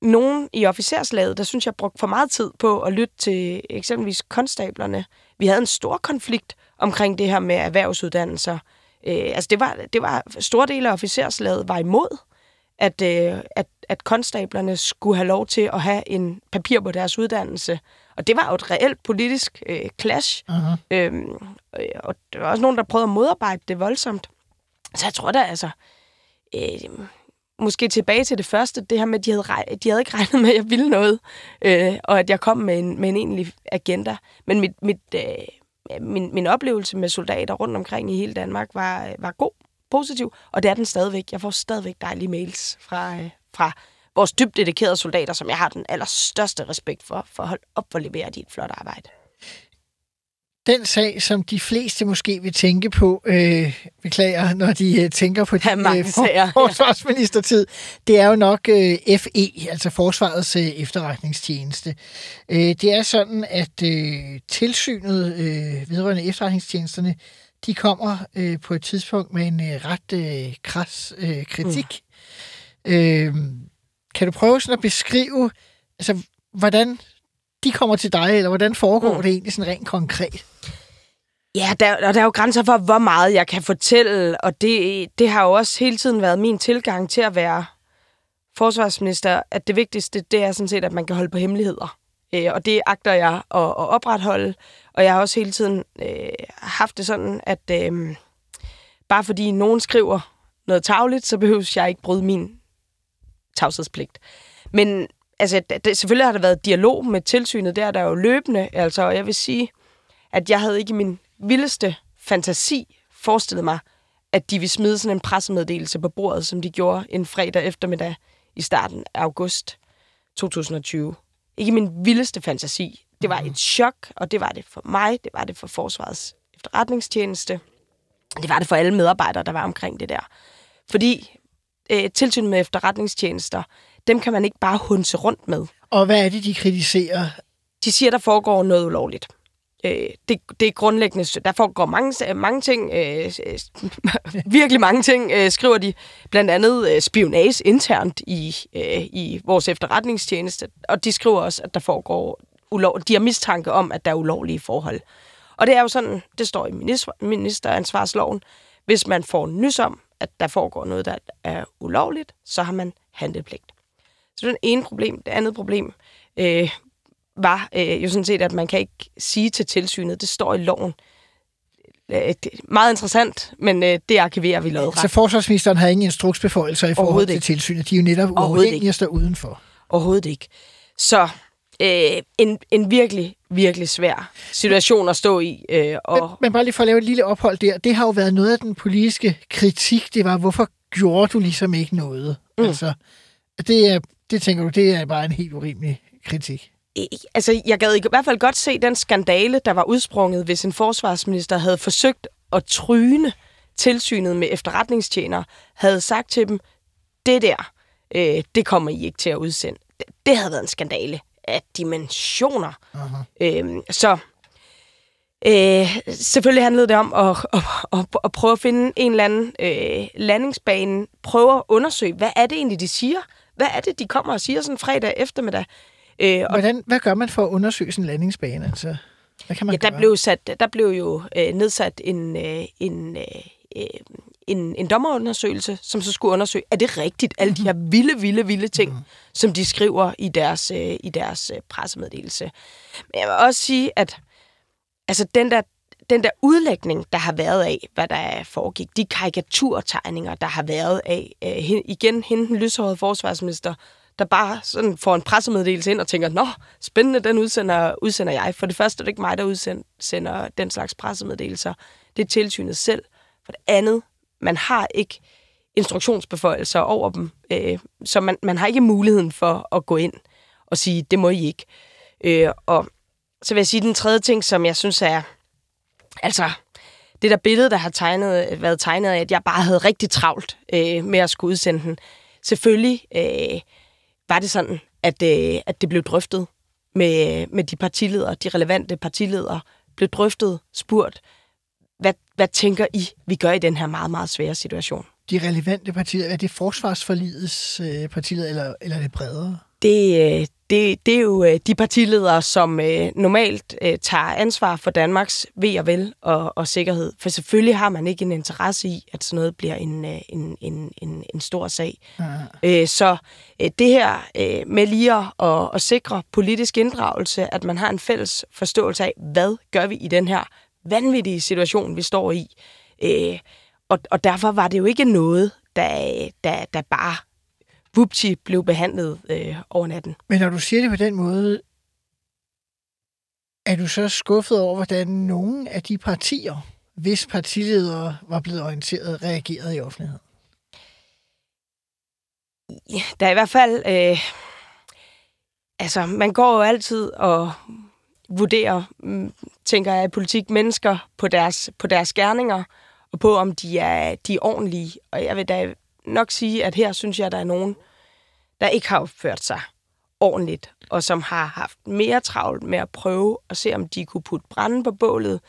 nogen 0.01 0.49
i 0.53 0.65
officerslaget, 0.65 1.37
der 1.37 1.43
synes 1.43 1.65
jeg 1.65 1.75
brugte 1.75 1.99
for 1.99 2.07
meget 2.07 2.31
tid 2.31 2.51
på 2.59 2.81
at 2.81 2.93
lytte 2.93 3.13
til 3.17 3.61
eksempelvis 3.69 4.21
konstablerne. 4.21 5.05
Vi 5.39 5.47
havde 5.47 5.59
en 5.59 5.65
stor 5.65 5.97
konflikt 5.97 6.55
omkring 6.77 7.17
det 7.17 7.29
her 7.29 7.39
med 7.39 7.55
erhvervsuddannelser. 7.55 8.59
Øh, 9.07 9.31
altså 9.35 9.47
det 9.49 9.59
var, 9.59 9.77
det 9.93 10.01
var 10.01 10.23
store 10.39 10.65
dele 10.67 10.89
af 10.89 10.93
officerslaget 10.93 11.67
var 11.67 11.77
imod, 11.77 12.17
at, 12.79 13.01
øh, 13.01 13.39
at, 13.55 13.67
at 13.89 14.03
konstablerne 14.03 14.77
skulle 14.77 15.15
have 15.15 15.27
lov 15.27 15.47
til 15.47 15.69
at 15.73 15.81
have 15.81 16.09
en 16.09 16.41
papir 16.51 16.79
på 16.79 16.91
deres 16.91 17.19
uddannelse. 17.19 17.79
Og 18.17 18.27
det 18.27 18.35
var 18.35 18.49
jo 18.49 18.55
et 18.55 18.71
reelt 18.71 19.03
politisk 19.03 19.63
øh, 19.65 19.89
clash. 20.01 20.43
Uh-huh. 20.49 20.77
Øhm, 20.91 21.37
øh, 21.79 21.85
og 22.03 22.15
der 22.33 22.39
var 22.39 22.51
også 22.51 22.61
nogen, 22.61 22.77
der 22.77 22.83
prøvede 22.83 23.03
at 23.03 23.09
modarbejde 23.09 23.61
det 23.67 23.79
voldsomt. 23.79 24.29
Så 24.95 25.05
jeg 25.05 25.13
tror 25.13 25.31
da 25.31 25.43
altså... 25.43 25.69
Øh, 26.55 27.07
måske 27.59 27.87
tilbage 27.87 28.23
til 28.23 28.37
det 28.37 28.45
første, 28.45 28.81
det 28.81 28.97
her 28.97 29.05
med, 29.05 29.19
at 29.19 29.25
de 29.25 29.31
havde, 29.31 29.41
rej- 29.41 29.75
de 29.83 29.89
havde 29.89 30.01
ikke 30.01 30.13
regnet 30.13 30.41
med, 30.41 30.49
at 30.49 30.55
jeg 30.55 30.69
ville 30.69 30.89
noget, 30.89 31.19
øh, 31.65 31.93
og 32.03 32.19
at 32.19 32.29
jeg 32.29 32.39
kom 32.39 32.57
med 32.57 32.79
en, 32.79 33.01
med 33.01 33.09
en 33.09 33.15
egentlig 33.15 33.53
agenda. 33.71 34.17
Men 34.47 34.59
mit, 34.59 34.71
mit, 34.81 34.99
øh, 35.15 36.01
min, 36.01 36.33
min 36.33 36.47
oplevelse 36.47 36.97
med 36.97 37.09
soldater 37.09 37.53
rundt 37.53 37.75
omkring 37.75 38.11
i 38.11 38.17
hele 38.17 38.33
Danmark 38.33 38.69
var, 38.73 39.13
var 39.19 39.31
god, 39.31 39.51
positiv, 39.91 40.33
og 40.51 40.63
det 40.63 40.69
er 40.69 40.73
den 40.73 40.85
stadigvæk. 40.85 41.31
Jeg 41.31 41.41
får 41.41 41.49
stadigvæk 41.49 41.95
dejlige 42.01 42.27
mails 42.27 42.77
fra, 42.81 43.15
øh, 43.15 43.29
fra 43.55 43.71
vores 44.15 44.31
dybt 44.31 44.57
dedikerede 44.57 44.97
soldater, 44.97 45.33
som 45.33 45.49
jeg 45.49 45.57
har 45.57 45.69
den 45.69 45.85
allerstørste 45.89 46.69
respekt 46.69 47.03
for, 47.03 47.27
for 47.33 47.43
at 47.43 47.49
holde 47.49 47.63
op 47.75 47.85
og 47.93 48.01
levere 48.01 48.29
de 48.29 48.39
et 48.39 48.51
flot 48.51 48.71
arbejde. 48.73 49.09
Den 50.67 50.85
sag, 50.85 51.21
som 51.21 51.43
de 51.43 51.59
fleste 51.59 52.05
måske 52.05 52.41
vil 52.41 52.53
tænke 52.53 52.89
på, 52.89 53.21
øh, 53.25 53.81
beklager, 54.01 54.53
når 54.53 54.73
de 54.73 55.01
øh, 55.01 55.09
tænker 55.09 55.45
på 55.45 55.57
Ja, 55.65 55.75
din 55.75 55.99
øh, 55.99 56.05
sager, 56.05 56.27
ja. 56.33 56.45
for, 56.45 56.67
forsvarsministertid, 56.67 57.65
det 58.07 58.19
er 58.19 58.27
jo 58.27 58.35
nok 58.35 58.69
øh, 58.69 58.97
FE, 59.17 59.51
altså 59.69 59.89
Forsvarets 59.89 60.55
øh, 60.55 60.61
efterretningstjeneste. 60.63 61.95
Øh, 62.49 62.59
det 62.59 62.83
er 62.83 63.01
sådan, 63.01 63.45
at 63.49 63.83
øh, 63.83 64.39
tilsynet 64.47 65.35
øh, 65.37 65.89
vedrørende 65.89 66.23
efterretningstjenesterne, 66.23 67.15
de 67.65 67.73
kommer 67.73 68.17
øh, 68.35 68.59
på 68.59 68.73
et 68.73 68.83
tidspunkt 68.83 69.33
med 69.33 69.47
en 69.47 69.61
øh, 69.61 69.85
ret 69.85 70.13
øh, 70.13 70.55
kras 70.63 71.13
øh, 71.17 71.45
kritik. 71.45 72.01
Mm. 72.85 72.93
Øh, 72.93 73.35
kan 74.15 74.27
du 74.27 74.31
prøve 74.31 74.61
sådan 74.61 74.73
at 74.73 74.81
beskrive, 74.81 75.51
altså, 75.99 76.17
hvordan 76.53 76.99
de 77.63 77.71
kommer 77.71 77.95
til 77.95 78.13
dig, 78.13 78.37
eller 78.37 78.49
hvordan 78.49 78.75
foregår 78.75 79.15
mm. 79.17 79.21
det 79.21 79.31
egentlig 79.31 79.53
sådan 79.53 79.71
rent 79.71 79.87
konkret? 79.87 80.45
Ja, 81.55 81.73
der, 81.79 82.07
og 82.07 82.13
der 82.13 82.19
er 82.19 82.23
jo 82.23 82.29
grænser 82.29 82.63
for, 82.63 82.77
hvor 82.77 82.97
meget 82.97 83.33
jeg 83.33 83.47
kan 83.47 83.61
fortælle, 83.61 84.41
og 84.41 84.61
det, 84.61 85.09
det 85.19 85.29
har 85.29 85.43
jo 85.43 85.51
også 85.51 85.79
hele 85.79 85.97
tiden 85.97 86.21
været 86.21 86.39
min 86.39 86.57
tilgang 86.57 87.09
til 87.09 87.21
at 87.21 87.35
være 87.35 87.65
forsvarsminister, 88.57 89.41
at 89.51 89.67
det 89.67 89.75
vigtigste, 89.75 90.21
det 90.31 90.43
er 90.43 90.51
sådan 90.51 90.67
set, 90.67 90.85
at 90.85 90.91
man 90.91 91.05
kan 91.05 91.15
holde 91.15 91.29
på 91.29 91.37
hemmeligheder. 91.37 91.97
Øh, 92.33 92.49
og 92.53 92.65
det 92.65 92.81
agter 92.85 93.13
jeg 93.13 93.33
at, 93.35 93.61
at 93.61 93.75
opretholde, 93.75 94.53
og 94.93 95.03
jeg 95.03 95.13
har 95.13 95.21
også 95.21 95.39
hele 95.39 95.51
tiden 95.51 95.83
øh, 96.01 96.29
haft 96.57 96.97
det 96.97 97.05
sådan, 97.05 97.41
at 97.43 97.71
øh, 97.71 98.15
bare 99.07 99.23
fordi 99.23 99.51
nogen 99.51 99.79
skriver 99.79 100.33
noget 100.67 100.83
tavligt, 100.83 101.25
så 101.25 101.37
behøver 101.37 101.71
jeg 101.75 101.89
ikke 101.89 102.01
bryde 102.01 102.23
min 102.23 102.59
tavshedspligt. 103.55 104.19
Men 104.71 105.07
altså, 105.39 105.61
det, 105.85 105.97
selvfølgelig 105.97 106.25
har 106.25 106.31
der 106.31 106.39
været 106.39 106.65
dialog 106.65 107.05
med 107.05 107.21
tilsynet, 107.21 107.75
der 107.75 107.85
er 107.85 107.91
der 107.91 108.01
jo 108.01 108.15
løbende, 108.15 108.69
altså, 108.73 109.01
og 109.03 109.15
jeg 109.15 109.25
vil 109.25 109.35
sige, 109.35 109.69
at 110.33 110.49
jeg 110.49 110.59
havde 110.59 110.79
ikke 110.79 110.91
i 110.91 110.93
min 110.93 111.19
vildeste 111.39 111.95
fantasi 112.19 112.97
forestillet 113.11 113.63
mig, 113.63 113.79
at 114.31 114.51
de 114.51 114.59
ville 114.59 114.69
smide 114.69 114.97
sådan 114.97 115.17
en 115.17 115.19
pressemeddelelse 115.19 115.99
på 115.99 116.09
bordet, 116.09 116.47
som 116.47 116.61
de 116.61 116.69
gjorde 116.69 117.05
en 117.09 117.25
fredag 117.25 117.65
eftermiddag 117.65 118.15
i 118.55 118.61
starten 118.61 119.03
af 119.13 119.21
august 119.21 119.77
2020. 120.35 121.15
Ikke 121.57 121.69
i 121.69 121.71
min 121.71 122.05
vildeste 122.05 122.41
fantasi. 122.41 123.05
Det 123.21 123.29
var 123.29 123.39
et 123.39 123.57
chok, 123.57 123.95
og 124.15 124.31
det 124.31 124.39
var 124.39 124.49
det 124.49 124.65
for 124.65 124.81
mig, 124.85 125.19
det 125.23 125.31
var 125.33 125.43
det 125.43 125.57
for 125.57 125.67
Forsvarets 125.67 126.35
efterretningstjeneste, 126.53 127.59
det 128.41 128.49
var 128.49 128.59
det 128.59 128.67
for 128.67 128.75
alle 128.75 128.93
medarbejdere, 128.93 129.43
der 129.43 129.51
var 129.51 129.63
omkring 129.63 129.99
det 129.99 130.09
der. 130.09 130.27
Fordi 130.91 131.39
øh, 131.89 132.09
tilsyn 132.13 132.47
med 132.47 132.59
efterretningstjenester, 132.59 133.63
dem 134.07 134.19
kan 134.19 134.33
man 134.33 134.45
ikke 134.45 134.57
bare 134.61 134.79
hunse 134.81 135.17
rundt 135.17 135.47
med. 135.47 135.65
Og 135.89 136.05
hvad 136.05 136.25
er 136.25 136.29
det, 136.29 136.43
de 136.43 136.53
kritiserer? 136.53 137.25
De 137.85 137.91
siger, 137.91 138.11
der 138.11 138.17
foregår 138.17 138.63
noget 138.63 138.85
ulovligt. 138.85 139.27
Øh, 139.85 140.07
det, 140.29 140.39
det 140.59 140.67
er 140.67 140.71
grundlæggende. 140.71 141.39
Der 141.39 141.51
foregår 141.51 141.85
mange, 141.85 142.33
mange 142.33 142.61
ting, 142.61 142.91
øh, 142.93 143.31
virkelig 144.59 144.79
mange 144.79 145.01
ting, 145.01 145.31
øh, 145.31 145.51
skriver 145.51 145.77
de. 145.77 145.93
Blandt 146.31 146.51
andet 146.51 146.91
øh, 146.91 147.01
spionage 147.01 147.67
internt 147.67 148.21
i, 148.27 148.55
øh, 148.75 149.01
i 149.01 149.41
vores 149.45 149.67
efterretningstjeneste. 149.67 150.67
Og 150.89 151.03
de 151.03 151.11
skriver 151.11 151.41
også, 151.41 151.61
at 151.63 151.73
der 151.73 151.79
foregår 151.79 152.39
ulov, 152.71 152.99
de 153.07 153.13
har 153.13 153.19
mistanke 153.19 153.71
om, 153.71 153.91
at 153.91 154.05
der 154.05 154.11
er 154.11 154.15
ulovlige 154.15 154.59
forhold. 154.59 154.99
Og 155.57 155.67
det 155.67 155.75
er 155.75 155.81
jo 155.81 155.87
sådan, 155.87 156.21
det 156.37 156.47
står 156.47 156.67
i 156.67 156.71
minister, 156.71 157.11
ministeransvarsloven. 157.21 158.41
Hvis 158.85 159.07
man 159.07 159.23
får 159.23 159.47
nys 159.47 159.79
om, 159.79 159.99
at 160.23 160.29
der 160.39 160.47
foregår 160.47 160.85
noget, 160.85 161.05
der 161.05 161.15
er 161.43 161.63
ulovligt, 161.79 162.33
så 162.45 162.63
har 162.63 162.73
man 162.73 162.93
handlepligt. 163.11 163.63
Så 164.37 164.41
det 164.41 164.43
er 164.43 164.47
den 164.47 164.57
ene 164.61 164.83
problem. 164.83 165.21
Det 165.25 165.31
andet 165.31 165.55
problem 165.55 165.93
øh, 166.37 166.69
var 167.37 167.69
øh, 167.75 168.03
jo 168.03 168.09
sådan 168.09 168.25
set, 168.25 168.41
at 168.41 168.51
man 168.51 168.67
kan 168.67 168.79
ikke 168.79 169.09
sige 169.17 169.49
til 169.49 169.65
tilsynet, 169.65 170.21
det 170.21 170.29
står 170.29 170.53
i 170.53 170.57
loven. 170.57 170.93
Øh, 172.11 172.17
det 172.17 172.45
er 172.45 172.57
meget 172.63 172.91
interessant, 172.91 173.53
men 173.59 173.83
øh, 173.83 173.99
det 174.09 174.17
arkiverer 174.17 174.59
vi 174.59 174.69
lodret. 174.69 174.99
Så 174.99 175.07
forsvarsministeren 175.07 175.77
har 175.77 175.87
ingen 175.87 176.03
instruksbeføjelser 176.03 176.87
i 176.87 176.93
forhold 176.93 177.27
til 177.27 177.41
tilsynet. 177.41 177.89
De 177.89 177.95
er 177.95 177.99
jo 177.99 178.03
netop 178.03 178.31
uafhængige 178.31 178.89
at 178.89 178.95
stå 178.95 179.05
udenfor. 179.05 179.61
Overhovedet 179.89 180.25
ikke. 180.25 180.47
Så 180.97 181.29
øh, 181.79 182.21
en, 182.37 182.59
en 182.71 182.91
virkelig, 182.91 183.35
virkelig 183.49 183.89
svær 183.89 184.31
situation 184.51 185.09
at 185.09 185.15
stå 185.15 185.39
i. 185.39 185.65
Øh, 185.69 185.97
og... 186.05 186.19
men, 186.19 186.37
men 186.41 186.53
bare 186.53 186.63
lige 186.63 186.73
for 186.73 186.83
at 186.83 186.87
lave 186.87 186.97
et 186.97 187.03
lille 187.03 187.25
ophold 187.25 187.57
der. 187.57 187.77
Det 187.77 187.95
har 187.95 188.05
jo 188.05 188.09
været 188.09 188.33
noget 188.33 188.51
af 188.51 188.59
den 188.59 188.75
politiske 188.75 189.39
kritik. 189.49 190.13
Det 190.13 190.25
var, 190.25 190.37
hvorfor 190.37 190.69
gjorde 190.91 191.27
du 191.27 191.39
ligesom 191.39 191.73
ikke 191.73 191.95
noget? 191.95 192.37
Mm. 192.57 192.63
Altså, 192.63 192.93
det, 193.67 193.91
er, 193.91 193.99
det 194.31 194.41
tænker 194.41 194.63
du, 194.63 194.69
det 194.69 194.95
er 194.95 195.05
bare 195.05 195.25
en 195.25 195.31
helt 195.31 195.53
urimelig 195.53 196.01
kritik. 196.25 196.69
Altså, 197.33 197.61
jeg 197.65 197.79
gad 197.79 197.95
i 197.95 198.01
hvert 198.09 198.25
fald 198.25 198.39
godt 198.39 198.57
se 198.57 198.79
den 198.79 198.95
skandale, 198.95 199.61
der 199.65 199.71
var 199.71 199.83
udsprunget, 199.83 200.45
hvis 200.45 200.65
en 200.65 200.73
forsvarsminister 200.73 201.57
havde 201.57 201.77
forsøgt 201.77 202.27
at 202.51 202.65
tryne 202.65 203.33
tilsynet 203.77 204.35
med 204.35 204.47
efterretningstjenere, 204.51 205.43
havde 205.73 206.01
sagt 206.01 206.31
til 206.31 206.47
dem, 206.47 206.59
det 207.25 207.41
der, 207.41 207.71
øh, 208.15 208.43
det 208.55 208.65
kommer 208.65 208.91
I 208.91 209.05
ikke 209.05 209.17
til 209.17 209.29
at 209.29 209.37
udsende. 209.37 209.79
Det, 209.97 210.05
det 210.25 210.37
havde 210.37 210.51
været 210.51 210.61
en 210.61 210.67
skandale 210.67 211.19
af 211.47 211.61
dimensioner. 211.77 212.73
Uh-huh. 212.93 213.45
Øh, 213.45 213.81
så 213.89 214.17
øh, 215.47 216.03
selvfølgelig 216.07 216.63
handlede 216.63 216.87
det 216.87 216.95
om 216.95 217.13
at, 217.13 217.45
at, 217.53 217.63
at, 217.93 218.05
at 218.23 218.31
prøve 218.31 218.51
at 218.51 218.59
finde 218.59 218.93
en 218.95 219.11
eller 219.11 219.25
anden 219.25 219.53
øh, 219.59 220.07
landingsbane, 220.15 221.07
prøve 221.23 221.57
at 221.57 221.63
undersøge, 221.67 222.13
hvad 222.13 222.29
er 222.35 222.45
det 222.45 222.55
egentlig, 222.55 222.79
de 222.79 222.87
siger? 222.87 223.19
Hvad 223.55 223.67
er 223.75 223.79
det, 223.79 223.99
de 223.99 224.07
kommer 224.07 224.33
og 224.33 224.41
siger 224.41 224.61
sådan 224.61 224.77
fredag 224.77 225.13
eftermiddag? 225.17 225.65
Øh, 226.19 226.41
og 226.49 226.53
Hvordan, 226.53 226.83
hvad 226.85 226.99
gør 226.99 227.13
man 227.13 227.29
for 227.29 227.45
at 227.45 227.49
undersøge 227.49 227.91
sådan 227.91 228.03
en 228.03 228.07
landingsbane? 228.07 228.65
Altså, 228.65 228.95
hvad 229.47 229.55
kan 229.55 229.67
man 229.67 229.73
ja, 229.73 229.77
der 229.77 229.89
gøre? 229.89 229.99
blev, 229.99 230.17
sat, 230.17 230.59
der 230.59 230.67
blev 230.67 230.87
jo 230.87 231.21
øh, 231.37 231.53
nedsat 231.53 232.01
en, 232.03 232.35
øh, 232.37 232.65
en, 232.79 233.17
øh, 233.17 233.83
en, 234.47 234.75
en 234.75 234.87
dommerundersøgelse, 234.87 235.79
som 235.81 236.01
så 236.01 236.11
skulle 236.11 236.33
undersøge, 236.33 236.63
er 236.71 236.75
det 236.75 236.97
rigtigt, 236.97 237.33
alle 237.37 237.53
de 237.53 237.63
her 237.63 237.73
vilde, 237.73 238.21
vilde, 238.21 238.47
vilde 238.47 238.67
ting, 238.67 238.93
mm. 238.93 238.99
som 239.33 239.53
de 239.53 239.65
skriver 239.65 240.13
i 240.17 240.29
deres, 240.29 240.71
øh, 240.71 240.95
i 241.03 241.09
deres 241.09 241.51
øh, 241.55 241.61
pressemeddelelse. 241.69 242.51
Men 243.13 243.21
jeg 243.21 243.27
vil 243.27 243.35
også 243.35 243.61
sige, 243.61 243.91
at 243.95 244.17
altså, 245.07 245.27
den 245.35 245.51
der 245.51 245.61
den 246.09 246.23
der 246.23 246.29
udlægning, 246.41 247.05
der 247.11 247.17
har 247.17 247.31
været 247.31 247.63
af, 247.63 247.87
hvad 247.93 248.07
der 248.07 248.43
foregik, 248.43 248.87
de 248.97 249.05
karikaturtegninger, 249.05 250.35
der 250.35 250.47
har 250.47 250.63
været 250.63 251.01
af, 251.05 251.35
øh, 251.43 251.81
igen, 251.85 252.23
hende 252.23 252.47
den 252.47 252.55
lyshårede 252.55 252.97
forsvarsminister, 252.97 253.73
der 254.19 254.25
bare 254.25 254.59
sådan 254.63 254.97
får 254.97 255.15
en 255.15 255.21
pressemeddelelse 255.21 255.91
ind 255.91 256.01
og 256.01 256.07
tænker, 256.07 256.29
nå, 256.29 256.47
spændende, 256.81 257.19
den 257.19 257.37
udsender, 257.37 257.95
udsender 258.01 258.33
jeg. 258.33 258.55
For 258.55 258.65
det 258.65 258.75
første 258.75 259.01
er 259.01 259.03
det 259.03 259.09
ikke 259.09 259.21
mig, 259.21 259.37
der 259.37 259.43
udsender 259.43 260.47
den 260.57 260.71
slags 260.71 260.95
pressemeddelelser. 260.95 261.73
Det 262.17 262.23
er 262.23 262.27
tilsynet 262.27 262.77
selv. 262.77 263.03
For 263.45 263.51
det 263.51 263.61
andet, 263.67 264.01
man 264.43 264.57
har 264.57 264.87
ikke 264.95 265.19
instruktionsbeføjelser 265.75 266.79
over 266.79 267.09
dem, 267.09 267.29
øh, 267.51 267.79
så 268.05 268.19
man, 268.21 268.37
man 268.43 268.57
har 268.57 268.67
ikke 268.67 268.81
muligheden 268.81 269.31
for 269.31 269.75
at 269.75 269.85
gå 269.85 269.97
ind 269.97 270.13
og 270.67 270.77
sige, 270.77 271.05
det 271.11 271.19
må 271.19 271.29
I 271.29 271.45
ikke. 271.45 271.65
Øh, 272.23 272.49
og 272.65 272.87
så 273.41 273.53
vil 273.53 273.59
jeg 273.59 273.67
sige, 273.67 273.81
den 273.81 273.93
tredje 273.93 274.19
ting, 274.19 274.43
som 274.43 274.65
jeg 274.65 274.75
synes 274.75 275.01
er, 275.01 275.21
altså, 276.23 276.49
det 277.21 277.31
der 277.31 277.37
billede, 277.37 277.69
der 277.69 277.77
har 277.77 277.89
tegnet, 277.89 278.61
været 278.61 278.79
tegnet 278.79 279.09
af, 279.09 279.19
at 279.19 279.31
jeg 279.31 279.41
bare 279.43 279.61
havde 279.61 279.77
rigtig 279.77 280.09
travlt 280.09 280.57
øh, 280.73 281.03
med 281.03 281.19
at 281.19 281.29
skulle 281.29 281.51
udsende 281.51 281.83
den. 281.83 281.97
Selvfølgelig 282.43 283.05
øh, 283.15 283.61
var 284.29 284.39
det 284.39 284.51
sådan, 284.51 284.81
at, 285.03 285.23
øh, 285.23 285.61
at 285.65 285.81
det 285.81 285.89
blev 285.89 286.03
drøftet 286.03 286.47
med, 286.95 287.47
med 287.47 287.63
de 287.63 287.75
partiledere, 287.75 288.35
de 288.35 288.49
relevante 288.49 288.97
partiledere, 288.97 289.61
blev 289.95 290.09
drøftet, 290.09 290.59
spurgt, 290.73 291.21
hvad, 291.99 292.13
hvad 292.35 292.47
tænker 292.47 292.85
I, 292.93 293.09
vi 293.25 293.35
gør 293.35 293.51
i 293.51 293.59
den 293.59 293.77
her 293.77 293.87
meget, 293.87 294.11
meget 294.11 294.29
svære 294.29 294.55
situation? 294.55 295.05
De 295.29 295.39
relevante 295.47 295.93
partier, 295.93 296.25
er 296.25 296.37
det 296.37 296.51
forsvarsforligets 296.51 297.79
øh, 297.79 298.07
partier, 298.09 298.45
eller, 298.45 298.73
eller 298.81 298.97
er 298.97 299.01
det 299.01 299.11
bredere? 299.11 299.57
Det, 299.81 300.39
øh, 300.41 300.47
det, 300.69 301.05
det 301.05 301.15
er 301.15 301.19
jo 301.19 301.43
øh, 301.43 301.59
de 301.67 301.75
partiledere, 301.75 302.41
som 302.41 302.79
øh, 302.79 303.11
normalt 303.15 303.75
øh, 303.81 303.97
tager 304.01 304.23
ansvar 304.23 304.75
for 304.75 304.91
Danmarks 304.91 305.47
ved 305.55 305.79
og 305.79 305.87
vel 305.87 306.13
og, 306.21 306.57
og 306.57 306.67
sikkerhed. 306.67 307.13
For 307.19 307.29
selvfølgelig 307.29 307.77
har 307.77 307.89
man 307.89 308.07
ikke 308.07 308.25
en 308.25 308.31
interesse 308.31 308.87
i, 308.87 309.05
at 309.13 309.23
sådan 309.23 309.35
noget 309.35 309.57
bliver 309.57 309.75
en, 309.75 310.05
øh, 310.05 310.21
en, 310.29 310.57
en, 310.61 310.91
en, 310.97 311.23
en 311.33 311.41
stor 311.41 311.67
sag. 311.67 311.97
Ja. 312.19 312.25
Øh, 312.81 312.87
så 312.87 313.17
øh, 313.61 313.69
det 313.79 313.87
her 313.87 314.27
øh, 314.37 314.67
med 314.67 314.87
lige 314.87 315.13
at, 315.13 315.25
at, 315.39 315.69
at 315.73 315.81
sikre 315.81 316.23
politisk 316.31 316.77
inddragelse, 316.77 317.53
at 317.53 317.63
man 317.63 317.77
har 317.77 317.89
en 317.89 317.99
fælles 317.99 318.45
forståelse 318.51 319.03
af, 319.03 319.13
hvad 319.33 319.57
gør 319.71 319.87
vi 319.87 319.95
i 319.95 320.07
den 320.07 320.27
her 320.27 320.43
vanvittige 320.85 321.41
situation, 321.41 321.95
vi 321.95 322.01
står 322.01 322.31
i. 322.31 322.47
Øh, 323.03 323.39
og, 323.89 323.99
og 324.11 324.23
derfor 324.23 324.51
var 324.51 324.67
det 324.67 324.77
jo 324.77 324.85
ikke 324.85 325.05
noget, 325.05 325.51
der, 325.75 326.29
der, 326.43 326.65
der 326.73 326.81
bare 326.81 327.15
vupti 327.95 328.35
blev 328.35 328.65
behandlet 328.65 329.21
øh, 329.29 329.55
over 329.69 329.87
natten. 329.87 330.15
Men 330.29 330.39
når 330.39 330.49
du 330.49 330.59
siger 330.59 330.81
det 330.81 330.89
på 330.89 330.95
den 330.95 331.15
måde, 331.15 331.61
er 333.65 333.75
du 333.75 333.87
så 333.87 334.09
skuffet 334.09 334.59
over, 334.59 334.75
hvordan 334.75 335.07
nogle 335.07 335.69
af 335.69 335.83
de 335.83 335.97
partier, 335.97 336.57
hvis 336.95 337.27
partiledere 337.27 338.17
var 338.21 338.39
blevet 338.39 338.61
orienteret, 338.61 339.23
reagerede 339.23 339.75
i 339.75 339.79
offentligheden? 339.79 340.21
Ja, 342.89 343.01
der 343.19 343.25
er 343.25 343.31
i 343.31 343.33
hvert 343.33 343.49
fald... 343.49 343.83
Øh, 343.85 344.19
altså, 345.79 346.05
man 346.05 346.33
går 346.33 346.55
jo 346.55 346.61
altid 346.61 347.13
og 347.13 347.51
vurderer, 348.29 348.83
mm, 348.99 349.33
tænker 349.65 349.93
jeg, 349.93 350.05
i 350.05 350.07
politik 350.07 350.49
mennesker 350.49 351.09
på 351.17 351.27
deres, 351.27 351.69
på 351.77 351.87
deres 351.87 352.13
gerninger, 352.13 352.63
og 353.11 353.19
på, 353.19 353.37
om 353.37 353.55
de 353.55 353.79
er, 353.79 354.15
de 354.27 354.33
er 354.33 354.39
ordentlige. 354.41 354.93
Og 355.11 355.23
jeg 355.23 355.35
vil 355.35 355.45
da 355.45 355.73
nok 356.05 356.31
sige, 356.31 356.65
at 356.65 356.75
her 356.75 356.91
synes 356.91 357.19
jeg, 357.19 357.25
at 357.25 357.31
der 357.31 357.37
er 357.37 357.43
nogen, 357.43 357.75
der 358.61 358.67
ikke 358.67 358.89
har 358.89 358.99
opført 358.99 359.43
sig 359.43 359.61
ordentligt, 360.19 360.71
og 360.89 361.03
som 361.03 361.21
har 361.21 361.45
haft 361.45 361.87
mere 361.87 362.19
travlt 362.19 362.63
med 362.63 362.77
at 362.77 362.89
prøve 362.89 363.37
at 363.49 363.57
se, 363.57 363.75
om 363.75 363.87
de 363.87 364.05
kunne 364.05 364.23
putte 364.23 364.47
branden 364.49 364.83
på 364.83 364.91
bålet, 364.91 365.39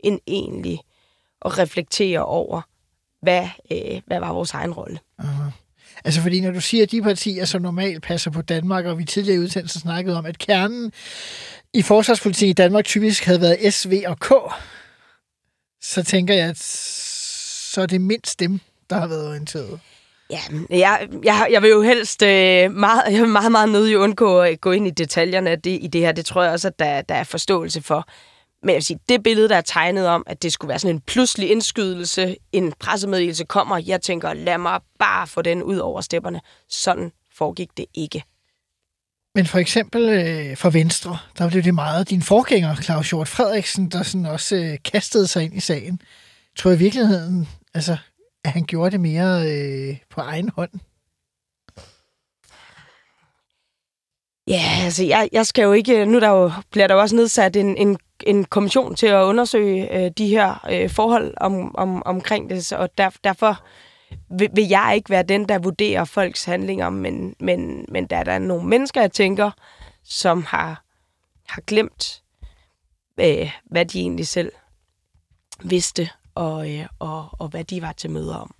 end 0.00 0.20
egentlig 0.26 0.80
at 1.44 1.58
reflektere 1.58 2.24
over, 2.24 2.60
hvad, 3.22 3.48
øh, 3.72 4.00
hvad 4.06 4.20
var 4.20 4.32
vores 4.32 4.50
egen 4.50 4.72
rolle. 4.72 4.98
Altså 6.04 6.20
fordi 6.20 6.40
når 6.40 6.50
du 6.50 6.60
siger, 6.60 6.82
at 6.82 6.90
de 6.90 7.02
partier, 7.02 7.44
som 7.44 7.62
normalt 7.62 8.02
passer 8.02 8.30
på 8.30 8.42
Danmark, 8.42 8.84
og 8.84 8.98
vi 8.98 9.04
tidligere 9.04 9.36
i 9.36 9.40
udsendelsen 9.40 9.80
snakkede 9.80 10.18
om, 10.18 10.26
at 10.26 10.38
kernen 10.38 10.92
i 11.74 11.82
forsvarspolitik 11.82 12.48
i 12.48 12.52
Danmark 12.52 12.84
typisk 12.84 13.24
havde 13.24 13.40
været 13.40 13.74
S, 13.74 13.90
V 13.90 13.92
og 14.06 14.18
K, 14.20 14.32
så 15.82 16.02
tænker 16.02 16.34
jeg, 16.34 16.48
at 16.48 16.58
så 16.58 17.80
er 17.80 17.86
det 17.86 18.00
mindst 18.00 18.40
dem, 18.40 18.60
der 18.90 18.96
har 18.96 19.06
været 19.06 19.28
orienteret. 19.28 19.80
Ja, 20.30 20.40
jeg, 20.70 21.08
jeg, 21.24 21.48
jeg 21.50 21.62
vil 21.62 21.70
jo 21.70 21.82
helst 21.82 22.22
øh, 22.22 22.72
meget, 22.72 23.02
jeg 23.10 23.20
vil 23.20 23.28
meget, 23.28 23.52
meget 23.52 23.68
nødig 23.68 23.98
undgå 23.98 24.40
at 24.40 24.60
gå 24.60 24.72
ind 24.72 24.86
i 24.86 24.90
detaljerne 24.90 25.50
af 25.50 25.62
det, 25.62 25.78
i 25.82 25.86
det 25.86 26.00
her. 26.00 26.12
Det 26.12 26.26
tror 26.26 26.42
jeg 26.42 26.52
også, 26.52 26.68
at 26.68 26.78
der, 26.78 27.02
der 27.02 27.14
er 27.14 27.24
forståelse 27.24 27.82
for. 27.82 28.08
Men 28.62 28.68
jeg 28.68 28.74
vil 28.74 28.84
sige, 28.84 28.98
det 29.08 29.22
billede, 29.22 29.48
der 29.48 29.56
er 29.56 29.60
tegnet 29.60 30.06
om, 30.06 30.24
at 30.26 30.42
det 30.42 30.52
skulle 30.52 30.68
være 30.68 30.78
sådan 30.78 30.96
en 30.96 31.00
pludselig 31.00 31.50
indskydelse, 31.50 32.36
en 32.52 32.72
pressemeddelelse 32.80 33.44
kommer, 33.44 33.78
jeg 33.86 34.02
tænker, 34.02 34.34
lad 34.34 34.58
mig 34.58 34.80
bare 34.98 35.26
få 35.26 35.42
den 35.42 35.62
ud 35.62 35.76
over 35.76 36.00
stepperne. 36.00 36.40
Sådan 36.68 37.12
foregik 37.34 37.68
det 37.76 37.86
ikke. 37.94 38.24
Men 39.34 39.46
for 39.46 39.58
eksempel 39.58 40.08
øh, 40.08 40.56
for 40.56 40.70
Venstre, 40.70 41.18
der 41.38 41.50
blev 41.50 41.62
det 41.62 41.74
meget 41.74 42.10
din 42.10 42.22
forgænger, 42.22 42.76
Claus 42.76 43.10
Hjort 43.10 43.28
Frederiksen, 43.28 43.90
der 43.90 44.02
sådan 44.02 44.26
også 44.26 44.56
øh, 44.56 44.78
kastede 44.84 45.26
sig 45.26 45.44
ind 45.44 45.54
i 45.54 45.60
sagen. 45.60 46.00
Tror 46.56 46.70
jeg 46.70 46.80
i 46.80 46.82
virkeligheden, 46.82 47.48
altså, 47.74 47.96
at 48.44 48.50
han 48.50 48.64
gjorde 48.64 48.90
det 48.90 49.00
mere 49.00 49.52
øh, 49.52 49.96
på 50.10 50.20
egen 50.20 50.50
hånd? 50.56 50.70
Ja, 54.48 54.62
altså, 54.84 55.04
jeg, 55.04 55.28
jeg 55.32 55.46
skal 55.46 55.62
jo 55.62 55.72
ikke... 55.72 56.00
Øh, 56.00 56.08
nu 56.08 56.20
der 56.20 56.28
jo, 56.28 56.52
bliver 56.70 56.86
der 56.86 56.94
jo 56.94 57.00
også 57.00 57.16
nedsat 57.16 57.56
en, 57.56 57.76
en, 57.76 57.98
en 58.26 58.44
kommission 58.44 58.94
til 58.94 59.06
at 59.06 59.22
undersøge 59.22 60.04
øh, 60.04 60.10
de 60.18 60.28
her 60.28 60.66
øh, 60.70 60.90
forhold 60.90 61.34
om, 61.36 61.76
om, 61.76 62.02
omkring 62.06 62.50
det, 62.50 62.72
og 62.72 62.98
der, 62.98 63.10
derfor 63.24 63.64
vil, 64.30 64.50
vil 64.52 64.68
jeg 64.68 64.92
ikke 64.96 65.10
være 65.10 65.22
den, 65.22 65.48
der 65.48 65.58
vurderer 65.58 66.04
folks 66.04 66.44
handlinger, 66.44 66.90
men, 66.90 67.34
men, 67.40 67.84
men 67.88 68.06
der 68.06 68.16
er 68.16 68.24
der 68.24 68.38
nogle 68.38 68.68
mennesker, 68.68 69.00
jeg 69.00 69.12
tænker, 69.12 69.50
som 70.04 70.44
har, 70.44 70.84
har 71.48 71.62
glemt, 71.66 72.22
øh, 73.20 73.50
hvad 73.64 73.84
de 73.86 74.00
egentlig 74.00 74.26
selv 74.26 74.52
vidste, 75.64 76.10
og, 76.34 76.72
øh, 76.72 76.86
og, 76.98 77.28
og 77.38 77.48
hvad 77.48 77.64
de 77.64 77.82
var 77.82 77.92
til 77.92 78.10
møder 78.10 78.36
om. 78.36 78.54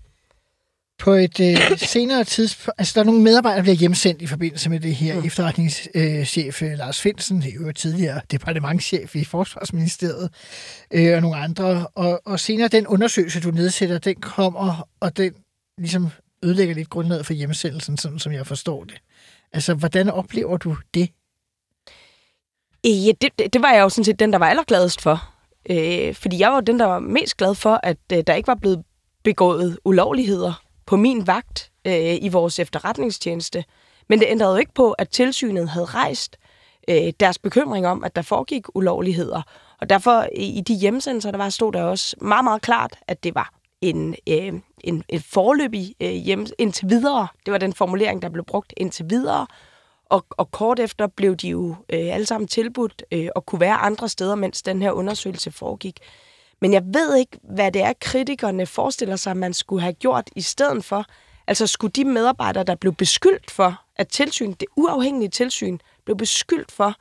På 0.99 1.13
et 1.13 1.41
øh, 1.41 1.79
senere 1.79 2.25
tidspunkt, 2.25 2.81
altså 2.81 2.93
der 2.95 3.01
er 3.01 3.05
nogle 3.05 3.23
medarbejdere, 3.23 3.57
der 3.57 3.63
bliver 3.63 3.77
hjemsendt 3.77 4.23
i 4.23 4.27
forbindelse 4.27 4.71
med 4.71 4.81
det 4.81 4.95
her. 4.95 5.21
Mm. 5.21 5.27
Efterretningschef 5.27 6.63
øh, 6.63 6.79
Lars 6.79 7.01
Finsen, 7.01 7.43
er 7.43 7.51
jo 7.61 7.73
tidligere 7.73 8.21
departementschef 8.31 9.17
i 9.17 9.25
Forsvarsministeriet, 9.25 10.31
øh, 10.91 11.15
og 11.15 11.23
nogle 11.23 11.37
andre. 11.37 11.87
Og, 11.95 12.21
og 12.25 12.41
senere 12.41 12.69
den 12.69 12.87
undersøgelse, 12.87 13.41
du 13.41 13.51
nedsætter, 13.51 13.99
den 13.99 14.15
kommer, 14.15 14.89
og 15.01 15.17
den 15.17 15.33
ligesom 15.79 16.09
ødelægger 16.43 16.75
lidt 16.75 16.91
grundlaget 16.91 17.27
for 17.27 17.33
hjemsendelsen, 17.33 17.97
sådan 17.97 18.19
som 18.19 18.33
jeg 18.33 18.47
forstår 18.47 18.85
det. 18.85 19.03
Altså, 19.53 19.75
hvordan 19.75 20.11
oplever 20.11 20.57
du 20.57 20.77
det? 20.95 21.11
Øh, 22.87 23.07
ja, 23.07 23.13
det, 23.21 23.53
det, 23.53 23.63
var 23.63 23.73
jeg 23.73 23.83
jo 23.83 23.89
sådan 23.89 24.05
set 24.05 24.19
den, 24.19 24.33
der 24.33 24.39
var 24.39 24.49
allergladest 24.49 25.01
for. 25.01 25.31
Øh, 25.71 26.15
fordi 26.15 26.39
jeg 26.39 26.53
var 26.53 26.61
den, 26.61 26.79
der 26.79 26.87
var 26.87 26.99
mest 26.99 27.37
glad 27.37 27.55
for, 27.55 27.81
at 27.83 27.99
øh, 28.13 28.25
der 28.27 28.35
ikke 28.35 28.47
var 28.47 28.55
blevet 28.55 28.85
begået 29.25 29.79
ulovligheder 29.85 30.63
på 30.87 30.97
min 30.97 31.27
vagt 31.27 31.71
øh, 31.87 32.15
i 32.23 32.29
vores 32.29 32.59
efterretningstjeneste. 32.59 33.65
Men 34.09 34.19
det 34.19 34.27
ændrede 34.31 34.53
jo 34.53 34.57
ikke 34.57 34.75
på, 34.75 34.93
at 34.93 35.09
tilsynet 35.09 35.69
havde 35.69 35.87
rejst 35.87 36.37
øh, 36.89 37.13
deres 37.21 37.39
bekymring 37.39 37.87
om, 37.87 38.05
at 38.05 38.17
der 38.17 38.23
foregik 38.23 38.65
ulovligheder. 38.75 39.43
Og 39.81 39.91
derfor 39.91 40.27
i 40.37 40.61
de 40.61 40.75
hjemsendelser, 40.75 41.31
der 41.31 41.39
var, 41.39 41.49
stod 41.49 41.73
der 41.73 41.83
også 41.83 42.17
meget, 42.21 42.45
meget 42.45 42.63
klart, 42.63 42.99
at 43.09 43.25
det 43.25 43.35
var 43.35 43.55
en, 43.85 44.17
øh, 44.29 44.53
en, 44.81 45.05
en 45.09 45.21
forløbig 45.21 45.95
øh, 46.01 46.11
hjem 46.11 46.47
indtil 46.59 46.91
videre. 46.91 47.29
Det 47.47 47.53
var 47.53 47.59
den 47.59 47.73
formulering, 47.73 48.23
der 48.23 48.29
blev 48.29 48.45
brugt 48.45 48.73
indtil 48.77 49.11
videre. 49.11 49.47
Og, 50.05 50.27
og 50.31 50.51
kort 50.51 50.81
efter 50.81 51.07
blev 51.07 51.37
de 51.37 51.49
jo 51.49 51.75
øh, 51.89 52.15
alle 52.15 52.27
sammen 52.27 52.49
tilbudt 52.49 53.03
øh, 53.13 53.29
at 53.37 53.47
kunne 53.47 53.61
være 53.61 53.77
andre 53.77 54.09
steder, 54.09 54.35
mens 54.35 54.63
den 54.63 54.83
her 54.83 54.91
undersøgelse 54.91 55.51
foregik. 55.51 55.99
Men 56.61 56.73
jeg 56.73 56.83
ved 56.87 57.17
ikke, 57.17 57.39
hvad 57.55 57.73
det 57.73 57.83
er, 57.83 57.93
kritikerne 58.01 58.67
forestiller 58.67 59.17
sig, 59.17 59.37
man 59.37 59.55
skulle 59.55 59.83
have 59.83 59.93
gjort 59.93 60.31
i 60.37 60.41
stedet 60.41 60.85
for. 60.85 61.05
Altså 61.47 61.67
skulle 61.67 61.93
de 61.93 62.05
medarbejdere, 62.05 62.65
der 62.65 62.75
blev 62.75 62.95
beskyldt 62.95 63.51
for, 63.51 63.81
at 63.97 64.09
tilsyn, 64.09 64.53
det 64.53 64.69
uafhængige 64.77 65.29
tilsyn, 65.29 65.79
blev 66.05 66.17
beskyldt 66.17 66.73
for 66.73 66.95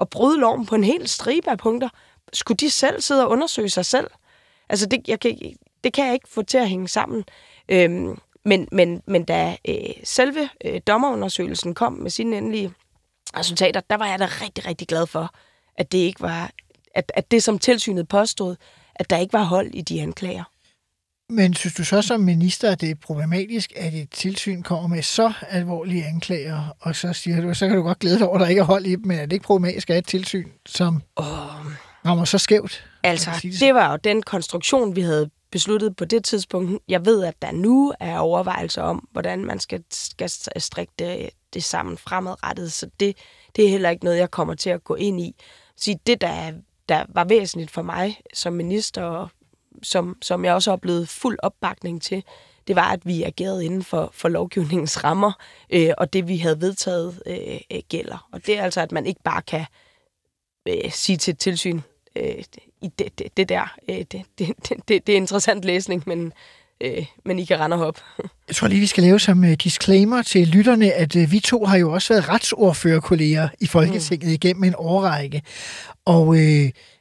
at 0.00 0.10
bryde 0.10 0.40
loven 0.40 0.66
på 0.66 0.74
en 0.74 0.84
hel 0.84 1.08
stribe 1.08 1.50
af 1.50 1.58
punkter, 1.58 1.88
skulle 2.32 2.56
de 2.56 2.70
selv 2.70 3.00
sidde 3.00 3.24
og 3.24 3.30
undersøge 3.30 3.68
sig 3.68 3.86
selv? 3.86 4.10
Altså 4.68 4.86
det, 4.86 5.08
jeg 5.08 5.20
kan, 5.20 5.56
det 5.84 5.92
kan 5.92 6.06
jeg 6.06 6.14
ikke 6.14 6.28
få 6.28 6.42
til 6.42 6.58
at 6.58 6.68
hænge 6.68 6.88
sammen. 6.88 7.24
Øhm, 7.68 8.18
men, 8.44 8.68
men, 8.72 9.02
men 9.06 9.24
da 9.24 9.56
øh, 9.68 9.76
selve 10.04 10.48
øh, 10.64 10.80
dommerundersøgelsen 10.86 11.74
kom 11.74 11.92
med 11.92 12.10
sine 12.10 12.36
endelige 12.36 12.72
resultater, 13.36 13.80
der 13.90 13.96
var 13.96 14.06
jeg 14.06 14.18
da 14.18 14.24
rigtig, 14.24 14.66
rigtig 14.66 14.88
glad 14.88 15.06
for, 15.06 15.34
at 15.76 15.92
det 15.92 15.98
ikke 15.98 16.20
var, 16.20 16.50
at, 16.94 17.12
at 17.14 17.30
det 17.30 17.42
som 17.42 17.58
tilsynet 17.58 18.08
påstod, 18.08 18.56
at 18.94 19.10
der 19.10 19.16
ikke 19.16 19.32
var 19.32 19.42
hold 19.42 19.70
i 19.74 19.80
de 19.80 20.02
anklager. 20.02 20.44
Men 21.28 21.54
synes 21.54 21.74
du 21.74 21.84
så 21.84 22.02
som 22.02 22.20
minister, 22.20 22.70
at 22.70 22.80
det 22.80 22.90
er 22.90 22.94
problematisk, 22.94 23.72
at 23.76 23.94
et 23.94 24.10
tilsyn 24.10 24.62
kommer 24.62 24.88
med 24.88 25.02
så 25.02 25.32
alvorlige 25.48 26.04
anklager, 26.04 26.76
og 26.80 26.96
så 26.96 27.12
siger 27.12 27.40
du, 27.40 27.54
så 27.54 27.68
kan 27.68 27.76
du 27.76 27.82
godt 27.82 27.98
glæde 27.98 28.18
dig 28.18 28.26
over, 28.26 28.36
at 28.36 28.40
der 28.40 28.48
ikke 28.48 28.60
er 28.60 28.64
hold 28.64 28.86
i 28.86 28.90
dem, 28.90 29.06
men 29.06 29.18
er 29.18 29.26
det 29.26 29.32
ikke 29.32 29.44
problematisk 29.44 29.90
at 29.90 29.98
et 29.98 30.06
tilsyn, 30.06 30.48
som 30.66 31.02
oh. 31.16 31.24
rammer 32.06 32.24
så 32.24 32.38
skævt? 32.38 32.84
Altså, 33.02 33.30
det, 33.42 33.60
det 33.60 33.74
var 33.74 33.90
jo 33.90 33.96
den 33.96 34.22
konstruktion, 34.22 34.96
vi 34.96 35.00
havde 35.00 35.30
besluttede 35.52 35.94
på 35.94 36.04
det 36.04 36.24
tidspunkt. 36.24 36.82
Jeg 36.88 37.06
ved, 37.06 37.24
at 37.24 37.42
der 37.42 37.52
nu 37.52 37.92
er 38.00 38.18
overvejelser 38.18 38.82
om, 38.82 39.08
hvordan 39.12 39.44
man 39.44 39.60
skal, 39.60 39.84
skal 39.90 40.30
strikke 40.56 40.92
det, 40.98 41.30
det 41.54 41.64
sammen 41.64 41.98
fremadrettet, 41.98 42.72
så 42.72 42.90
det, 43.00 43.16
det 43.56 43.64
er 43.64 43.68
heller 43.68 43.90
ikke 43.90 44.04
noget, 44.04 44.18
jeg 44.18 44.30
kommer 44.30 44.54
til 44.54 44.70
at 44.70 44.84
gå 44.84 44.94
ind 44.94 45.20
i. 45.20 45.34
Så 45.76 45.98
det, 46.06 46.20
der, 46.20 46.52
der 46.88 47.04
var 47.08 47.24
væsentligt 47.24 47.70
for 47.70 47.82
mig 47.82 48.20
som 48.34 48.52
minister, 48.52 49.02
og 49.02 49.28
som, 49.82 50.16
som 50.22 50.44
jeg 50.44 50.54
også 50.54 50.72
oplevede 50.72 51.06
fuld 51.06 51.38
opbakning 51.42 52.02
til, 52.02 52.24
det 52.66 52.76
var, 52.76 52.92
at 52.92 53.06
vi 53.06 53.22
agerede 53.22 53.64
inden 53.64 53.82
for, 53.82 54.10
for 54.12 54.28
lovgivningens 54.28 55.04
rammer, 55.04 55.32
øh, 55.70 55.90
og 55.98 56.12
det, 56.12 56.28
vi 56.28 56.36
havde 56.36 56.60
vedtaget, 56.60 57.22
øh, 57.26 57.60
øh, 57.72 57.82
gælder. 57.88 58.28
Og 58.32 58.46
det 58.46 58.58
er 58.58 58.62
altså, 58.62 58.80
at 58.80 58.92
man 58.92 59.06
ikke 59.06 59.20
bare 59.24 59.42
kan 59.42 59.64
øh, 60.68 60.90
sige 60.90 61.16
til 61.16 61.32
et 61.32 61.38
tilsyn, 61.38 61.80
øh, 62.16 62.44
det, 62.98 63.18
det, 63.18 63.36
det 63.36 63.48
der, 63.48 63.74
øh, 63.88 63.96
det, 63.96 64.22
det, 64.38 64.48
det, 64.88 65.06
det 65.06 65.08
er 65.08 65.16
interessant 65.16 65.64
læsning, 65.64 66.02
men, 66.06 66.32
øh, 66.80 67.06
men 67.24 67.38
I 67.38 67.44
kan 67.44 67.60
rende 67.60 67.86
og 67.86 67.94
Jeg 68.48 68.56
tror 68.56 68.68
lige, 68.68 68.80
vi 68.80 68.86
skal 68.86 69.04
lave 69.04 69.20
som 69.20 69.44
uh, 69.44 69.52
disclaimer 69.52 70.22
til 70.22 70.48
lytterne, 70.48 70.92
at 70.92 71.16
uh, 71.16 71.32
vi 71.32 71.40
to 71.40 71.64
har 71.64 71.76
jo 71.76 71.92
også 71.92 72.14
været 72.14 72.28
retsordførerkolleger 72.28 73.48
i 73.60 73.66
Folketinget 73.66 74.28
mm. 74.28 74.32
igennem 74.32 74.64
en 74.64 74.74
årrække. 74.78 75.42
Og 76.04 76.26
uh, 76.26 76.36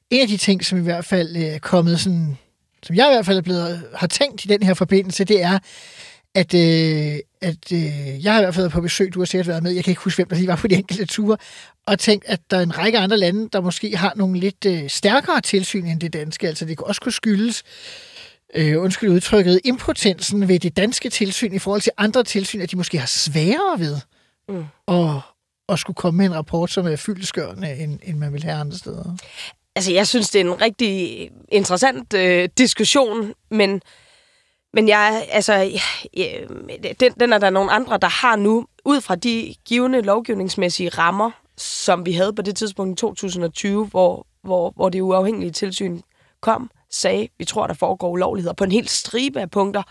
en 0.10 0.22
af 0.22 0.28
de 0.28 0.38
ting, 0.38 0.66
som 0.66 0.80
i 0.80 0.84
hvert 0.84 1.06
fald 1.06 1.36
er 1.36 1.60
kommet 1.60 2.00
sådan 2.00 2.38
som 2.84 2.96
jeg 2.96 3.08
i 3.08 3.14
hvert 3.14 3.26
fald 3.26 3.38
er 3.38 3.42
blevet, 3.42 3.84
har 3.96 4.08
tænkt 4.08 4.46
i 4.46 4.48
den 4.48 4.64
her 4.64 4.74
forbindelse, 4.74 5.24
det 5.24 5.44
er, 5.44 5.60
at, 6.36 6.54
øh, 6.54 7.20
at 7.42 7.72
øh, 7.72 8.26
jeg 8.26 8.34
har 8.34 8.40
i 8.40 8.44
hvert 8.44 8.56
fald 8.56 8.64
været 8.64 8.72
på 8.72 8.82
besøg, 8.82 9.14
du 9.14 9.20
har 9.20 9.26
sikkert 9.26 9.48
været 9.48 9.64
med, 9.64 9.72
jeg 9.72 9.84
kan 9.84 9.92
ikke 9.92 10.02
huske, 10.02 10.18
hvem 10.18 10.28
der 10.28 10.36
lige 10.36 10.48
var 10.48 10.56
på 10.56 10.68
de 10.68 10.76
enkelte 10.76 11.06
ture, 11.06 11.38
og 11.86 12.00
tænkt, 12.00 12.26
at 12.28 12.40
der 12.52 12.58
er 12.58 12.62
en 12.62 12.78
række 12.78 13.00
andre 13.00 13.18
lande, 13.18 13.50
der 13.54 13.62
måske 13.62 13.98
har 13.98 14.14
nogle 14.16 14.40
lidt 14.40 14.66
øh, 14.66 14.90
stærkere 14.90 15.42
tilsyn 15.42 15.86
end 15.86 16.00
det 16.00 16.14
danske. 16.14 16.48
Altså 16.48 16.66
det 16.66 16.78
kunne 16.78 16.88
også 16.88 17.02
kunne 17.02 17.12
skyldes, 17.12 17.64
øh, 18.56 18.82
undskyld 18.82 19.10
udtrykket, 19.10 19.60
impotensen 19.64 20.48
ved 20.48 20.60
det 20.60 20.78
danske 20.78 21.10
tilsyn 21.10 21.54
i 21.54 21.60
forhold 21.60 21.82
til 21.82 21.92
andre 21.98 22.24
tilsyn, 22.24 22.62
at 22.62 22.72
de 22.72 22.78
måske 22.78 22.98
har 22.98 23.08
sværere 23.08 23.80
ved 23.80 23.98
mm. 24.50 24.66
at, 24.88 25.22
at 25.70 25.80
skulle 25.80 25.96
komme 25.96 26.18
med 26.18 26.26
en 26.26 26.36
rapport, 26.36 26.72
som 26.72 26.88
er 26.88 26.96
fyldeskørende, 26.96 27.76
end, 27.76 28.00
end 28.04 28.18
man 28.18 28.34
vil 28.34 28.44
have 28.44 28.56
andre 28.56 28.78
steder. 28.78 29.18
Altså, 29.76 29.92
jeg 29.92 30.08
synes, 30.08 30.30
det 30.30 30.42
er 30.42 30.46
en 30.46 30.62
rigtig 30.62 31.30
interessant 31.52 32.14
øh, 32.14 32.50
diskussion, 32.58 33.34
men, 33.52 33.82
men 34.74 34.88
jeg, 34.88 35.28
altså, 35.32 35.80
den, 37.00 37.14
den 37.20 37.34
er 37.34 37.38
der 37.38 37.50
nogle 37.50 37.72
andre, 37.72 37.98
der 37.98 38.08
har 38.08 38.36
nu, 38.36 38.66
ud 38.86 39.02
fra 39.02 39.16
de 39.16 39.56
givende 39.66 40.02
lovgivningsmæssige 40.02 40.90
rammer, 40.90 41.32
som 41.58 42.06
vi 42.06 42.12
havde 42.12 42.34
på 42.34 42.42
det 42.42 42.56
tidspunkt 42.56 43.00
i 43.00 43.02
2020, 43.02 43.86
hvor, 43.86 44.28
hvor, 44.44 44.74
hvor 44.76 44.90
det 44.90 45.02
uafhængige 45.02 45.52
tilsyn 45.52 46.02
kom, 46.42 46.72
sagde, 46.90 47.28
vi 47.38 47.46
tror, 47.46 47.68
der 47.68 47.74
foregår 47.74 48.10
ulovligheder 48.10 48.54
på 48.54 48.64
en 48.64 48.72
hel 48.72 48.88
stribe 48.88 49.42
af 49.42 49.52
punkter, 49.52 49.84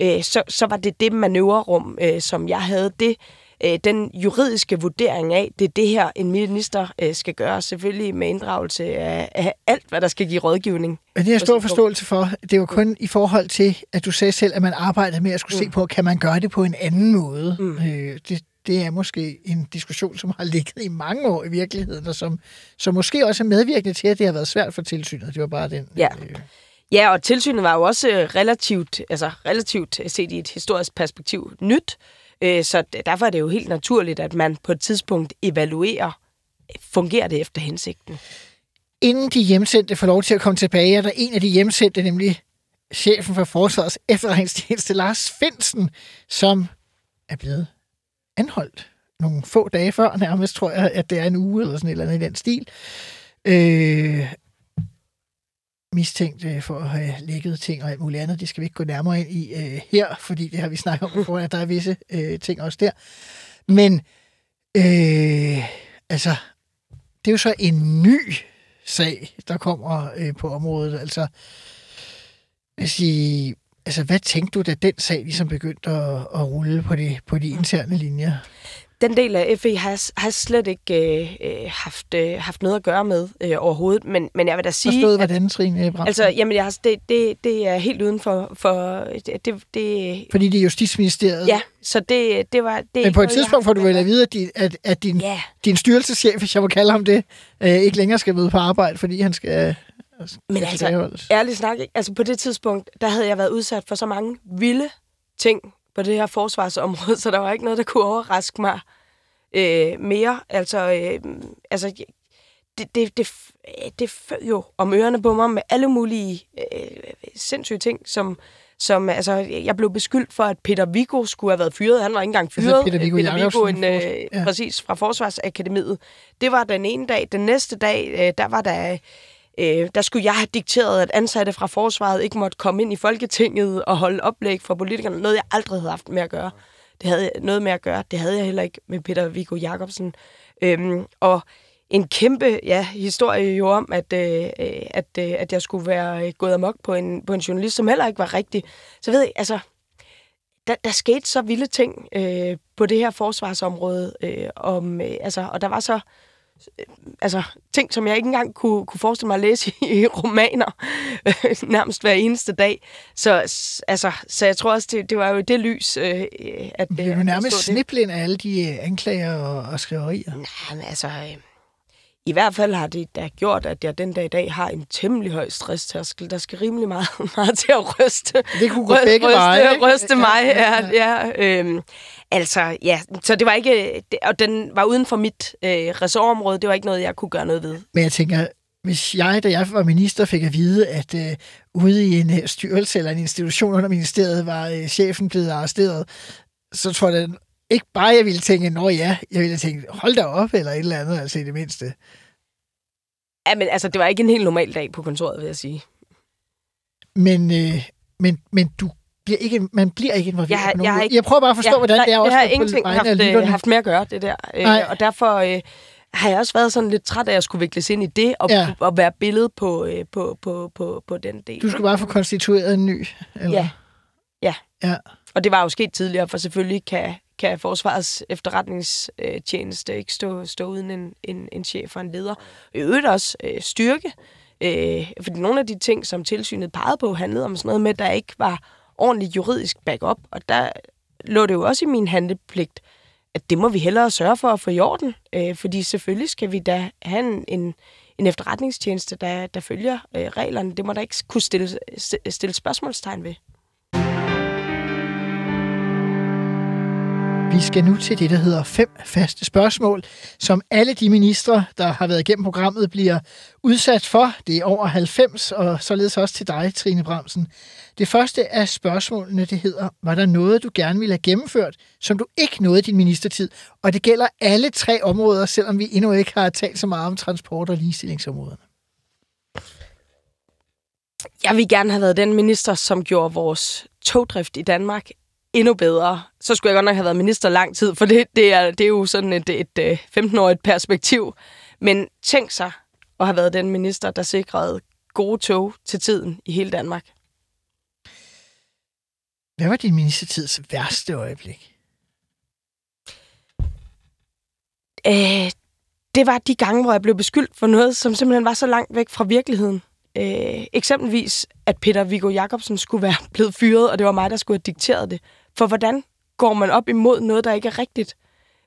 øh, 0.00 0.22
så, 0.22 0.42
så 0.48 0.66
var 0.66 0.76
det 0.76 1.00
det 1.00 1.12
manøvrerum, 1.12 1.98
øh, 2.00 2.20
som 2.20 2.48
jeg 2.48 2.62
havde. 2.62 2.92
Det 3.00 3.16
øh, 3.64 3.78
den 3.84 4.10
juridiske 4.14 4.80
vurdering 4.80 5.34
af, 5.34 5.50
det 5.58 5.64
er 5.64 5.72
det 5.76 5.88
her, 5.88 6.10
en 6.16 6.30
minister 6.30 6.92
øh, 7.02 7.14
skal 7.14 7.34
gøre, 7.34 7.62
selvfølgelig 7.62 8.14
med 8.14 8.28
inddragelse 8.28 8.84
af, 8.84 9.28
af 9.34 9.52
alt, 9.66 9.84
hvad 9.88 10.00
der 10.00 10.08
skal 10.08 10.28
give 10.28 10.40
rådgivning. 10.40 10.98
Men 11.16 11.24
det 11.24 11.32
jeg 11.32 11.40
stor 11.40 11.60
forståelse 11.60 12.04
for. 12.04 12.28
Det 12.50 12.60
var 12.60 12.66
kun 12.66 12.96
i 13.00 13.06
forhold 13.06 13.48
til, 13.48 13.78
at 13.92 14.04
du 14.04 14.10
sagde 14.10 14.32
selv, 14.32 14.52
at 14.54 14.62
man 14.62 14.72
arbejdede 14.76 15.22
med 15.22 15.32
at 15.32 15.40
skulle 15.40 15.58
mm. 15.58 15.64
se 15.64 15.70
på, 15.70 15.86
kan 15.86 16.04
man 16.04 16.18
gøre 16.18 16.40
det 16.40 16.50
på 16.50 16.64
en 16.64 16.74
anden 16.80 17.12
måde. 17.12 17.56
Mm. 17.58 17.78
Øh, 17.78 18.18
det, 18.28 18.42
det 18.66 18.82
er 18.82 18.90
måske 18.90 19.38
en 19.44 19.68
diskussion, 19.72 20.18
som 20.18 20.32
har 20.36 20.44
ligget 20.44 20.82
i 20.84 20.88
mange 20.88 21.28
år 21.28 21.44
i 21.44 21.48
virkeligheden, 21.48 22.06
og 22.06 22.14
som, 22.14 22.38
som 22.78 22.94
måske 22.94 23.26
også 23.26 23.44
er 23.44 23.46
medvirkende 23.46 23.94
til, 23.94 24.08
at 24.08 24.18
det 24.18 24.26
har 24.26 24.32
været 24.32 24.48
svært 24.48 24.74
for 24.74 24.82
tilsynet. 24.82 25.34
Det 25.34 25.40
var 25.40 25.46
bare 25.46 25.68
den... 25.68 25.88
Ja. 25.96 26.08
Øh, 26.22 26.36
Ja, 26.92 27.12
og 27.12 27.22
tilsynet 27.22 27.62
var 27.62 27.74
jo 27.74 27.82
også 27.82 28.08
relativt, 28.34 29.00
altså 29.10 29.30
relativt 29.46 30.00
set 30.06 30.32
i 30.32 30.38
et 30.38 30.48
historisk 30.48 30.94
perspektiv 30.94 31.52
nyt. 31.60 31.96
Øh, 32.42 32.64
så 32.64 32.84
derfor 33.06 33.26
er 33.26 33.30
det 33.30 33.40
jo 33.40 33.48
helt 33.48 33.68
naturligt, 33.68 34.20
at 34.20 34.34
man 34.34 34.56
på 34.56 34.72
et 34.72 34.80
tidspunkt 34.80 35.34
evaluerer, 35.42 36.20
fungerer 36.80 37.28
det 37.28 37.40
efter 37.40 37.60
hensigten. 37.60 38.18
Inden 39.00 39.30
de 39.30 39.42
hjemsendte 39.42 39.96
får 39.96 40.06
lov 40.06 40.22
til 40.22 40.34
at 40.34 40.40
komme 40.40 40.56
tilbage, 40.56 40.96
er 40.96 41.00
der 41.00 41.10
en 41.16 41.34
af 41.34 41.40
de 41.40 41.48
hjemsendte, 41.48 42.02
nemlig 42.02 42.40
chefen 42.94 43.34
for 43.34 43.44
Forsvarets 43.44 43.98
efterretningstjeneste, 44.08 44.94
Lars 44.94 45.30
Finsen, 45.30 45.90
som 46.28 46.66
er 47.28 47.36
blevet 47.36 47.66
anholdt 48.36 48.90
nogle 49.20 49.42
få 49.42 49.68
dage 49.68 49.92
før, 49.92 50.16
nærmest 50.16 50.54
tror 50.54 50.70
jeg, 50.70 50.90
at 50.94 51.10
det 51.10 51.18
er 51.18 51.24
en 51.24 51.36
uge 51.36 51.62
eller 51.62 51.76
sådan 51.76 51.88
et 51.88 51.92
eller 51.92 52.04
andet 52.04 52.22
i 52.22 52.24
den 52.24 52.34
stil. 52.34 52.68
Øh, 53.44 54.32
mistænkt 55.92 56.44
øh, 56.44 56.62
for 56.62 56.78
at 56.78 56.88
have 56.88 57.14
lækket 57.20 57.60
ting 57.60 57.82
og 57.82 57.90
alt 57.90 58.00
muligt 58.00 58.22
andet. 58.22 58.40
Det 58.40 58.48
skal 58.48 58.60
vi 58.60 58.64
ikke 58.64 58.74
gå 58.74 58.84
nærmere 58.84 59.20
ind 59.20 59.30
i 59.30 59.54
øh, 59.54 59.80
her, 59.92 60.14
fordi 60.20 60.48
det 60.48 60.58
har 60.60 60.68
vi 60.68 60.76
snakket 60.76 61.02
om 61.02 61.12
before, 61.14 61.44
at 61.44 61.52
der 61.52 61.58
er 61.58 61.64
visse 61.64 61.96
øh, 62.10 62.40
ting 62.40 62.62
også 62.62 62.78
der. 62.80 62.90
Men 63.68 64.00
øh, 64.76 65.64
altså, 66.08 66.36
det 67.24 67.30
er 67.30 67.32
jo 67.32 67.38
så 67.38 67.54
en 67.58 68.02
ny 68.02 68.18
sag, 68.86 69.36
der 69.48 69.56
kommer 69.56 70.10
øh, 70.16 70.34
på 70.34 70.54
området. 70.54 71.00
Altså, 71.00 71.26
jeg 72.78 72.90
sige, 72.90 73.54
altså, 73.86 74.04
hvad 74.04 74.18
tænkte 74.18 74.58
du, 74.58 74.62
da 74.62 74.74
den 74.74 74.98
sag 74.98 75.22
ligesom 75.22 75.48
begyndte 75.48 75.90
at, 75.90 76.16
at 76.34 76.46
rulle 76.46 76.82
på 76.82 76.96
de, 76.96 77.18
på 77.26 77.38
de 77.38 77.48
interne 77.48 77.96
linjer? 77.96 78.36
Den 79.02 79.16
del 79.16 79.36
af 79.36 79.58
FE 79.58 79.76
har 79.76 79.90
jeg, 79.90 79.98
har 80.16 80.26
jeg 80.26 80.34
slet 80.34 80.66
ikke 80.66 81.20
øh, 81.20 81.36
øh, 81.40 81.70
haft, 81.70 82.14
øh, 82.14 82.34
haft 82.38 82.62
noget 82.62 82.76
at 82.76 82.82
gøre 82.82 83.04
med 83.04 83.28
øh, 83.40 83.56
overhovedet, 83.58 84.04
men, 84.04 84.28
men 84.34 84.48
jeg 84.48 84.56
vil 84.56 84.64
da 84.64 84.70
sige... 84.70 84.92
Forstået, 84.92 85.18
hvordan, 85.18 85.48
Trine 85.48 85.92
Brandt? 85.92 86.08
Altså, 86.08 86.28
jamen, 86.28 86.54
jeg 86.54 86.64
har, 86.64 86.76
det, 86.84 86.98
det, 87.08 87.44
det 87.44 87.68
er 87.68 87.76
helt 87.76 88.02
uden 88.02 88.20
for... 88.20 88.52
for 88.54 89.06
det, 89.26 89.64
det, 89.74 90.26
Fordi 90.30 90.48
det 90.48 90.58
er 90.58 90.62
Justitsministeriet? 90.62 91.48
Ja, 91.48 91.60
så 91.82 92.00
det, 92.00 92.52
det 92.52 92.64
var... 92.64 92.82
Det 92.94 93.04
men 93.04 93.12
på 93.12 93.22
et 93.22 93.30
tidspunkt 93.30 93.64
får 93.64 93.72
du 93.72 93.80
vel 93.80 93.96
at 93.96 94.06
vide, 94.06 94.22
at, 94.22 94.32
din, 94.32 94.50
at, 94.54 94.76
at 94.84 95.02
din, 95.02 95.20
ja. 95.20 95.40
din 95.64 95.76
styrelseschef, 95.76 96.34
hvis 96.38 96.54
jeg 96.54 96.62
må 96.62 96.68
kalde 96.68 96.90
ham 96.90 97.04
det, 97.04 97.24
øh, 97.60 97.68
ikke 97.68 97.96
længere 97.96 98.18
skal 98.18 98.34
møde 98.34 98.50
på 98.50 98.58
arbejde, 98.58 98.98
fordi 98.98 99.20
han 99.20 99.32
skal... 99.32 99.74
Men 100.48 100.62
altså, 100.62 101.10
ærligt 101.30 101.58
snak, 101.58 101.78
altså 101.94 102.14
på 102.14 102.22
det 102.22 102.38
tidspunkt, 102.38 102.90
der 103.00 103.08
havde 103.08 103.26
jeg 103.26 103.38
været 103.38 103.48
udsat 103.48 103.84
for 103.88 103.94
så 103.94 104.06
mange 104.06 104.36
vilde 104.58 104.88
ting 105.38 105.60
på 105.94 106.02
det 106.02 106.14
her 106.14 106.26
forsvarsområde, 106.26 107.16
så 107.20 107.30
der 107.30 107.38
var 107.38 107.52
ikke 107.52 107.64
noget, 107.64 107.78
der 107.78 107.84
kunne 107.84 108.04
overraske 108.04 108.60
mig 108.60 108.80
øh, 109.54 110.00
mere. 110.00 110.40
Altså, 110.48 110.78
øh, 110.78 111.32
altså 111.70 111.92
det, 112.78 112.94
det, 112.94 113.16
det, 113.16 113.30
det 113.98 114.32
jo 114.42 114.64
om 114.78 114.94
ørerne 114.94 115.22
på 115.22 115.32
mig 115.32 115.50
med 115.50 115.62
alle 115.68 115.88
mulige 115.88 116.46
øh, 116.58 117.12
sindssyge 117.36 117.78
ting, 117.78 118.00
som, 118.04 118.38
som 118.78 119.08
altså, 119.08 119.32
jeg 119.64 119.76
blev 119.76 119.92
beskyldt 119.92 120.32
for, 120.32 120.44
at 120.44 120.58
Peter 120.58 120.86
Vigo 120.86 121.24
skulle 121.24 121.50
have 121.50 121.58
været 121.58 121.74
fyret. 121.74 122.02
Han 122.02 122.14
var 122.14 122.20
ikke 122.20 122.28
engang 122.28 122.46
altså, 122.46 122.60
fyret. 122.60 122.74
Altså 122.74 122.84
Peter 122.84 123.04
Vigo, 123.04 123.16
Peter 123.16 123.34
Vigo 123.34 123.66
en, 123.66 123.84
øh, 123.84 124.26
ja. 124.32 124.44
præcis, 124.44 124.82
fra 124.82 124.94
Forsvarsakademiet. 124.94 125.98
Det 126.40 126.52
var 126.52 126.64
den 126.64 126.84
ene 126.84 127.06
dag. 127.06 127.28
Den 127.32 127.46
næste 127.46 127.76
dag, 127.76 128.10
øh, 128.12 128.32
der 128.38 128.48
var 128.48 128.60
der 128.60 128.98
Øh, 129.58 129.88
der 129.94 130.02
skulle 130.02 130.24
jeg 130.24 130.34
have 130.34 130.48
dikteret, 130.54 131.02
at 131.02 131.10
ansatte 131.14 131.52
fra 131.52 131.66
forsvaret 131.66 132.22
ikke 132.22 132.38
måtte 132.38 132.56
komme 132.56 132.82
ind 132.82 132.92
i 132.92 132.96
Folketinget 132.96 133.84
og 133.84 133.96
holde 133.96 134.22
oplæg 134.22 134.62
for 134.62 134.74
politikerne. 134.74 135.20
Noget, 135.20 135.34
jeg 135.34 135.44
aldrig 135.50 135.80
havde 135.80 135.90
haft 135.90 136.08
med 136.08 136.22
at 136.22 136.30
gøre. 136.30 136.50
Det 137.00 137.10
havde 137.10 137.30
noget 137.40 137.62
med 137.62 137.72
at 137.72 137.82
gøre. 137.82 138.04
Det 138.10 138.18
havde 138.18 138.36
jeg 138.36 138.44
heller 138.44 138.62
ikke 138.62 138.80
med 138.86 139.00
Peter 139.00 139.28
Viggo 139.28 139.56
Jacobsen. 139.56 140.14
Øhm, 140.62 141.06
og 141.20 141.40
en 141.90 142.08
kæmpe 142.08 142.60
ja, 142.62 142.82
historie 142.82 143.56
jo 143.56 143.68
om, 143.68 143.88
at, 143.92 144.12
øh, 144.12 144.44
øh 144.44 144.82
at, 144.90 145.06
øh, 145.18 145.34
at 145.38 145.52
jeg 145.52 145.62
skulle 145.62 145.86
være 145.86 146.26
øh, 146.26 146.32
gået 146.38 146.54
amok 146.54 146.76
på 146.82 146.94
en, 146.94 147.26
på 147.26 147.32
en 147.32 147.40
journalist, 147.40 147.76
som 147.76 147.88
heller 147.88 148.06
ikke 148.06 148.18
var 148.18 148.34
rigtig. 148.34 148.64
Så 149.02 149.10
ved 149.10 149.20
jeg, 149.20 149.32
altså, 149.36 149.58
der, 150.66 150.74
der 150.84 150.90
skete 150.90 151.28
så 151.28 151.42
vilde 151.42 151.66
ting 151.66 152.08
øh, 152.16 152.56
på 152.76 152.86
det 152.86 152.98
her 152.98 153.10
forsvarsområde, 153.10 154.12
øh, 154.22 154.48
om, 154.56 155.00
øh, 155.00 155.16
altså, 155.20 155.48
og 155.52 155.60
der 155.60 155.68
var 155.68 155.80
så 155.80 156.00
altså, 157.20 157.42
ting, 157.72 157.92
som 157.92 158.06
jeg 158.06 158.16
ikke 158.16 158.26
engang 158.26 158.54
kunne, 158.54 158.86
kunne 158.86 159.00
forestille 159.00 159.26
mig 159.26 159.34
at 159.34 159.40
læse 159.40 159.72
i, 159.82 160.00
i 160.00 160.06
romaner 160.06 160.76
nærmest 161.66 162.02
hver 162.02 162.12
eneste 162.12 162.52
dag. 162.52 162.82
Så, 163.14 163.32
altså, 163.88 164.12
så 164.28 164.46
jeg 164.46 164.56
tror 164.56 164.72
også, 164.72 164.88
det, 164.90 165.10
det 165.10 165.18
var 165.18 165.28
jo 165.28 165.40
det 165.40 165.60
lys, 165.60 165.96
øh, 165.96 166.24
at... 166.74 166.88
Det 166.88 167.00
er 167.00 167.16
jo 167.16 167.22
nærmest 167.22 167.58
sniblind 167.58 168.10
af 168.10 168.22
alle 168.22 168.36
de 168.36 168.68
øh, 168.68 168.86
anklager 168.86 169.34
og, 169.34 169.62
og 169.72 169.80
skriverier. 169.80 170.34
Nej, 170.34 170.76
men 170.76 170.84
altså... 170.88 171.06
Øh, 171.06 171.36
i 172.26 172.32
hvert 172.32 172.54
fald 172.54 172.74
har 172.74 172.86
det 172.86 173.16
da 173.16 173.28
gjort, 173.28 173.66
at 173.66 173.84
jeg 173.84 173.98
den 173.98 174.12
dag 174.12 174.24
i 174.24 174.28
dag 174.28 174.52
har 174.52 174.68
en 174.68 174.86
temmelig 174.90 175.32
høj 175.32 175.48
stresstærskel. 175.48 176.30
Der 176.30 176.38
skal 176.38 176.58
rimelig 176.58 176.88
meget, 176.88 177.08
meget 177.36 177.58
til 177.58 177.72
at 177.72 178.00
ryste. 178.00 178.42
Det 178.60 178.70
kunne 178.70 178.86
gå 178.86 178.96
begge 179.04 179.26
veje. 179.26 179.76
Ryste, 179.76 179.86
ryste 179.86 180.16
mig, 180.16 180.42
ja. 180.44 180.86
ja, 180.86 181.26
ja 181.36 181.58
øhm, 181.58 181.80
altså, 182.30 182.76
ja. 182.82 183.00
Så 183.22 183.34
det 183.34 183.46
var 183.46 183.52
ikke... 183.52 184.02
Og 184.22 184.38
den 184.38 184.70
var 184.74 184.84
uden 184.84 185.06
for 185.06 185.16
mit 185.16 185.56
øh, 185.64 185.70
ressortområde. 185.70 186.58
Det 186.58 186.68
var 186.68 186.74
ikke 186.74 186.86
noget, 186.86 187.00
jeg 187.02 187.16
kunne 187.16 187.30
gøre 187.30 187.46
noget 187.46 187.62
ved. 187.62 187.80
Men 187.94 188.02
jeg 188.02 188.12
tænker, 188.12 188.46
hvis 188.84 189.14
jeg, 189.14 189.42
da 189.42 189.50
jeg 189.50 189.66
var 189.72 189.82
minister, 189.82 190.24
fik 190.24 190.42
at 190.42 190.52
vide, 190.52 190.86
at 190.86 191.14
øh, 191.14 191.36
ude 191.74 192.06
i 192.06 192.20
en 192.20 192.30
øh, 192.30 192.48
styrelse 192.48 192.98
eller 192.98 193.10
en 193.10 193.18
institution 193.18 193.74
under 193.74 193.88
ministeriet 193.88 194.46
var 194.46 194.68
øh, 194.68 194.86
chefen 194.86 195.28
blevet 195.28 195.50
arresteret, 195.50 196.08
så 196.74 196.92
tror 196.92 197.08
jeg, 197.08 197.28
ikke 197.72 197.86
bare, 197.94 198.06
jeg 198.16 198.24
ville 198.24 198.40
tænke, 198.40 198.70
nå 198.70 198.88
ja, 198.88 199.16
jeg 199.30 199.40
ville 199.42 199.56
tænke, 199.56 199.86
hold 199.88 200.14
da 200.14 200.24
op, 200.24 200.54
eller 200.54 200.72
et 200.72 200.78
eller 200.78 200.98
andet, 200.98 201.18
altså 201.20 201.38
i 201.38 201.44
det 201.44 201.54
mindste. 201.54 201.84
Ja, 203.48 203.54
men 203.54 203.68
altså, 203.70 203.88
det 203.88 203.98
var 203.98 204.06
ikke 204.06 204.22
en 204.22 204.28
helt 204.30 204.44
normal 204.44 204.74
dag 204.74 204.92
på 204.92 205.02
kontoret, 205.02 205.38
vil 205.40 205.46
jeg 205.46 205.56
sige. 205.56 205.82
men, 207.16 207.50
øh, 207.50 207.88
men, 208.20 208.38
men 208.52 208.68
du 208.80 208.90
bliver 209.24 209.38
ikke, 209.38 209.68
man 209.72 209.90
bliver 209.90 210.14
ikke 210.14 210.28
involveret 210.30 210.50
Jeg 210.50 210.58
har- 210.58 210.74
jeg 210.82 210.94
har 210.94 211.02
ikke- 211.02 211.14
jeg 211.16 211.24
prøver 211.24 211.40
bare 211.40 211.50
at 211.50 211.56
forstå, 211.56 211.70
Ja, 211.70 211.78
hvordan 211.78 211.96
nej, 211.96 212.04
det 212.04 212.14
er 212.14 212.18
også 212.18 212.30
Jeg 212.32 212.38
har 212.38 212.44
ingenting 212.46 212.88
haft, 212.88 213.06
af 213.20 213.36
øh, 213.36 213.48
haft 213.48 213.66
med 213.66 213.76
at 213.76 213.84
gøre, 213.84 214.04
det 214.10 214.22
der. 214.22 214.34
Øh, 214.54 214.90
og 214.90 215.00
derfor 215.00 215.34
øh, 215.36 215.60
har 216.14 216.28
jeg 216.28 216.38
også 216.38 216.52
været 216.52 216.72
sådan 216.72 216.90
lidt 216.90 217.04
træt 217.04 217.28
af 217.28 217.36
at 217.36 217.44
skulle 217.44 217.60
vikles 217.60 217.90
ind 217.90 218.02
i 218.02 218.06
det, 218.06 218.34
og, 218.40 218.50
ja. 218.50 218.74
og 218.80 218.96
være 218.96 219.12
billede 219.20 219.48
på, 219.56 219.84
øh, 219.84 220.04
på, 220.12 220.38
på, 220.42 220.72
på, 220.74 221.04
på 221.06 221.18
den 221.18 221.40
del. 221.40 221.62
Du 221.62 221.70
skal 221.70 221.82
bare 221.82 221.98
få 221.98 222.06
konstitueret 222.06 222.74
en 222.74 222.86
ny. 222.86 223.06
Eller? 223.34 223.58
Ja. 223.58 223.68
Ja. 224.42 224.54
ja. 224.88 224.96
Og 225.34 225.44
det 225.44 225.52
var 225.52 225.62
jo 225.62 225.68
sket 225.68 225.92
tidligere, 225.92 226.28
for 226.28 226.38
selvfølgelig 226.38 226.84
kan, 226.84 227.14
kan 227.42 227.58
Forsvarets 227.58 228.24
efterretningstjeneste 228.28 229.96
ikke 229.96 230.12
stå, 230.12 230.44
stå 230.44 230.64
uden 230.64 230.90
en, 230.90 231.14
en, 231.22 231.48
en 231.52 231.64
chef 231.64 231.96
og 231.96 232.02
en 232.02 232.12
leder. 232.12 232.34
I 232.74 232.78
øvrigt 232.78 233.06
også 233.06 233.36
øh, 233.44 233.60
styrke, 233.60 234.12
øh, 234.60 235.12
fordi 235.22 235.40
nogle 235.40 235.60
af 235.60 235.66
de 235.66 235.78
ting, 235.78 236.06
som 236.06 236.24
tilsynet 236.24 236.72
pegede 236.72 236.96
på, 236.96 237.14
handlede 237.14 237.44
om 237.44 237.56
sådan 237.56 237.68
noget 237.68 237.80
med, 237.80 237.90
at 237.90 237.98
der 237.98 238.10
ikke 238.10 238.34
var 238.38 238.58
ordentligt 238.98 239.36
juridisk 239.36 239.76
backup, 239.84 240.18
og 240.30 240.48
der 240.48 240.70
lå 241.24 241.46
det 241.46 241.54
jo 241.54 241.62
også 241.62 241.84
i 241.84 241.88
min 241.88 242.08
handlepligt, 242.08 242.80
at 243.34 243.50
det 243.50 243.58
må 243.58 243.68
vi 243.68 243.78
hellere 243.78 244.10
sørge 244.10 244.36
for 244.36 244.48
at 244.48 244.60
få 244.60 244.70
i 244.70 244.80
orden, 244.80 245.14
øh, 245.32 245.56
fordi 245.56 245.82
selvfølgelig 245.82 246.30
skal 246.30 246.52
vi 246.52 246.58
da 246.58 246.90
have 247.02 247.32
en, 247.32 247.44
en, 247.48 247.74
en 248.18 248.26
efterretningstjeneste, 248.26 249.16
der, 249.16 249.46
der 249.46 249.60
følger 249.60 249.98
øh, 250.16 250.22
reglerne. 250.22 250.72
Det 250.74 250.84
må 250.84 250.92
der 250.92 251.00
ikke 251.00 251.14
kunne 251.28 251.40
stille, 251.40 251.68
stille 252.30 252.54
spørgsmålstegn 252.54 253.24
ved. 253.24 253.34
Vi 257.52 257.60
skal 257.60 257.84
nu 257.84 257.96
til 257.96 258.18
det, 258.18 258.30
der 258.30 258.36
hedder 258.36 258.62
fem 258.62 258.88
faste 259.04 259.44
spørgsmål, 259.44 260.02
som 260.38 260.60
alle 260.70 260.94
de 260.94 261.10
ministre, 261.10 261.64
der 261.78 261.86
har 261.86 262.06
været 262.06 262.20
igennem 262.20 262.44
programmet, 262.44 262.90
bliver 262.90 263.18
udsat 263.62 264.06
for. 264.06 264.34
Det 264.46 264.56
er 264.56 264.64
over 264.64 264.86
90, 264.86 265.52
og 265.52 265.82
således 265.82 266.16
også 266.16 266.34
til 266.34 266.46
dig, 266.46 266.72
Trine 266.74 267.04
Bramsen. 267.04 267.48
Det 267.98 268.08
første 268.08 268.54
af 268.54 268.68
spørgsmålene, 268.68 269.44
det 269.44 269.58
hedder, 269.58 269.88
var 270.02 270.14
der 270.14 270.26
noget, 270.26 270.62
du 270.62 270.70
gerne 270.74 270.98
ville 270.98 271.12
have 271.12 271.18
gennemført, 271.18 271.76
som 272.00 272.18
du 272.18 272.26
ikke 272.38 272.62
nåede 272.62 272.78
i 272.78 272.82
din 272.82 272.96
ministertid? 272.96 273.50
Og 273.82 273.92
det 273.92 274.02
gælder 274.02 274.26
alle 274.40 274.70
tre 274.70 275.02
områder, 275.02 275.46
selvom 275.46 275.78
vi 275.78 275.88
endnu 275.92 276.12
ikke 276.12 276.32
har 276.34 276.50
talt 276.50 276.78
så 276.78 276.86
meget 276.86 277.06
om 277.06 277.16
transport- 277.16 277.70
og 277.70 277.76
ligestillingsområderne. 277.76 278.62
Jeg 281.44 281.56
vil 281.56 281.68
gerne 281.68 281.90
have 281.90 282.02
været 282.02 282.16
den 282.16 282.32
minister, 282.34 282.74
som 282.74 283.04
gjorde 283.04 283.34
vores 283.34 283.86
togdrift 284.04 284.56
i 284.56 284.62
Danmark 284.62 285.10
endnu 285.52 285.74
bedre. 285.74 286.22
Så 286.40 286.54
skulle 286.54 286.70
jeg 286.70 286.76
godt 286.76 286.84
nok 286.84 286.94
have 286.94 287.04
været 287.04 287.16
minister 287.16 287.48
lang 287.48 287.76
tid, 287.76 287.94
for 287.94 288.04
det, 288.04 288.26
det, 288.36 288.52
er, 288.52 288.70
det 288.70 288.84
er 288.84 288.88
jo 288.88 289.06
sådan 289.06 289.32
et, 289.32 289.48
et, 289.48 289.78
et 289.78 289.98
15-årigt 290.18 290.62
perspektiv. 290.64 291.34
Men 291.80 292.08
tænk 292.22 292.50
sig 292.50 292.72
at 293.20 293.26
have 293.26 293.36
været 293.36 293.52
den 293.52 293.70
minister, 293.70 294.10
der 294.10 294.22
sikrede 294.22 294.80
gode 295.14 295.38
tog 295.38 295.74
til 295.84 296.00
tiden 296.00 296.40
i 296.44 296.52
hele 296.52 296.70
Danmark. 296.70 297.04
Hvad 299.56 299.68
var 299.68 299.76
din 299.76 299.94
ministertids 299.94 300.60
værste 300.70 301.12
øjeblik? 301.12 301.74
Øh, 305.06 305.50
det 306.14 306.26
var 306.26 306.38
de 306.38 306.54
gange, 306.54 306.82
hvor 306.82 306.92
jeg 306.92 307.02
blev 307.02 307.16
beskyldt 307.16 307.56
for 307.56 307.66
noget, 307.66 307.96
som 307.96 308.14
simpelthen 308.14 308.44
var 308.44 308.54
så 308.54 308.66
langt 308.66 308.94
væk 308.94 309.08
fra 309.08 309.24
virkeligheden. 309.24 309.82
Øh, 310.16 310.66
eksempelvis, 310.72 311.46
at 311.66 311.78
Peter 311.78 312.04
Viggo 312.04 312.28
Jacobsen 312.28 312.78
skulle 312.78 313.02
være 313.02 313.28
blevet 313.32 313.54
fyret, 313.54 313.90
og 313.90 313.98
det 313.98 314.06
var 314.06 314.12
mig, 314.12 314.30
der 314.30 314.36
skulle 314.36 314.56
have 314.56 314.62
dikteret 314.66 315.10
det. 315.10 315.20
For 315.58 315.66
hvordan 315.66 316.04
går 316.36 316.54
man 316.54 316.70
op 316.70 316.88
imod 316.88 317.20
noget, 317.20 317.44
der 317.44 317.52
ikke 317.52 317.68
er 317.68 317.78
rigtigt? 317.78 318.16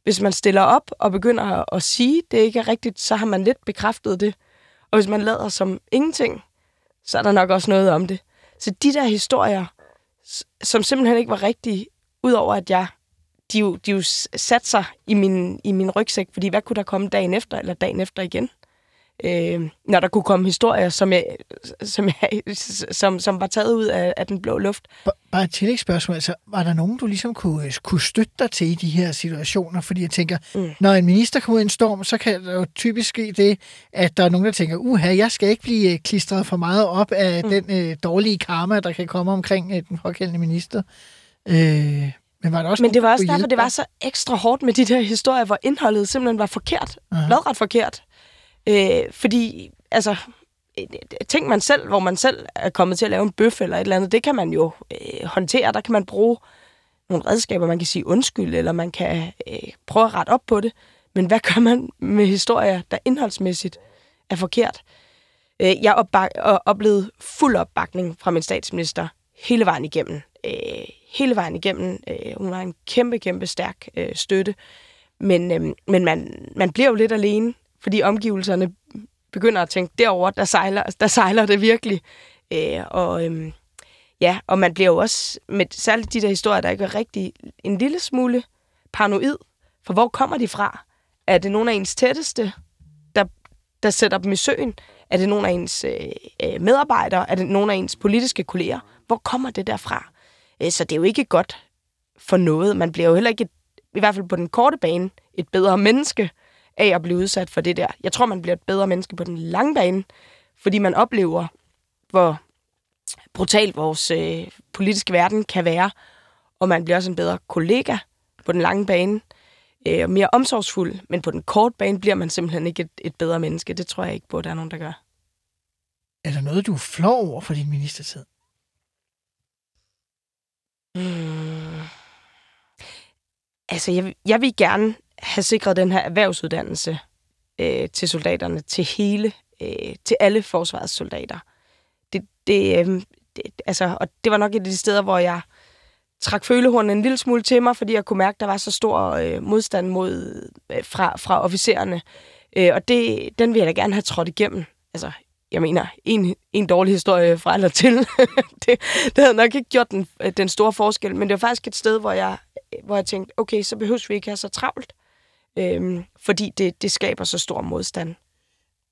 Hvis 0.03 0.21
man 0.21 0.31
stiller 0.31 0.61
op 0.61 0.91
og 0.99 1.11
begynder 1.11 1.73
at 1.73 1.83
sige, 1.83 2.21
det 2.31 2.37
ikke 2.37 2.59
er 2.59 2.67
rigtigt, 2.67 2.99
så 2.99 3.15
har 3.15 3.25
man 3.25 3.43
lidt 3.43 3.65
bekræftet 3.65 4.19
det. 4.19 4.35
Og 4.91 4.97
hvis 4.97 5.07
man 5.07 5.21
lader 5.21 5.49
som 5.49 5.79
ingenting, 5.91 6.41
så 7.03 7.17
er 7.17 7.21
der 7.21 7.31
nok 7.31 7.49
også 7.49 7.71
noget 7.71 7.91
om 7.91 8.07
det. 8.07 8.19
Så 8.59 8.71
de 8.71 8.93
der 8.93 9.03
historier, 9.03 9.65
som 10.63 10.83
simpelthen 10.83 11.17
ikke 11.17 11.29
var 11.29 11.43
rigtige, 11.43 11.87
udover 12.23 12.55
at 12.55 12.69
jeg 12.69 12.87
de 13.51 13.59
jo, 13.59 13.75
de 13.75 13.91
jo 13.91 14.01
satte 14.35 14.67
sig 14.67 14.85
i 15.07 15.13
min, 15.13 15.59
i 15.63 15.71
min 15.71 15.91
rygsæk, 15.91 16.27
fordi 16.33 16.47
hvad 16.47 16.61
kunne 16.61 16.75
der 16.75 16.83
komme 16.83 17.07
dagen 17.07 17.33
efter, 17.33 17.59
eller 17.59 17.73
dagen 17.73 17.99
efter 17.99 18.23
igen? 18.23 18.49
Øh, 19.23 19.69
når 19.87 19.99
der 19.99 20.07
kunne 20.07 20.23
komme 20.23 20.45
historier, 20.45 20.89
som, 20.89 21.13
jeg, 21.13 21.25
som, 21.83 22.09
jeg, 22.21 22.41
som, 22.91 23.19
som 23.19 23.41
var 23.41 23.47
taget 23.47 23.73
ud 23.73 23.85
af, 23.85 24.13
af 24.17 24.27
den 24.27 24.41
blå 24.41 24.57
luft. 24.57 24.87
Bare 25.31 25.43
et 25.43 25.51
tillægsspørgsmål. 25.51 26.15
Altså, 26.15 26.33
var 26.47 26.63
der 26.63 26.73
nogen, 26.73 26.97
du 26.97 27.05
ligesom 27.05 27.33
kunne, 27.33 27.71
kunne 27.83 28.01
støtte 28.01 28.33
dig 28.39 28.51
til 28.51 28.71
i 28.71 28.75
de 28.75 28.89
her 28.89 29.11
situationer? 29.11 29.81
Fordi 29.81 30.01
jeg 30.01 30.09
tænker, 30.09 30.37
mm. 30.55 30.69
når 30.79 30.93
en 30.93 31.05
minister 31.05 31.39
kommer 31.39 31.55
ud 31.55 31.61
i 31.61 31.63
en 31.63 31.69
storm, 31.69 32.03
så 32.03 32.17
kan 32.17 32.45
der 32.45 32.53
jo 32.53 32.65
typisk 32.75 33.09
ske 33.09 33.31
det, 33.31 33.59
at 33.93 34.17
der 34.17 34.23
er 34.25 34.29
nogen, 34.29 34.45
der 34.45 34.51
tænker, 34.51 34.77
uha, 34.77 35.15
jeg 35.15 35.31
skal 35.31 35.49
ikke 35.49 35.61
blive 35.61 35.93
øh, 35.93 35.99
klistret 35.99 36.45
for 36.45 36.57
meget 36.57 36.87
op 36.87 37.11
af 37.11 37.43
mm. 37.43 37.49
den 37.49 37.65
øh, 37.69 37.97
dårlige 38.03 38.37
karma, 38.37 38.79
der 38.79 38.91
kan 38.91 39.07
komme 39.07 39.31
omkring 39.31 39.71
øh, 39.71 39.81
den 39.89 39.97
pågældende 39.97 40.39
minister. 40.39 40.81
Øh, 41.47 42.11
men 42.43 42.51
var 42.51 42.61
der 42.61 42.69
også 42.69 42.83
Men 42.83 42.93
det 42.93 43.01
var 43.01 43.11
også 43.11 43.25
derfor, 43.27 43.47
det 43.47 43.57
var 43.57 43.69
så 43.69 43.85
ekstra 44.01 44.35
hårdt 44.35 44.63
med 44.63 44.73
de 44.73 44.85
der 44.85 45.01
historier, 45.01 45.45
hvor 45.45 45.57
indholdet 45.63 46.09
simpelthen 46.09 46.39
var 46.39 46.45
forkert. 46.45 46.99
Aha. 47.11 47.29
Lodret 47.29 47.57
forkert. 47.57 48.03
Øh, 48.67 49.11
fordi, 49.11 49.71
altså, 49.91 50.15
tænk 51.27 51.47
man 51.47 51.61
selv, 51.61 51.87
hvor 51.87 51.99
man 51.99 52.17
selv 52.17 52.45
er 52.55 52.69
kommet 52.69 52.97
til 52.97 53.05
at 53.05 53.11
lave 53.11 53.23
en 53.23 53.31
bøf 53.31 53.61
eller 53.61 53.77
et 53.77 53.81
eller 53.81 53.95
andet, 53.95 54.11
det 54.11 54.23
kan 54.23 54.35
man 54.35 54.49
jo 54.49 54.71
øh, 54.91 55.25
håndtere. 55.25 55.71
Der 55.71 55.81
kan 55.81 55.91
man 55.91 56.05
bruge 56.05 56.37
nogle 57.09 57.25
redskaber, 57.25 57.67
man 57.67 57.79
kan 57.79 57.85
sige 57.85 58.07
undskyld, 58.07 58.55
eller 58.55 58.71
man 58.71 58.91
kan 58.91 59.31
øh, 59.47 59.59
prøve 59.85 60.05
at 60.05 60.13
rette 60.13 60.29
op 60.29 60.41
på 60.47 60.61
det. 60.61 60.71
Men 61.15 61.25
hvad 61.25 61.39
gør 61.39 61.59
man 61.61 61.89
med 61.99 62.25
historier, 62.25 62.81
der 62.91 62.97
indholdsmæssigt 63.05 63.77
er 64.29 64.35
forkert? 64.35 64.81
Øh, 65.59 65.83
jeg 65.83 65.95
opbak- 65.95 66.39
og 66.39 66.61
oplevede 66.65 67.11
fuld 67.19 67.55
opbakning 67.55 68.15
fra 68.19 68.31
min 68.31 68.41
statsminister 68.41 69.07
hele 69.43 69.65
vejen 69.65 69.85
igennem. 69.85 70.21
Øh, 70.45 70.85
hele 71.13 71.35
vejen 71.35 71.55
igennem. 71.55 71.99
Øh, 72.07 72.37
hun 72.37 72.51
var 72.51 72.61
en 72.61 72.75
kæmpe, 72.87 73.19
kæmpe 73.19 73.47
stærk 73.47 73.87
øh, 73.97 74.15
støtte. 74.15 74.55
Men, 75.19 75.51
øh, 75.51 75.73
men 75.87 76.05
man, 76.05 76.49
man 76.55 76.71
bliver 76.71 76.89
jo 76.89 76.95
lidt 76.95 77.11
alene, 77.11 77.53
fordi 77.85 78.01
omgivelserne 78.01 78.73
begynder 79.31 79.61
at 79.61 79.69
tænke, 79.69 79.93
derover 79.97 80.29
der 80.29 80.45
sejler, 80.45 80.83
der 80.99 81.07
sejler 81.07 81.45
det 81.45 81.61
virkelig. 81.61 82.01
Øh, 82.53 82.83
og, 82.91 83.25
øh, 83.25 83.51
ja, 84.21 84.39
og 84.47 84.59
man 84.59 84.73
bliver 84.73 84.87
jo 84.87 84.97
også, 84.97 85.39
med 85.49 85.65
særligt 85.71 86.13
de 86.13 86.21
der 86.21 86.27
historier, 86.27 86.61
der 86.61 86.69
ikke 86.69 86.83
er 86.83 86.95
rigtig, 86.95 87.33
en 87.63 87.77
lille 87.77 87.99
smule 87.99 88.43
paranoid. 88.93 89.37
For 89.85 89.93
hvor 89.93 90.07
kommer 90.07 90.37
de 90.37 90.47
fra? 90.47 90.85
Er 91.27 91.37
det 91.37 91.51
nogen 91.51 91.69
af 91.69 91.73
ens 91.73 91.95
tætteste, 91.95 92.51
der, 93.15 93.25
der 93.83 93.89
sætter 93.89 94.17
dem 94.17 94.31
i 94.31 94.35
søen? 94.35 94.73
Er 95.09 95.17
det 95.17 95.29
nogen 95.29 95.45
af 95.45 95.51
ens 95.51 95.83
øh, 95.83 95.91
øh 96.43 96.61
medarbejdere? 96.61 97.29
Er 97.29 97.35
det 97.35 97.47
nogen 97.47 97.69
af 97.69 97.75
ens 97.75 97.95
politiske 97.95 98.43
kolleger? 98.43 98.79
Hvor 99.07 99.17
kommer 99.17 99.49
det 99.49 99.67
derfra? 99.67 100.11
Øh, 100.61 100.71
så 100.71 100.83
det 100.83 100.91
er 100.91 100.97
jo 100.97 101.03
ikke 101.03 101.25
godt 101.25 101.65
for 102.17 102.37
noget. 102.37 102.77
Man 102.77 102.91
bliver 102.91 103.07
jo 103.07 103.13
heller 103.13 103.29
ikke, 103.29 103.43
et, 103.43 103.49
i 103.95 103.99
hvert 103.99 104.15
fald 104.15 104.29
på 104.29 104.35
den 104.35 104.49
korte 104.49 104.77
bane, 104.77 105.09
et 105.33 105.47
bedre 105.51 105.77
menneske 105.77 106.29
af 106.77 106.87
at 106.95 107.01
blive 107.01 107.17
udsat 107.17 107.49
for 107.49 107.61
det 107.61 107.77
der. 107.77 107.87
Jeg 108.03 108.11
tror, 108.11 108.25
man 108.25 108.41
bliver 108.41 108.55
et 108.55 108.61
bedre 108.61 108.87
menneske 108.87 109.15
på 109.15 109.23
den 109.23 109.37
lange 109.37 109.75
bane, 109.75 110.03
fordi 110.57 110.79
man 110.79 110.95
oplever, 110.95 111.47
hvor 112.09 112.41
brutalt 113.33 113.75
vores 113.75 114.11
øh, 114.11 114.47
politiske 114.73 115.13
verden 115.13 115.43
kan 115.43 115.65
være, 115.65 115.91
og 116.59 116.69
man 116.69 116.85
bliver 116.85 116.97
også 116.97 117.09
en 117.09 117.15
bedre 117.15 117.39
kollega 117.47 117.97
på 118.45 118.51
den 118.51 118.61
lange 118.61 118.85
bane, 118.85 119.21
øh, 119.87 120.03
og 120.03 120.09
mere 120.09 120.29
omsorgsfuld, 120.33 120.95
men 121.09 121.21
på 121.21 121.31
den 121.31 121.43
korte 121.43 121.75
bane 121.77 121.99
bliver 121.99 122.15
man 122.15 122.29
simpelthen 122.29 122.67
ikke 122.67 122.81
et, 122.81 122.89
et 122.97 123.15
bedre 123.15 123.39
menneske. 123.39 123.73
Det 123.73 123.87
tror 123.87 124.03
jeg 124.03 124.13
ikke 124.13 124.27
på, 124.27 124.37
at 124.37 124.43
der 124.43 124.49
er 124.49 124.53
nogen, 124.53 124.71
der 124.71 124.77
gør. 124.77 125.01
Er 126.23 126.31
der 126.31 126.41
noget, 126.41 126.67
du 126.67 126.73
er 126.73 126.77
flov 126.77 127.31
over 127.31 127.41
for 127.41 127.53
din 127.53 127.69
ministertid? 127.69 128.25
Mm. 130.95 131.81
Altså, 133.69 133.91
jeg, 133.91 134.15
jeg 134.25 134.41
vil 134.41 134.55
gerne 134.55 134.95
have 135.19 135.43
sikret 135.43 135.75
den 135.75 135.91
her 135.91 135.99
erhvervsuddannelse 135.99 136.99
øh, 137.59 137.89
til 137.89 138.09
soldaterne, 138.09 138.61
til 138.61 138.83
hele, 138.97 139.31
øh, 139.61 139.95
til 140.05 140.17
alle 140.19 140.41
forsvarets 140.41 140.93
soldater. 140.93 141.39
Det, 142.13 142.21
det, 142.47 142.79
øh, 142.79 143.01
det, 143.35 143.43
altså, 143.65 143.97
og 144.01 144.07
det 144.23 144.31
var 144.31 144.37
nok 144.37 144.55
et 144.55 144.59
af 144.59 144.63
de 144.63 144.77
steder, 144.77 145.01
hvor 145.01 145.17
jeg 145.17 145.41
trak 146.21 146.45
følehornene 146.45 146.93
en 146.93 147.01
lille 147.01 147.17
smule 147.17 147.41
til 147.41 147.63
mig, 147.63 147.77
fordi 147.77 147.93
jeg 147.93 148.05
kunne 148.05 148.17
mærke, 148.17 148.35
at 148.35 148.39
der 148.39 148.45
var 148.45 148.57
så 148.57 148.71
stor 148.71 148.99
øh, 149.09 149.43
modstand 149.43 149.87
mod, 149.87 150.41
øh, 150.71 150.83
fra, 150.83 151.17
fra 151.17 151.43
officererne. 151.43 152.01
Øh, 152.57 152.69
og 152.73 152.87
det, 152.87 153.29
den 153.39 153.53
vil 153.53 153.59
jeg 153.59 153.67
da 153.67 153.81
gerne 153.81 153.93
have 153.93 154.01
trådt 154.01 154.27
igennem. 154.27 154.65
Altså, 154.93 155.11
jeg 155.51 155.61
mener, 155.61 155.85
en, 156.05 156.35
en 156.53 156.67
dårlig 156.67 156.93
historie 156.93 157.37
fra 157.37 157.53
eller 157.53 157.69
til, 157.69 157.97
det, 158.65 158.81
det 159.05 159.17
havde 159.17 159.33
nok 159.33 159.55
ikke 159.55 159.69
gjort 159.69 159.91
den, 159.91 160.07
øh, 160.21 160.31
den 160.31 160.49
store 160.49 160.73
forskel, 160.73 161.15
men 161.15 161.29
det 161.29 161.41
var 161.41 161.47
faktisk 161.47 161.67
et 161.67 161.75
sted, 161.75 161.99
hvor 161.99 162.11
jeg, 162.11 162.37
hvor 162.83 162.95
jeg 162.95 163.05
tænkte, 163.05 163.33
okay, 163.37 163.61
så 163.61 163.75
behøver 163.75 164.05
vi 164.07 164.13
ikke 164.15 164.27
have 164.27 164.37
så 164.37 164.49
travlt, 164.49 164.93
øhm, 165.57 166.03
fordi 166.19 166.53
det, 166.57 166.81
det 166.81 166.91
skaber 166.91 167.23
så 167.23 167.37
stor 167.37 167.61
modstand. 167.61 168.15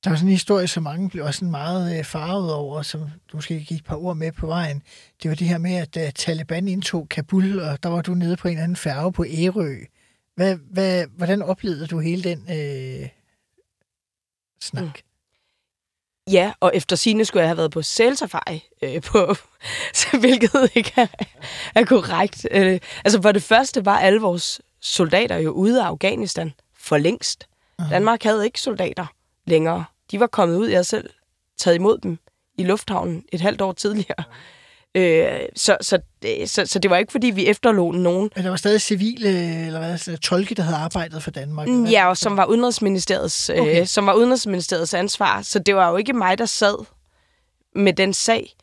Der 0.03 0.09
var 0.09 0.17
sådan 0.17 0.27
en 0.27 0.31
historie, 0.31 0.67
som 0.67 0.83
mange 0.83 1.09
blev 1.09 1.25
også 1.25 1.45
meget 1.45 1.97
øh, 1.97 2.05
farvet 2.05 2.53
over, 2.53 2.81
som 2.81 3.01
du 3.01 3.37
måske 3.37 3.59
gik 3.59 3.77
et 3.77 3.85
par 3.85 3.95
ord 3.95 4.17
med 4.17 4.31
på 4.31 4.47
vejen. 4.47 4.83
Det 5.23 5.29
var 5.29 5.35
det 5.35 5.47
her 5.47 5.57
med, 5.57 5.75
at 5.75 5.97
uh, 5.97 6.13
Taliban 6.15 6.67
indtog 6.67 7.09
Kabul, 7.09 7.59
og 7.59 7.83
der 7.83 7.89
var 7.89 8.01
du 8.01 8.13
nede 8.13 8.37
på 8.37 8.47
en 8.47 8.51
eller 8.51 8.63
anden 8.63 8.75
færge 8.75 9.13
på 9.13 9.25
Ærø. 9.25 9.75
Hvad, 10.35 10.57
hvad, 10.71 11.05
hvordan 11.17 11.41
oplevede 11.41 11.87
du 11.87 11.99
hele 11.99 12.23
den 12.23 12.39
øh, 12.49 13.09
snak? 14.61 14.83
Mm. 14.83 14.91
Ja, 16.31 16.51
og 16.59 16.71
efter 16.75 16.95
sine 16.95 17.25
skulle 17.25 17.41
jeg 17.41 17.49
have 17.49 17.57
været 17.57 17.71
på 17.71 17.81
sælsafari, 17.81 18.63
øh, 18.81 19.01
på, 19.01 19.35
hvilket 20.19 20.71
ikke 20.75 20.93
er, 20.97 21.07
er 21.75 21.85
korrekt. 21.85 22.47
Øh, 22.51 22.79
altså 23.05 23.21
for 23.21 23.31
det 23.31 23.43
første 23.43 23.85
var 23.85 23.99
alle 23.99 24.21
vores 24.21 24.61
soldater 24.83 25.37
jo 25.37 25.51
ude 25.51 25.81
af 25.81 25.85
Afghanistan 25.85 26.53
for 26.77 26.97
længst. 26.97 27.47
Danmark 27.89 28.23
havde 28.23 28.45
ikke 28.45 28.61
soldater 28.61 29.05
længere. 29.45 29.85
De 30.11 30.19
var 30.19 30.27
kommet 30.27 30.57
ud, 30.57 30.67
jeg 30.67 30.75
havde 30.75 30.83
selv 30.83 31.09
taget 31.57 31.75
imod 31.75 31.97
dem 31.97 32.17
i 32.57 32.63
lufthavnen 32.63 33.23
et 33.31 33.41
halvt 33.41 33.61
år 33.61 33.71
tidligere. 33.71 34.23
Øh, 34.95 35.39
så, 35.55 35.77
så, 35.81 35.99
så, 36.45 36.65
så 36.65 36.79
det 36.79 36.91
var 36.91 36.97
ikke, 36.97 37.11
fordi 37.11 37.27
vi 37.27 37.47
efterlod 37.47 37.93
nogen. 37.93 38.29
Men 38.35 38.43
der 38.43 38.49
var 38.49 38.57
stadig 38.57 38.81
civile, 38.81 39.29
eller 39.65 39.79
hvad, 39.79 39.97
så 39.97 40.17
tolke, 40.17 40.55
der 40.55 40.63
havde 40.63 40.77
arbejdet 40.77 41.23
for 41.23 41.31
Danmark. 41.31 41.67
Mm, 41.67 41.81
hvad? 41.81 41.91
Ja, 41.91 42.09
og 42.09 42.17
som 42.17 42.37
var 42.37 42.45
Udenrigsministeriets, 42.45 43.49
okay. 43.49 43.61
Okay. 43.61 43.81
øh, 43.81 43.87
som 43.87 44.05
var 44.05 44.13
Udenrigsministeriets 44.13 44.93
ansvar. 44.93 45.41
Så 45.41 45.59
det 45.59 45.75
var 45.75 45.89
jo 45.89 45.97
ikke 45.97 46.13
mig, 46.13 46.37
der 46.37 46.45
sad 46.45 46.85
med 47.75 47.93
den 47.93 48.13
sag. 48.13 48.53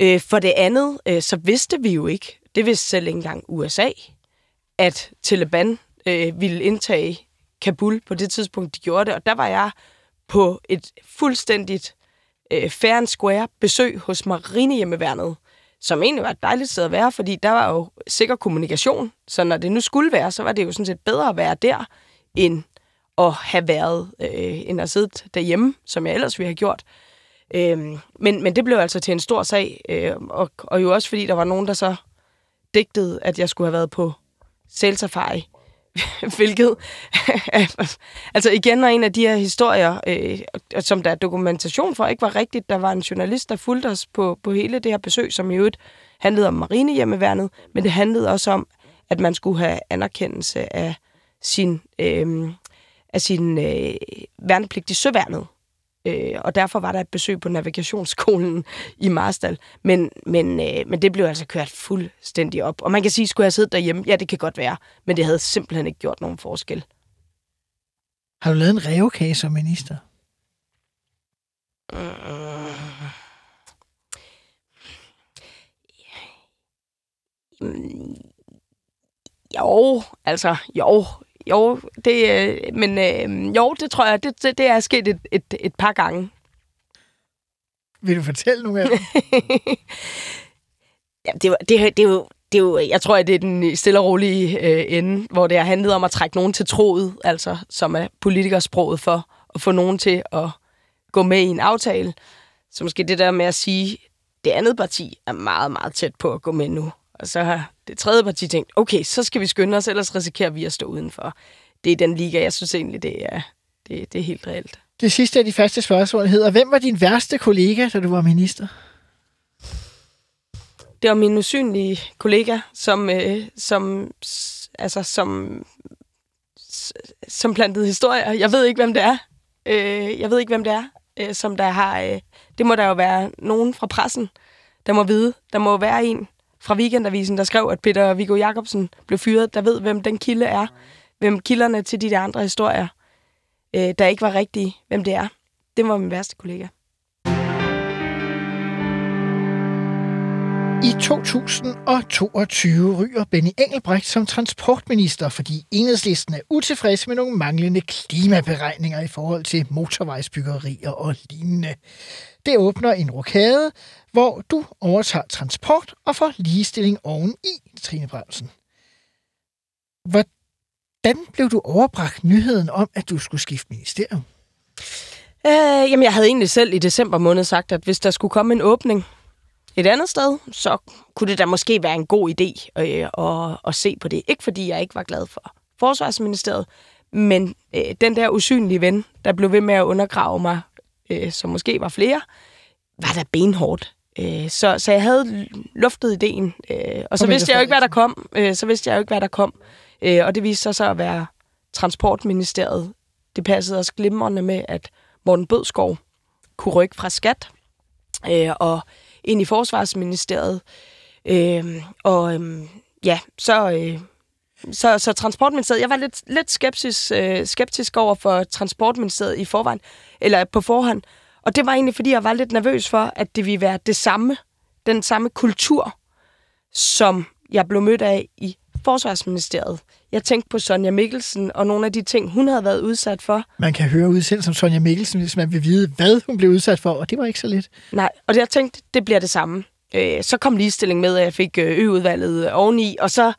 Øh, 0.00 0.20
for 0.20 0.38
det 0.38 0.52
andet, 0.56 0.98
øh, 1.06 1.22
så 1.22 1.36
vidste 1.36 1.76
vi 1.80 1.90
jo 1.90 2.06
ikke, 2.06 2.40
det 2.54 2.66
vidste 2.66 2.88
selv 2.88 3.06
ikke 3.06 3.16
engang 3.16 3.44
USA, 3.48 3.88
at 4.78 5.10
Taliban 5.22 5.78
øh, 6.06 6.40
ville 6.40 6.62
indtage 6.62 7.28
Kabul 7.60 8.00
på 8.06 8.14
det 8.14 8.30
tidspunkt, 8.30 8.74
de 8.74 8.80
gjorde 8.80 9.04
det. 9.04 9.14
Og 9.14 9.26
der 9.26 9.34
var 9.34 9.46
jeg 9.46 9.70
på 10.28 10.60
et 10.68 10.92
fuldstændigt 11.04 11.94
øh, 12.52 12.70
fair 12.70 12.94
and 12.94 13.06
square 13.06 13.48
besøg 13.60 13.98
hos 13.98 14.26
Marinehjemmeværnet, 14.26 15.36
som 15.80 16.02
egentlig 16.02 16.22
var 16.22 16.30
et 16.30 16.42
dejligt 16.42 16.70
sted 16.70 16.84
at 16.84 16.90
være, 16.90 17.12
fordi 17.12 17.36
der 17.36 17.50
var 17.50 17.70
jo 17.70 17.90
sikker 18.06 18.36
kommunikation. 18.36 19.12
Så 19.28 19.44
når 19.44 19.56
det 19.56 19.72
nu 19.72 19.80
skulle 19.80 20.12
være, 20.12 20.30
så 20.30 20.42
var 20.42 20.52
det 20.52 20.64
jo 20.64 20.72
sådan 20.72 20.86
set 20.86 21.00
bedre 21.00 21.28
at 21.28 21.36
være 21.36 21.54
der, 21.54 21.84
end 22.34 22.62
at 23.18 23.32
have 23.32 23.68
været, 23.68 24.10
øh, 24.20 24.68
end 24.70 24.80
at 24.80 24.90
sidde 24.90 25.08
derhjemme, 25.34 25.74
som 25.86 26.06
jeg 26.06 26.14
ellers 26.14 26.38
ville 26.38 26.48
have 26.48 26.54
gjort. 26.54 26.82
Øhm, 27.54 27.98
men, 28.20 28.42
men 28.42 28.56
det 28.56 28.64
blev 28.64 28.76
altså 28.76 29.00
til 29.00 29.12
en 29.12 29.20
stor 29.20 29.42
sag, 29.42 29.80
øh, 29.88 30.16
og, 30.16 30.50
og 30.58 30.82
jo 30.82 30.94
også 30.94 31.08
fordi 31.08 31.26
der 31.26 31.34
var 31.34 31.44
nogen, 31.44 31.66
der 31.66 31.72
så 31.72 31.96
digtede, 32.74 33.18
at 33.22 33.38
jeg 33.38 33.48
skulle 33.48 33.66
have 33.66 33.72
været 33.72 33.90
på 33.90 34.12
sælsafari, 34.68 35.48
hvilket 36.36 36.76
altså 38.34 38.50
igen 38.50 38.84
er 38.84 38.88
en 38.88 39.04
af 39.04 39.12
de 39.12 39.26
her 39.26 39.36
historier, 39.36 40.00
øh, 40.06 40.38
som 40.80 41.02
der 41.02 41.10
er 41.10 41.14
dokumentation 41.14 41.94
for, 41.94 42.06
ikke 42.06 42.22
var 42.22 42.36
rigtigt. 42.36 42.68
Der 42.68 42.76
var 42.76 42.92
en 42.92 43.00
journalist, 43.00 43.48
der 43.48 43.56
fulgte 43.56 43.86
os 43.86 44.06
på, 44.06 44.38
på 44.42 44.52
hele 44.52 44.78
det 44.78 44.92
her 44.92 44.98
besøg, 44.98 45.32
som 45.32 45.50
i 45.50 45.56
øvrigt 45.56 45.76
handlede 46.18 46.48
om 46.48 46.54
marinehjemmeværnet, 46.54 47.50
men 47.74 47.84
det 47.84 47.92
handlede 47.92 48.30
også 48.30 48.50
om, 48.50 48.66
at 49.10 49.20
man 49.20 49.34
skulle 49.34 49.58
have 49.58 49.78
anerkendelse 49.90 50.76
af 50.76 50.94
sin, 51.42 51.80
øh, 51.98 52.50
af 53.12 53.20
sin 53.20 53.58
øh, 53.58 53.94
værnepligt 54.38 54.90
i 54.90 54.94
søværnet. 54.94 55.46
Øh, 56.06 56.40
og 56.44 56.54
derfor 56.54 56.80
var 56.80 56.92
der 56.92 57.00
et 57.00 57.08
besøg 57.08 57.40
på 57.40 57.48
navigationsskolen 57.48 58.64
i 58.98 59.08
Marstal. 59.08 59.58
Men, 59.82 60.10
men, 60.26 60.60
øh, 60.60 60.88
men 60.88 61.02
det 61.02 61.12
blev 61.12 61.24
altså 61.24 61.46
kørt 61.46 61.70
fuldstændig 61.70 62.64
op. 62.64 62.82
Og 62.82 62.90
man 62.90 63.02
kan 63.02 63.10
sige, 63.10 63.26
skulle 63.26 63.44
jeg 63.44 63.52
sidde 63.52 63.68
derhjemme? 63.72 64.04
Ja, 64.06 64.16
det 64.16 64.28
kan 64.28 64.38
godt 64.38 64.58
være. 64.58 64.76
Men 65.04 65.16
det 65.16 65.24
havde 65.24 65.38
simpelthen 65.38 65.86
ikke 65.86 65.98
gjort 65.98 66.20
nogen 66.20 66.38
forskel. 66.38 66.84
Har 68.42 68.52
du 68.52 68.58
lavet 68.58 68.70
en 68.70 68.86
revkage 68.86 69.34
som 69.34 69.52
minister? 69.52 69.96
Mm, 77.60 78.14
Jo, 79.58 80.02
altså, 80.24 80.56
jo, 80.74 81.04
jo, 81.50 81.80
det, 82.04 82.30
øh, 82.30 82.58
men 82.74 82.98
øh, 82.98 83.56
jo, 83.56 83.74
det 83.80 83.90
tror 83.90 84.06
jeg, 84.06 84.22
det, 84.22 84.42
det, 84.42 84.58
det 84.58 84.66
er 84.66 84.80
sket 84.80 85.08
et, 85.08 85.18
et, 85.32 85.54
et 85.60 85.74
par 85.74 85.92
gange. 85.92 86.30
Vil 88.06 88.16
du 88.16 88.22
fortælle 88.22 88.62
nogle 88.62 88.82
af 88.82 88.88
dem? 88.88 88.98
Ja, 91.26 91.32
det, 91.42 91.50
var- 91.50 91.56
det, 91.68 91.68
det, 91.96 91.98
er 91.98 92.08
jo, 92.08 92.28
det 92.52 92.58
er 92.58 92.62
jo, 92.62 92.78
jeg 92.78 93.02
tror, 93.02 93.16
at 93.16 93.26
det 93.26 93.34
er 93.34 93.38
den 93.38 93.76
stille 93.76 93.98
og 94.00 94.04
rolige 94.04 94.60
øh, 94.66 94.84
ende, 94.88 95.26
hvor 95.30 95.46
det 95.46 95.56
har 95.58 95.64
handlet 95.64 95.94
om 95.94 96.04
at 96.04 96.10
trække 96.10 96.36
nogen 96.36 96.52
til 96.52 96.66
troet, 96.66 97.16
altså 97.24 97.56
som 97.70 97.96
er 97.96 98.06
politikersproget 98.20 99.00
for 99.00 99.28
at 99.54 99.60
få 99.60 99.72
nogen 99.72 99.98
til 99.98 100.22
at 100.32 100.48
gå 101.12 101.22
med 101.22 101.38
i 101.40 101.44
en 101.46 101.60
aftale. 101.60 102.14
Så 102.70 102.84
måske 102.84 103.04
det 103.04 103.18
der 103.18 103.30
med 103.30 103.46
at 103.46 103.54
sige, 103.54 103.98
det 104.44 104.50
andet 104.50 104.76
parti 104.76 105.18
er 105.26 105.32
meget, 105.32 105.70
meget 105.70 105.94
tæt 105.94 106.14
på 106.18 106.32
at 106.32 106.42
gå 106.42 106.52
med 106.52 106.68
nu. 106.68 106.92
Og 107.14 107.28
så 107.28 107.42
har 107.42 107.72
det 107.88 107.98
tredje 107.98 108.24
parti 108.24 108.48
tænkt, 108.48 108.72
okay, 108.76 109.02
så 109.02 109.22
skal 109.22 109.40
vi 109.40 109.46
skynde 109.46 109.76
os, 109.76 109.88
ellers 109.88 110.14
risikerer 110.14 110.50
vi 110.50 110.64
at 110.64 110.72
stå 110.72 110.86
udenfor. 110.86 111.36
Det 111.84 111.92
er 111.92 111.96
den 111.96 112.14
liga, 112.14 112.42
jeg 112.42 112.52
synes 112.52 112.74
egentlig, 112.74 113.02
det 113.02 113.24
er, 113.24 113.40
det, 113.88 114.12
det 114.12 114.18
er 114.18 114.22
helt 114.22 114.46
reelt. 114.46 114.78
Det 115.00 115.12
sidste 115.12 115.38
af 115.38 115.44
de 115.44 115.52
faste 115.52 115.82
spørgsmål 115.82 116.26
hedder, 116.26 116.50
hvem 116.50 116.70
var 116.70 116.78
din 116.78 117.00
værste 117.00 117.38
kollega, 117.38 117.88
da 117.88 118.00
du 118.00 118.08
var 118.08 118.22
minister? 118.22 118.66
Det 121.02 121.10
var 121.10 121.14
min 121.14 121.38
usynlige 121.38 122.00
kollega, 122.18 122.58
som, 122.74 123.10
øh, 123.10 123.48
som, 123.56 124.10
altså, 124.78 125.02
som, 125.02 125.66
som 127.28 127.54
plantede 127.54 127.86
historier. 127.86 128.32
Jeg 128.32 128.52
ved 128.52 128.64
ikke, 128.64 128.78
hvem 128.78 128.94
det 128.94 129.02
er. 129.02 129.18
Øh, 129.66 130.20
jeg 130.20 130.30
ved 130.30 130.38
ikke, 130.38 130.50
hvem 130.50 130.64
det 130.64 130.72
er, 130.72 130.84
øh, 131.20 131.34
som 131.34 131.56
der 131.56 131.68
har... 131.68 132.00
Øh, 132.00 132.20
det 132.58 132.66
må 132.66 132.74
der 132.76 132.86
jo 132.86 132.92
være 132.92 133.30
nogen 133.38 133.74
fra 133.74 133.86
pressen, 133.86 134.28
der 134.86 134.92
må 134.92 135.04
vide. 135.04 135.34
Der 135.52 135.58
må 135.58 135.76
være 135.76 136.04
en 136.04 136.28
fra 136.64 136.74
Weekendavisen, 136.74 137.38
der 137.38 137.44
skrev, 137.44 137.68
at 137.72 137.80
Peter 137.80 138.14
Viggo 138.14 138.34
Jacobsen 138.34 138.88
blev 139.06 139.18
fyret, 139.18 139.54
der 139.54 139.62
ved, 139.62 139.80
hvem 139.80 140.02
den 140.02 140.18
kilde 140.18 140.46
er. 140.46 140.66
Hvem 141.18 141.40
kilderne 141.40 141.82
til 141.82 142.00
de 142.00 142.10
der 142.10 142.20
andre 142.20 142.42
historier, 142.42 142.88
øh, 143.74 143.94
der 143.98 144.06
ikke 144.06 144.22
var 144.22 144.34
rigtige, 144.34 144.76
hvem 144.88 145.04
det 145.04 145.14
er. 145.14 145.28
Det 145.76 145.88
var 145.88 145.96
min 145.96 146.10
værste 146.10 146.36
kollega. 146.36 146.66
I 150.84 150.92
2022 151.00 152.96
ryger 152.98 153.24
Benny 153.24 153.50
Engelbrecht 153.58 154.06
som 154.06 154.26
transportminister, 154.26 155.28
fordi 155.28 155.66
enhedslisten 155.70 156.34
er 156.34 156.40
utilfreds 156.50 157.06
med 157.06 157.16
nogle 157.16 157.36
manglende 157.36 157.80
klimaberegninger 157.80 159.00
i 159.00 159.06
forhold 159.06 159.44
til 159.44 159.66
motorvejsbyggerier 159.70 160.90
og 160.90 161.14
lignende. 161.30 161.74
Det 162.46 162.58
åbner 162.58 162.92
en 162.92 163.10
rokade, 163.10 163.72
hvor 164.12 164.42
du 164.50 164.64
overtager 164.80 165.24
transport 165.28 165.94
og 166.06 166.16
får 166.16 166.32
ligestilling 166.36 166.98
oven 167.04 167.34
i, 167.44 167.78
Trine 167.82 168.08
Bremsen. 168.08 168.50
Hvordan 170.08 171.16
blev 171.32 171.50
du 171.50 171.60
overbragt 171.64 172.24
nyheden 172.24 172.70
om, 172.70 172.90
at 172.94 173.10
du 173.10 173.18
skulle 173.18 173.40
skifte 173.40 173.66
ministerium? 173.70 174.22
Øh, 175.46 175.90
jamen, 175.90 176.02
jeg 176.02 176.14
havde 176.14 176.26
egentlig 176.26 176.50
selv 176.50 176.74
i 176.74 176.78
december 176.78 177.18
måned 177.18 177.44
sagt, 177.44 177.72
at 177.72 177.84
hvis 177.84 178.00
der 178.00 178.10
skulle 178.10 178.30
komme 178.30 178.54
en 178.54 178.62
åbning 178.62 179.04
et 179.76 179.86
andet 179.86 180.08
sted, 180.08 180.38
så 180.52 180.76
kunne 181.14 181.30
det 181.30 181.38
da 181.38 181.44
måske 181.44 181.82
være 181.82 181.94
en 181.94 182.06
god 182.06 182.30
idé 182.30 182.68
øh, 182.78 183.08
at, 183.18 183.58
at 183.66 183.74
se 183.74 183.96
på 184.00 184.08
det. 184.08 184.22
Ikke 184.28 184.42
fordi 184.42 184.68
jeg 184.68 184.80
ikke 184.80 184.94
var 184.94 185.02
glad 185.02 185.26
for 185.26 185.54
Forsvarsministeriet, 185.80 186.66
men 187.12 187.54
øh, 187.74 187.94
den 188.00 188.16
der 188.16 188.28
usynlige 188.28 188.80
ven, 188.80 189.04
der 189.24 189.32
blev 189.32 189.52
ved 189.52 189.60
med 189.60 189.74
at 189.74 189.82
undergrave 189.82 190.40
mig, 190.40 190.60
øh, 191.10 191.32
som 191.32 191.50
måske 191.50 191.80
var 191.80 191.88
flere, 191.88 192.20
var 193.02 193.12
da 193.14 193.24
benhårdt. 193.32 193.94
Øh, 194.18 194.48
så, 194.50 194.78
så 194.78 194.92
jeg 194.92 195.02
havde 195.02 195.48
luftet 195.74 196.12
ideen, 196.12 196.54
øh, 196.70 197.04
og 197.10 197.18
så 197.18 197.26
vidste 197.26 197.52
jeg 197.52 197.56
jo 197.56 197.60
ikke, 197.60 197.70
hvad 197.70 197.80
der 197.80 197.88
kom. 197.88 198.28
Øh, 198.36 198.54
så 198.54 198.66
vidste 198.66 198.90
jeg 198.90 198.96
jo 198.96 199.00
ikke, 199.00 199.10
hvad 199.10 199.20
der 199.20 199.28
kom. 199.28 199.54
Øh, 200.02 200.26
og 200.26 200.34
det 200.34 200.42
viste 200.42 200.62
sig 200.62 200.74
så 200.74 200.90
at 200.90 200.98
være 200.98 201.26
Transportministeriet. 201.72 202.92
Det 203.36 203.44
passede 203.44 203.78
også 203.78 203.92
glimrende 203.94 204.42
med, 204.42 204.64
at 204.68 204.90
Morten 205.26 205.46
Bødskov 205.46 205.98
kunne 206.56 206.74
rykke 206.74 206.96
fra 206.96 207.10
skat 207.10 207.48
øh, 208.30 208.50
og 208.60 208.80
ind 209.24 209.40
i 209.40 209.44
Forsvarsministeriet. 209.44 210.60
Øh, 211.26 211.82
og 212.04 212.34
øh, 212.34 212.68
ja, 213.04 213.18
så, 213.38 213.70
øh, 213.70 214.00
så, 214.72 214.98
så 214.98 215.12
Transportministeriet, 215.12 215.80
jeg 215.80 215.90
var 215.90 215.96
lidt, 215.96 216.22
lidt 216.26 216.50
skeptisk, 216.50 217.12
øh, 217.14 217.46
skeptisk 217.46 217.96
over 217.96 218.14
for 218.14 218.44
Transportministeriet 218.44 219.38
i 219.38 219.44
forvejen, 219.44 219.80
eller 220.20 220.44
på 220.44 220.60
forhånd. 220.60 221.02
Og 221.42 221.56
det 221.56 221.66
var 221.66 221.72
egentlig, 221.72 221.94
fordi 221.94 222.10
jeg 222.10 222.24
var 222.24 222.32
lidt 222.32 222.52
nervøs 222.52 222.88
for, 222.88 223.12
at 223.16 223.36
det 223.36 223.46
ville 223.46 223.60
være 223.60 223.78
det 223.86 223.96
samme, 223.96 224.36
den 224.86 225.02
samme 225.02 225.30
kultur, 225.30 225.98
som 226.72 227.26
jeg 227.50 227.68
blev 227.68 227.82
mødt 227.82 228.02
af 228.02 228.28
i 228.36 228.56
Forsvarsministeriet. 228.84 229.80
Jeg 230.12 230.24
tænkte 230.24 230.48
på 230.48 230.58
Sonja 230.58 230.90
Mikkelsen 230.90 231.50
og 231.54 231.66
nogle 231.66 231.86
af 231.86 231.92
de 231.92 232.02
ting, 232.02 232.30
hun 232.30 232.48
havde 232.48 232.64
været 232.64 232.80
udsat 232.80 233.22
for. 233.22 233.44
Man 233.58 233.72
kan 233.72 233.88
høre 233.88 234.08
udsendt 234.08 234.44
som 234.44 234.54
Sonja 234.54 234.78
Mikkelsen, 234.78 235.20
hvis 235.20 235.36
man 235.36 235.52
vil 235.52 235.64
vide, 235.64 235.88
hvad 235.96 236.20
hun 236.26 236.36
blev 236.36 236.50
udsat 236.50 236.80
for, 236.80 236.90
og 236.90 237.10
det 237.10 237.18
var 237.18 237.24
ikke 237.24 237.40
så 237.40 237.46
lidt. 237.46 237.68
Nej, 237.92 238.10
og 238.26 238.36
jeg 238.36 238.48
tænkte, 238.48 238.82
det 238.94 239.04
bliver 239.04 239.20
det 239.20 239.30
samme. 239.30 239.64
Øh, 239.94 240.22
så 240.22 240.36
kom 240.36 240.56
ligestilling 240.56 241.00
med, 241.00 241.16
at 241.16 241.24
jeg 241.24 241.34
fik 241.34 241.58
øh, 241.58 241.78
øudvalget 241.78 242.52
oveni, 242.52 242.96
og 243.00 243.10
så 243.10 243.32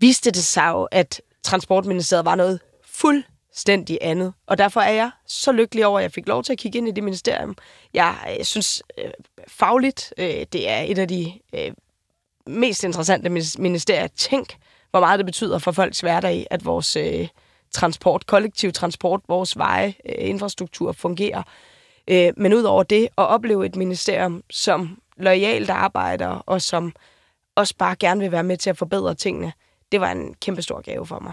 viste 0.00 0.30
det 0.30 0.44
sig 0.44 0.68
jo, 0.68 0.82
at 0.82 1.20
Transportministeriet 1.42 2.24
var 2.24 2.34
noget 2.34 2.60
fuldstændig 2.84 3.98
andet. 4.00 4.32
Og 4.46 4.58
derfor 4.58 4.80
er 4.80 4.92
jeg 4.92 5.10
så 5.26 5.52
lykkelig 5.52 5.86
over, 5.86 5.98
at 5.98 6.02
jeg 6.02 6.12
fik 6.12 6.28
lov 6.28 6.44
til 6.44 6.52
at 6.52 6.58
kigge 6.58 6.78
ind 6.78 6.88
i 6.88 6.90
det 6.90 7.04
ministerium. 7.04 7.56
Jeg 7.94 8.36
øh, 8.38 8.44
synes 8.44 8.82
øh, 8.98 9.10
fagligt, 9.48 10.14
øh, 10.18 10.46
det 10.52 10.70
er 10.70 10.80
et 10.80 10.98
af 10.98 11.08
de 11.08 11.32
øh, 11.54 11.72
mest 12.46 12.84
interessante 12.84 13.30
ministerier. 13.58 14.06
Tænk, 14.06 14.56
hvor 14.94 15.00
meget 15.00 15.18
det 15.18 15.26
betyder 15.26 15.58
for 15.58 15.72
folks 15.72 16.00
hverdag, 16.00 16.46
at 16.50 16.64
vores 16.64 16.96
øh, 16.96 17.28
transport, 17.70 18.26
kollektiv 18.26 18.72
transport, 18.72 19.20
vores 19.28 19.58
veje, 19.58 19.94
øh, 20.08 20.14
infrastruktur 20.18 20.92
fungerer. 20.92 21.42
Øh, 22.08 22.32
men 22.36 22.54
ud 22.54 22.62
over 22.62 22.82
det, 22.82 23.02
at 23.02 23.10
opleve 23.16 23.66
et 23.66 23.76
ministerium, 23.76 24.42
som 24.50 24.98
lojalt 25.16 25.70
arbejder, 25.70 26.26
og 26.26 26.62
som 26.62 26.92
også 27.56 27.74
bare 27.78 27.96
gerne 27.96 28.20
vil 28.20 28.32
være 28.32 28.42
med 28.42 28.56
til 28.56 28.70
at 28.70 28.78
forbedre 28.78 29.14
tingene, 29.14 29.52
det 29.92 30.00
var 30.00 30.10
en 30.10 30.34
kæmpe 30.34 30.62
stor 30.62 30.80
gave 30.80 31.06
for 31.06 31.18
mig. 31.18 31.32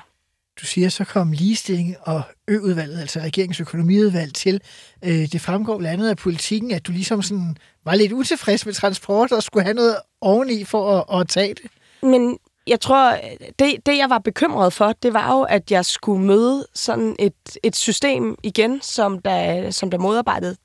Du 0.61 0.65
siger, 0.65 0.89
så 0.89 1.05
kom 1.05 1.31
ligestilling 1.31 1.95
og 2.01 2.21
øudvalget, 2.47 3.01
altså 3.01 3.19
regeringens 3.19 3.59
økonomiudvalg 3.59 4.33
til. 4.33 4.61
Øh, 5.03 5.31
det 5.31 5.41
fremgår 5.41 5.77
blandt 5.77 5.93
andet 5.93 6.09
af 6.09 6.17
politikken, 6.17 6.71
at 6.71 6.87
du 6.87 6.91
ligesom 6.91 7.21
sådan 7.21 7.57
var 7.85 7.95
lidt 7.95 8.11
utilfreds 8.11 8.65
med 8.65 8.73
transport 8.73 9.31
og 9.31 9.43
skulle 9.43 9.63
have 9.63 9.73
noget 9.73 9.95
oveni 10.21 10.63
for 10.63 10.99
at, 10.99 11.21
at 11.21 11.29
tage 11.29 11.53
det. 11.53 11.71
Men 12.03 12.37
jeg 12.71 12.79
tror, 12.79 13.17
det, 13.59 13.85
det 13.85 13.97
jeg 13.97 14.09
var 14.09 14.19
bekymret 14.19 14.73
for, 14.73 14.93
det 15.03 15.13
var 15.13 15.33
jo, 15.33 15.41
at 15.41 15.71
jeg 15.71 15.85
skulle 15.85 16.25
møde 16.25 16.67
sådan 16.73 17.15
et, 17.19 17.57
et 17.63 17.75
system 17.75 18.35
igen, 18.43 18.81
som 18.81 19.19
der, 19.19 19.71
som 19.71 19.91
der 19.91 19.97
modarbejdede. 19.97 20.55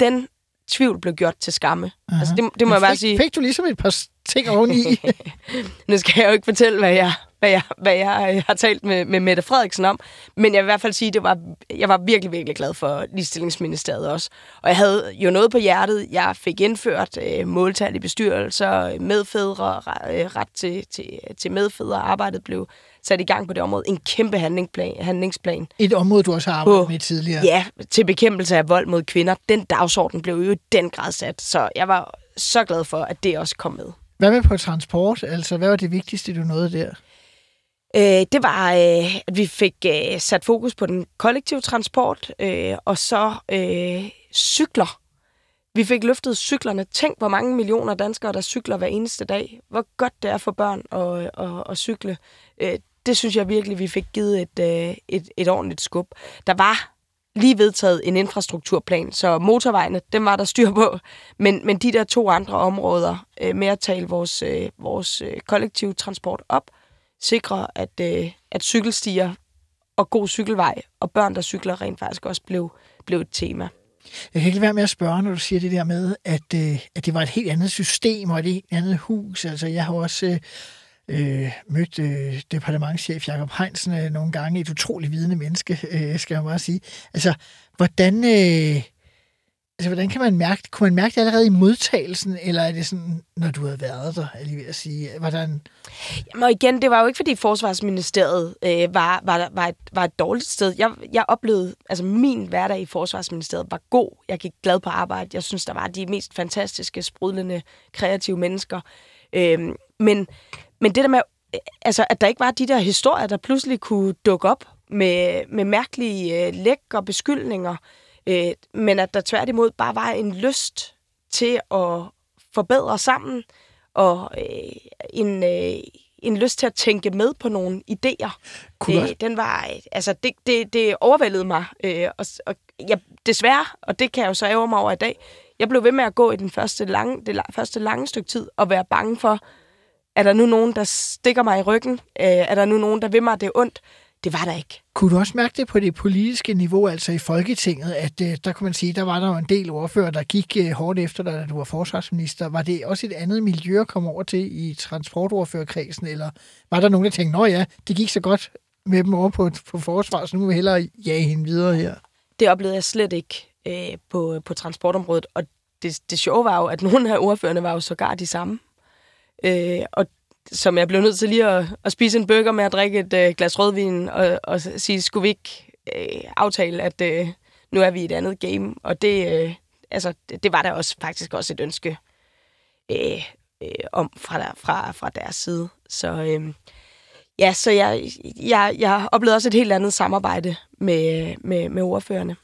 Den 0.00 0.28
tvivl 0.70 1.00
blev 1.00 1.14
gjort 1.14 1.34
til 1.40 1.52
skamme. 1.52 1.90
Aha. 2.08 2.20
Altså, 2.20 2.34
det, 2.34 2.44
det 2.58 2.66
må 2.66 2.68
Men 2.68 2.72
jeg 2.74 2.80
bare 2.80 2.90
fik, 2.90 2.98
sige. 2.98 3.18
Fik 3.18 3.34
du 3.34 3.40
ligesom 3.40 3.64
et 3.64 3.76
par 3.76 4.04
ting 4.28 4.50
oveni? 4.50 5.00
Nu 5.88 5.98
skal 5.98 6.12
jeg 6.20 6.26
jo 6.28 6.32
ikke 6.32 6.44
fortælle, 6.44 6.78
hvad 6.78 6.92
jeg, 6.92 7.12
hvad 7.38 7.50
jeg, 7.50 7.62
hvad 7.78 7.94
jeg 7.94 8.44
har 8.46 8.54
talt 8.54 8.84
med, 8.84 9.04
med 9.04 9.20
Mette 9.20 9.42
Frederiksen 9.42 9.84
om, 9.84 10.00
men 10.36 10.54
jeg 10.54 10.62
vil 10.62 10.66
i 10.66 10.70
hvert 10.70 10.80
fald 10.80 10.92
sige, 10.92 11.12
at 11.16 11.22
var, 11.22 11.38
jeg 11.76 11.88
var 11.88 11.98
virkelig, 12.06 12.32
virkelig 12.32 12.56
glad 12.56 12.74
for 12.74 13.04
ligestillingsministeriet 13.14 14.08
også. 14.10 14.30
Og 14.62 14.68
jeg 14.68 14.76
havde 14.76 15.12
jo 15.14 15.30
noget 15.30 15.50
på 15.50 15.58
hjertet. 15.58 16.06
Jeg 16.10 16.36
fik 16.36 16.60
indført 16.60 17.18
øh, 17.22 17.48
måltal 17.48 17.94
i 17.94 17.98
bestyrelser, 17.98 19.00
medfædre, 19.00 19.82
øh, 20.12 20.26
ret 20.26 20.48
til, 20.54 20.86
til, 20.90 21.18
til 21.40 21.52
medfædre. 21.52 21.96
Arbejdet 21.96 22.44
blev 22.44 22.68
sat 23.02 23.20
i 23.20 23.24
gang 23.24 23.46
på 23.46 23.52
det 23.52 23.62
område. 23.62 23.82
En 23.86 23.96
kæmpe 23.96 24.38
handlingsplan. 24.38 24.94
handlingsplan. 25.00 25.66
et 25.78 25.92
område, 25.92 26.22
du 26.22 26.32
også 26.34 26.50
har 26.50 26.60
arbejdet 26.60 26.86
På- 26.86 26.90
med 26.90 26.98
tidligere. 26.98 27.44
Ja, 27.44 27.64
til 27.90 28.04
bekæmpelse 28.04 28.56
af 28.56 28.68
vold 28.68 28.86
mod 28.86 29.02
kvinder. 29.02 29.34
Den 29.48 29.64
dagsorden 29.64 30.22
blev 30.22 30.34
jo 30.34 30.52
i 30.52 30.56
den 30.72 30.90
grad 30.90 31.12
sat, 31.12 31.42
så 31.42 31.68
jeg 31.76 31.88
var 31.88 32.18
så 32.36 32.64
glad 32.64 32.84
for, 32.84 32.98
at 32.98 33.16
det 33.22 33.38
også 33.38 33.54
kom 33.56 33.72
med. 33.72 33.86
Hvad 34.18 34.30
med 34.30 34.42
på 34.42 34.56
transport? 34.56 35.22
Altså, 35.22 35.56
hvad 35.56 35.68
var 35.68 35.76
det 35.76 35.90
vigtigste, 35.90 36.34
du 36.34 36.40
nåede 36.40 36.72
der? 36.72 36.90
Øh, 37.96 38.26
det 38.32 38.42
var, 38.42 38.72
øh, 38.72 39.16
at 39.16 39.36
vi 39.36 39.46
fik 39.46 39.74
øh, 39.86 40.20
sat 40.20 40.44
fokus 40.44 40.74
på 40.74 40.86
den 40.86 41.06
kollektive 41.18 41.60
transport, 41.60 42.32
øh, 42.40 42.76
og 42.84 42.98
så 42.98 43.34
øh, 43.52 44.10
cykler. 44.34 45.00
Vi 45.74 45.84
fik 45.84 46.04
løftet 46.04 46.36
cyklerne. 46.36 46.84
Tænk, 46.84 47.18
hvor 47.18 47.28
mange 47.28 47.56
millioner 47.56 47.94
danskere, 47.94 48.32
der 48.32 48.40
cykler 48.40 48.76
hver 48.76 48.86
eneste 48.86 49.24
dag. 49.24 49.60
Hvor 49.68 49.86
godt 49.96 50.12
det 50.22 50.30
er 50.30 50.38
for 50.38 50.52
børn 50.52 50.82
at, 50.92 51.30
at, 51.46 51.64
at 51.70 51.78
cykle. 51.78 52.16
Øh, 52.62 52.78
det 53.06 53.16
synes 53.16 53.36
jeg 53.36 53.48
virkelig, 53.48 53.78
vi 53.78 53.88
fik 53.88 54.06
givet 54.12 54.42
et, 54.42 54.58
øh, 54.60 54.96
et, 55.08 55.28
et 55.36 55.48
ordentligt 55.48 55.80
skub. 55.80 56.06
Der 56.46 56.54
var 56.54 56.95
lige 57.36 57.58
vedtaget 57.58 58.00
en 58.04 58.16
infrastrukturplan, 58.16 59.12
så 59.12 59.38
motorvejene, 59.38 60.00
dem 60.12 60.24
var 60.24 60.36
der 60.36 60.44
styr 60.44 60.72
på. 60.72 60.98
Men, 61.38 61.66
men 61.66 61.78
de 61.78 61.92
der 61.92 62.04
to 62.04 62.30
andre 62.30 62.54
områder 62.54 63.26
øh, 63.40 63.56
med 63.56 63.66
at 63.66 63.80
tale 63.80 64.08
vores, 64.08 64.42
øh, 64.42 64.68
vores 64.78 65.22
øh, 65.22 65.40
kollektive 65.46 65.92
transport 65.92 66.42
op, 66.48 66.70
sikre, 67.20 67.66
at, 67.74 68.00
øh, 68.00 68.30
at 68.50 68.62
cykelstier 68.62 69.34
og 69.96 70.10
god 70.10 70.28
cykelvej 70.28 70.82
og 71.00 71.10
børn, 71.10 71.34
der 71.34 71.40
cykler, 71.40 71.80
rent 71.80 71.98
faktisk 71.98 72.26
også 72.26 72.42
blev, 72.46 72.72
blev 73.06 73.20
et 73.20 73.28
tema. 73.32 73.68
Jeg 74.34 74.42
kan 74.42 74.48
ikke 74.48 74.60
være 74.60 74.74
med 74.74 74.82
at 74.82 74.90
spørge, 74.90 75.22
når 75.22 75.30
du 75.30 75.38
siger 75.38 75.60
det 75.60 75.72
der 75.72 75.84
med, 75.84 76.16
at, 76.24 76.54
øh, 76.54 76.86
at 76.94 77.06
det 77.06 77.14
var 77.14 77.22
et 77.22 77.28
helt 77.28 77.50
andet 77.50 77.70
system 77.70 78.30
og 78.30 78.38
et 78.38 78.44
helt 78.44 78.64
andet 78.70 78.98
hus. 78.98 79.44
Altså, 79.44 79.66
jeg 79.66 79.84
har 79.84 79.94
også 79.94 80.26
øh, 80.26 80.38
øh, 81.08 81.52
mødt 81.68 81.98
øh, 81.98 82.42
departementchef 82.50 83.28
Jakob 83.28 83.50
Heinsen 83.58 83.94
øh, 83.98 84.10
nogle 84.10 84.32
gange. 84.32 84.60
Et 84.60 84.68
utroligt 84.68 85.12
vidende 85.12 85.36
menneske, 85.36 85.78
øh, 85.90 86.18
skal 86.18 86.34
jeg 86.34 86.44
bare 86.44 86.58
sige. 86.58 86.80
Altså, 87.14 87.34
hvordan... 87.76 88.24
Øh, 88.24 88.82
Altså, 89.78 89.88
hvordan 89.88 90.08
kan 90.08 90.20
man 90.20 90.36
mærke 90.36 90.62
Kunne 90.70 90.86
man 90.86 90.94
mærke 90.94 91.14
det 91.14 91.20
allerede 91.20 91.46
i 91.46 91.50
modtagelsen, 91.50 92.38
eller 92.42 92.62
er 92.62 92.72
det 92.72 92.86
sådan, 92.86 93.22
når 93.36 93.50
du 93.50 93.64
havde 93.64 93.80
været 93.80 94.16
der, 94.16 94.26
er 94.34 94.44
lige 94.44 94.56
ved 94.56 94.66
at 94.66 94.74
sige? 94.74 95.08
Var 95.18 95.30
der 95.30 95.38
Jamen, 95.38 96.42
og 96.42 96.50
igen, 96.50 96.82
det 96.82 96.90
var 96.90 97.00
jo 97.00 97.06
ikke, 97.06 97.16
fordi 97.16 97.34
Forsvarsministeriet 97.34 98.54
øh, 98.62 98.94
var, 98.94 99.22
var, 99.24 99.48
var, 99.52 99.66
et, 99.66 99.76
var 99.92 100.04
et 100.04 100.18
dårligt 100.18 100.46
sted. 100.46 100.74
Jeg, 100.78 100.90
jeg 101.12 101.24
oplevede, 101.28 101.74
altså 101.88 102.04
min 102.04 102.46
hverdag 102.46 102.80
i 102.80 102.86
Forsvarsministeriet 102.86 103.66
var 103.70 103.80
god. 103.90 104.24
Jeg 104.28 104.38
gik 104.38 104.52
glad 104.62 104.80
på 104.80 104.90
arbejde. 104.90 105.30
Jeg 105.34 105.42
synes, 105.42 105.64
der 105.64 105.74
var 105.74 105.86
de 105.86 106.06
mest 106.06 106.34
fantastiske, 106.34 107.02
sprudlende, 107.02 107.62
kreative 107.92 108.38
mennesker. 108.38 108.80
Øh, 109.32 109.58
men, 110.00 110.26
men 110.80 110.94
det 110.94 111.04
der 111.04 111.08
med, 111.08 111.20
øh, 111.54 111.60
altså, 111.82 112.06
at 112.10 112.20
der 112.20 112.26
ikke 112.26 112.40
var 112.40 112.50
de 112.50 112.66
der 112.66 112.78
historier, 112.78 113.26
der 113.26 113.36
pludselig 113.36 113.80
kunne 113.80 114.12
dukke 114.12 114.48
op 114.48 114.64
med, 114.90 115.46
med 115.48 115.64
mærkelige 115.64 116.46
øh, 116.46 116.54
læk 116.54 116.94
og 116.94 117.04
beskyldninger, 117.04 117.76
øh, 118.26 118.52
men 118.74 118.98
at 118.98 119.14
der 119.14 119.20
tværtimod 119.20 119.70
bare 119.70 119.94
var 119.94 120.10
en 120.10 120.34
lyst 120.34 120.94
til 121.30 121.60
at 121.70 122.02
forbedre 122.54 122.98
sammen, 122.98 123.42
og 123.94 124.30
øh, 124.38 124.72
en, 125.10 125.42
øh, 125.42 125.80
en 126.18 126.36
lyst 126.36 126.58
til 126.58 126.66
at 126.66 126.74
tænke 126.74 127.10
med 127.10 127.34
på 127.34 127.48
nogle 127.48 127.82
idéer. 127.90 128.30
Du 128.86 128.92
Øh, 128.92 129.14
den 129.20 129.36
var, 129.36 129.66
øh, 129.70 129.80
altså 129.92 130.12
det, 130.12 130.32
det, 130.46 130.72
det 130.72 130.96
overvældede 131.00 131.44
mig, 131.44 131.64
øh, 131.84 132.08
og, 132.18 132.26
og 132.46 132.54
jeg, 132.88 132.98
desværre, 133.26 133.64
og 133.82 133.98
det 133.98 134.12
kan 134.12 134.22
jeg 134.22 134.28
jo 134.28 134.34
så 134.34 134.46
ære 134.46 134.68
mig 134.68 134.78
over 134.78 134.92
i 134.92 134.96
dag, 134.96 135.18
jeg 135.58 135.68
blev 135.68 135.84
ved 135.84 135.92
med 135.92 136.04
at 136.04 136.14
gå 136.14 136.30
i 136.30 136.36
den 136.36 136.50
første 136.50 136.84
lange, 136.84 137.24
det 137.26 137.38
la- 137.38 137.52
første 137.52 137.80
lange 137.80 138.06
stykke 138.06 138.28
tid, 138.28 138.48
og 138.56 138.70
være 138.70 138.84
bange 138.90 139.16
for, 139.16 139.38
er 140.16 140.22
der 140.22 140.32
nu 140.32 140.46
nogen, 140.46 140.72
der 140.72 140.84
stikker 140.84 141.42
mig 141.42 141.58
i 141.58 141.62
ryggen? 141.62 141.92
Øh, 141.92 142.26
er 142.26 142.54
der 142.54 142.64
nu 142.64 142.78
nogen, 142.78 143.02
der 143.02 143.08
vil 143.08 143.22
mig 143.22 143.40
det 143.40 143.50
ondt? 143.54 143.80
Det 144.24 144.32
var 144.32 144.44
der 144.44 144.56
ikke. 144.56 144.82
Kunne 144.94 145.10
du 145.10 145.18
også 145.18 145.32
mærke 145.36 145.54
det 145.56 145.68
på 145.68 145.80
det 145.80 145.94
politiske 145.94 146.54
niveau, 146.54 146.86
altså 146.86 147.12
i 147.12 147.18
Folketinget, 147.18 147.92
at 147.92 148.20
øh, 148.20 148.36
der 148.44 148.52
kunne 148.52 148.64
man 148.64 148.74
sige, 148.74 148.92
der 148.92 149.02
var 149.02 149.20
der 149.20 149.26
jo 149.26 149.34
en 149.34 149.44
del 149.48 149.70
ordfører, 149.70 150.10
der 150.10 150.22
gik 150.22 150.56
øh, 150.60 150.70
hårdt 150.70 150.98
efter 150.98 151.22
dig, 151.22 151.32
da 151.32 151.46
du 151.46 151.56
var 151.56 151.64
forsvarsminister. 151.64 152.48
Var 152.48 152.62
det 152.62 152.84
også 152.84 153.06
et 153.06 153.12
andet 153.12 153.42
miljø 153.42 153.80
at 153.80 153.88
komme 153.88 154.10
over 154.10 154.22
til 154.22 154.68
i 154.68 154.74
transportordførerkredsen, 154.74 156.06
eller 156.06 156.30
var 156.70 156.80
der 156.80 156.88
nogen, 156.88 157.04
der 157.04 157.10
tænkte, 157.10 157.38
nå 157.38 157.44
ja, 157.44 157.64
det 157.88 157.96
gik 157.96 158.08
så 158.08 158.20
godt 158.20 158.50
med 158.86 159.04
dem 159.04 159.14
over 159.14 159.28
på, 159.28 159.50
på 159.70 159.78
forsvar, 159.78 160.26
så 160.26 160.36
nu 160.36 160.42
må 160.42 160.48
vi 160.48 160.54
hellere 160.54 160.88
jage 161.06 161.22
hende 161.22 161.44
videre 161.44 161.74
her? 161.74 161.94
Det 162.40 162.48
oplevede 162.48 162.74
jeg 162.74 162.84
slet 162.84 163.12
ikke 163.12 163.54
øh, 163.66 163.98
på, 164.10 164.40
på 164.44 164.54
transportområdet. 164.54 165.26
Og 165.34 165.42
det, 165.82 166.00
det 166.10 166.18
sjove 166.18 166.44
var 166.44 166.58
jo, 166.58 166.66
at 166.66 166.82
nogle 166.82 167.14
af 167.14 167.18
ordførerne 167.18 167.62
var 167.62 167.72
jo 167.72 167.80
sågar 167.80 168.14
de 168.14 168.26
samme. 168.26 168.58
Øh, 169.44 169.80
og 169.92 170.06
som 170.52 170.78
jeg 170.78 170.88
blev 170.88 171.00
nødt 171.00 171.18
til 171.18 171.28
lige 171.28 171.46
at, 171.46 171.64
at 171.84 171.92
spise 171.92 172.18
en 172.18 172.26
burger 172.26 172.52
med 172.52 172.64
at 172.64 172.72
drikke 172.72 172.98
et 172.98 173.12
øh, 173.12 173.34
glas 173.34 173.58
rødvin 173.58 174.08
og, 174.08 174.40
og 174.44 174.60
sige, 174.60 175.02
skulle 175.02 175.22
vi 175.22 175.28
ikke 175.28 175.72
øh, 175.96 176.30
aftale, 176.36 176.82
at 176.82 177.00
øh, 177.00 177.28
nu 177.72 177.80
er 177.80 177.90
vi 177.90 178.00
i 178.00 178.04
et 178.04 178.12
andet 178.12 178.40
game. 178.40 178.74
Og 178.82 179.02
det, 179.02 179.32
øh, 179.32 179.54
altså, 179.90 180.14
det, 180.28 180.42
det 180.42 180.52
var 180.52 180.62
der 180.62 180.72
også 180.72 180.96
faktisk 181.00 181.34
også 181.34 181.52
et 181.52 181.60
ønske 181.60 181.98
øh, 182.90 183.22
øh, 183.62 183.70
om 183.92 184.12
fra, 184.16 184.38
der, 184.38 184.52
fra, 184.56 184.92
fra 184.92 185.10
deres 185.10 185.36
side. 185.36 185.68
Så 185.88 186.08
øh, 186.08 186.54
ja, 187.38 187.52
så 187.52 187.70
jeg, 187.70 188.02
jeg, 188.40 188.76
jeg 188.78 189.08
oplevede 189.12 189.36
også 189.36 189.48
et 189.48 189.54
helt 189.54 189.72
andet 189.72 189.92
samarbejde 189.92 190.56
med, 190.78 191.30
øh, 191.30 191.36
med, 191.40 191.68
med 191.68 191.82
ordførerne. 191.82 192.36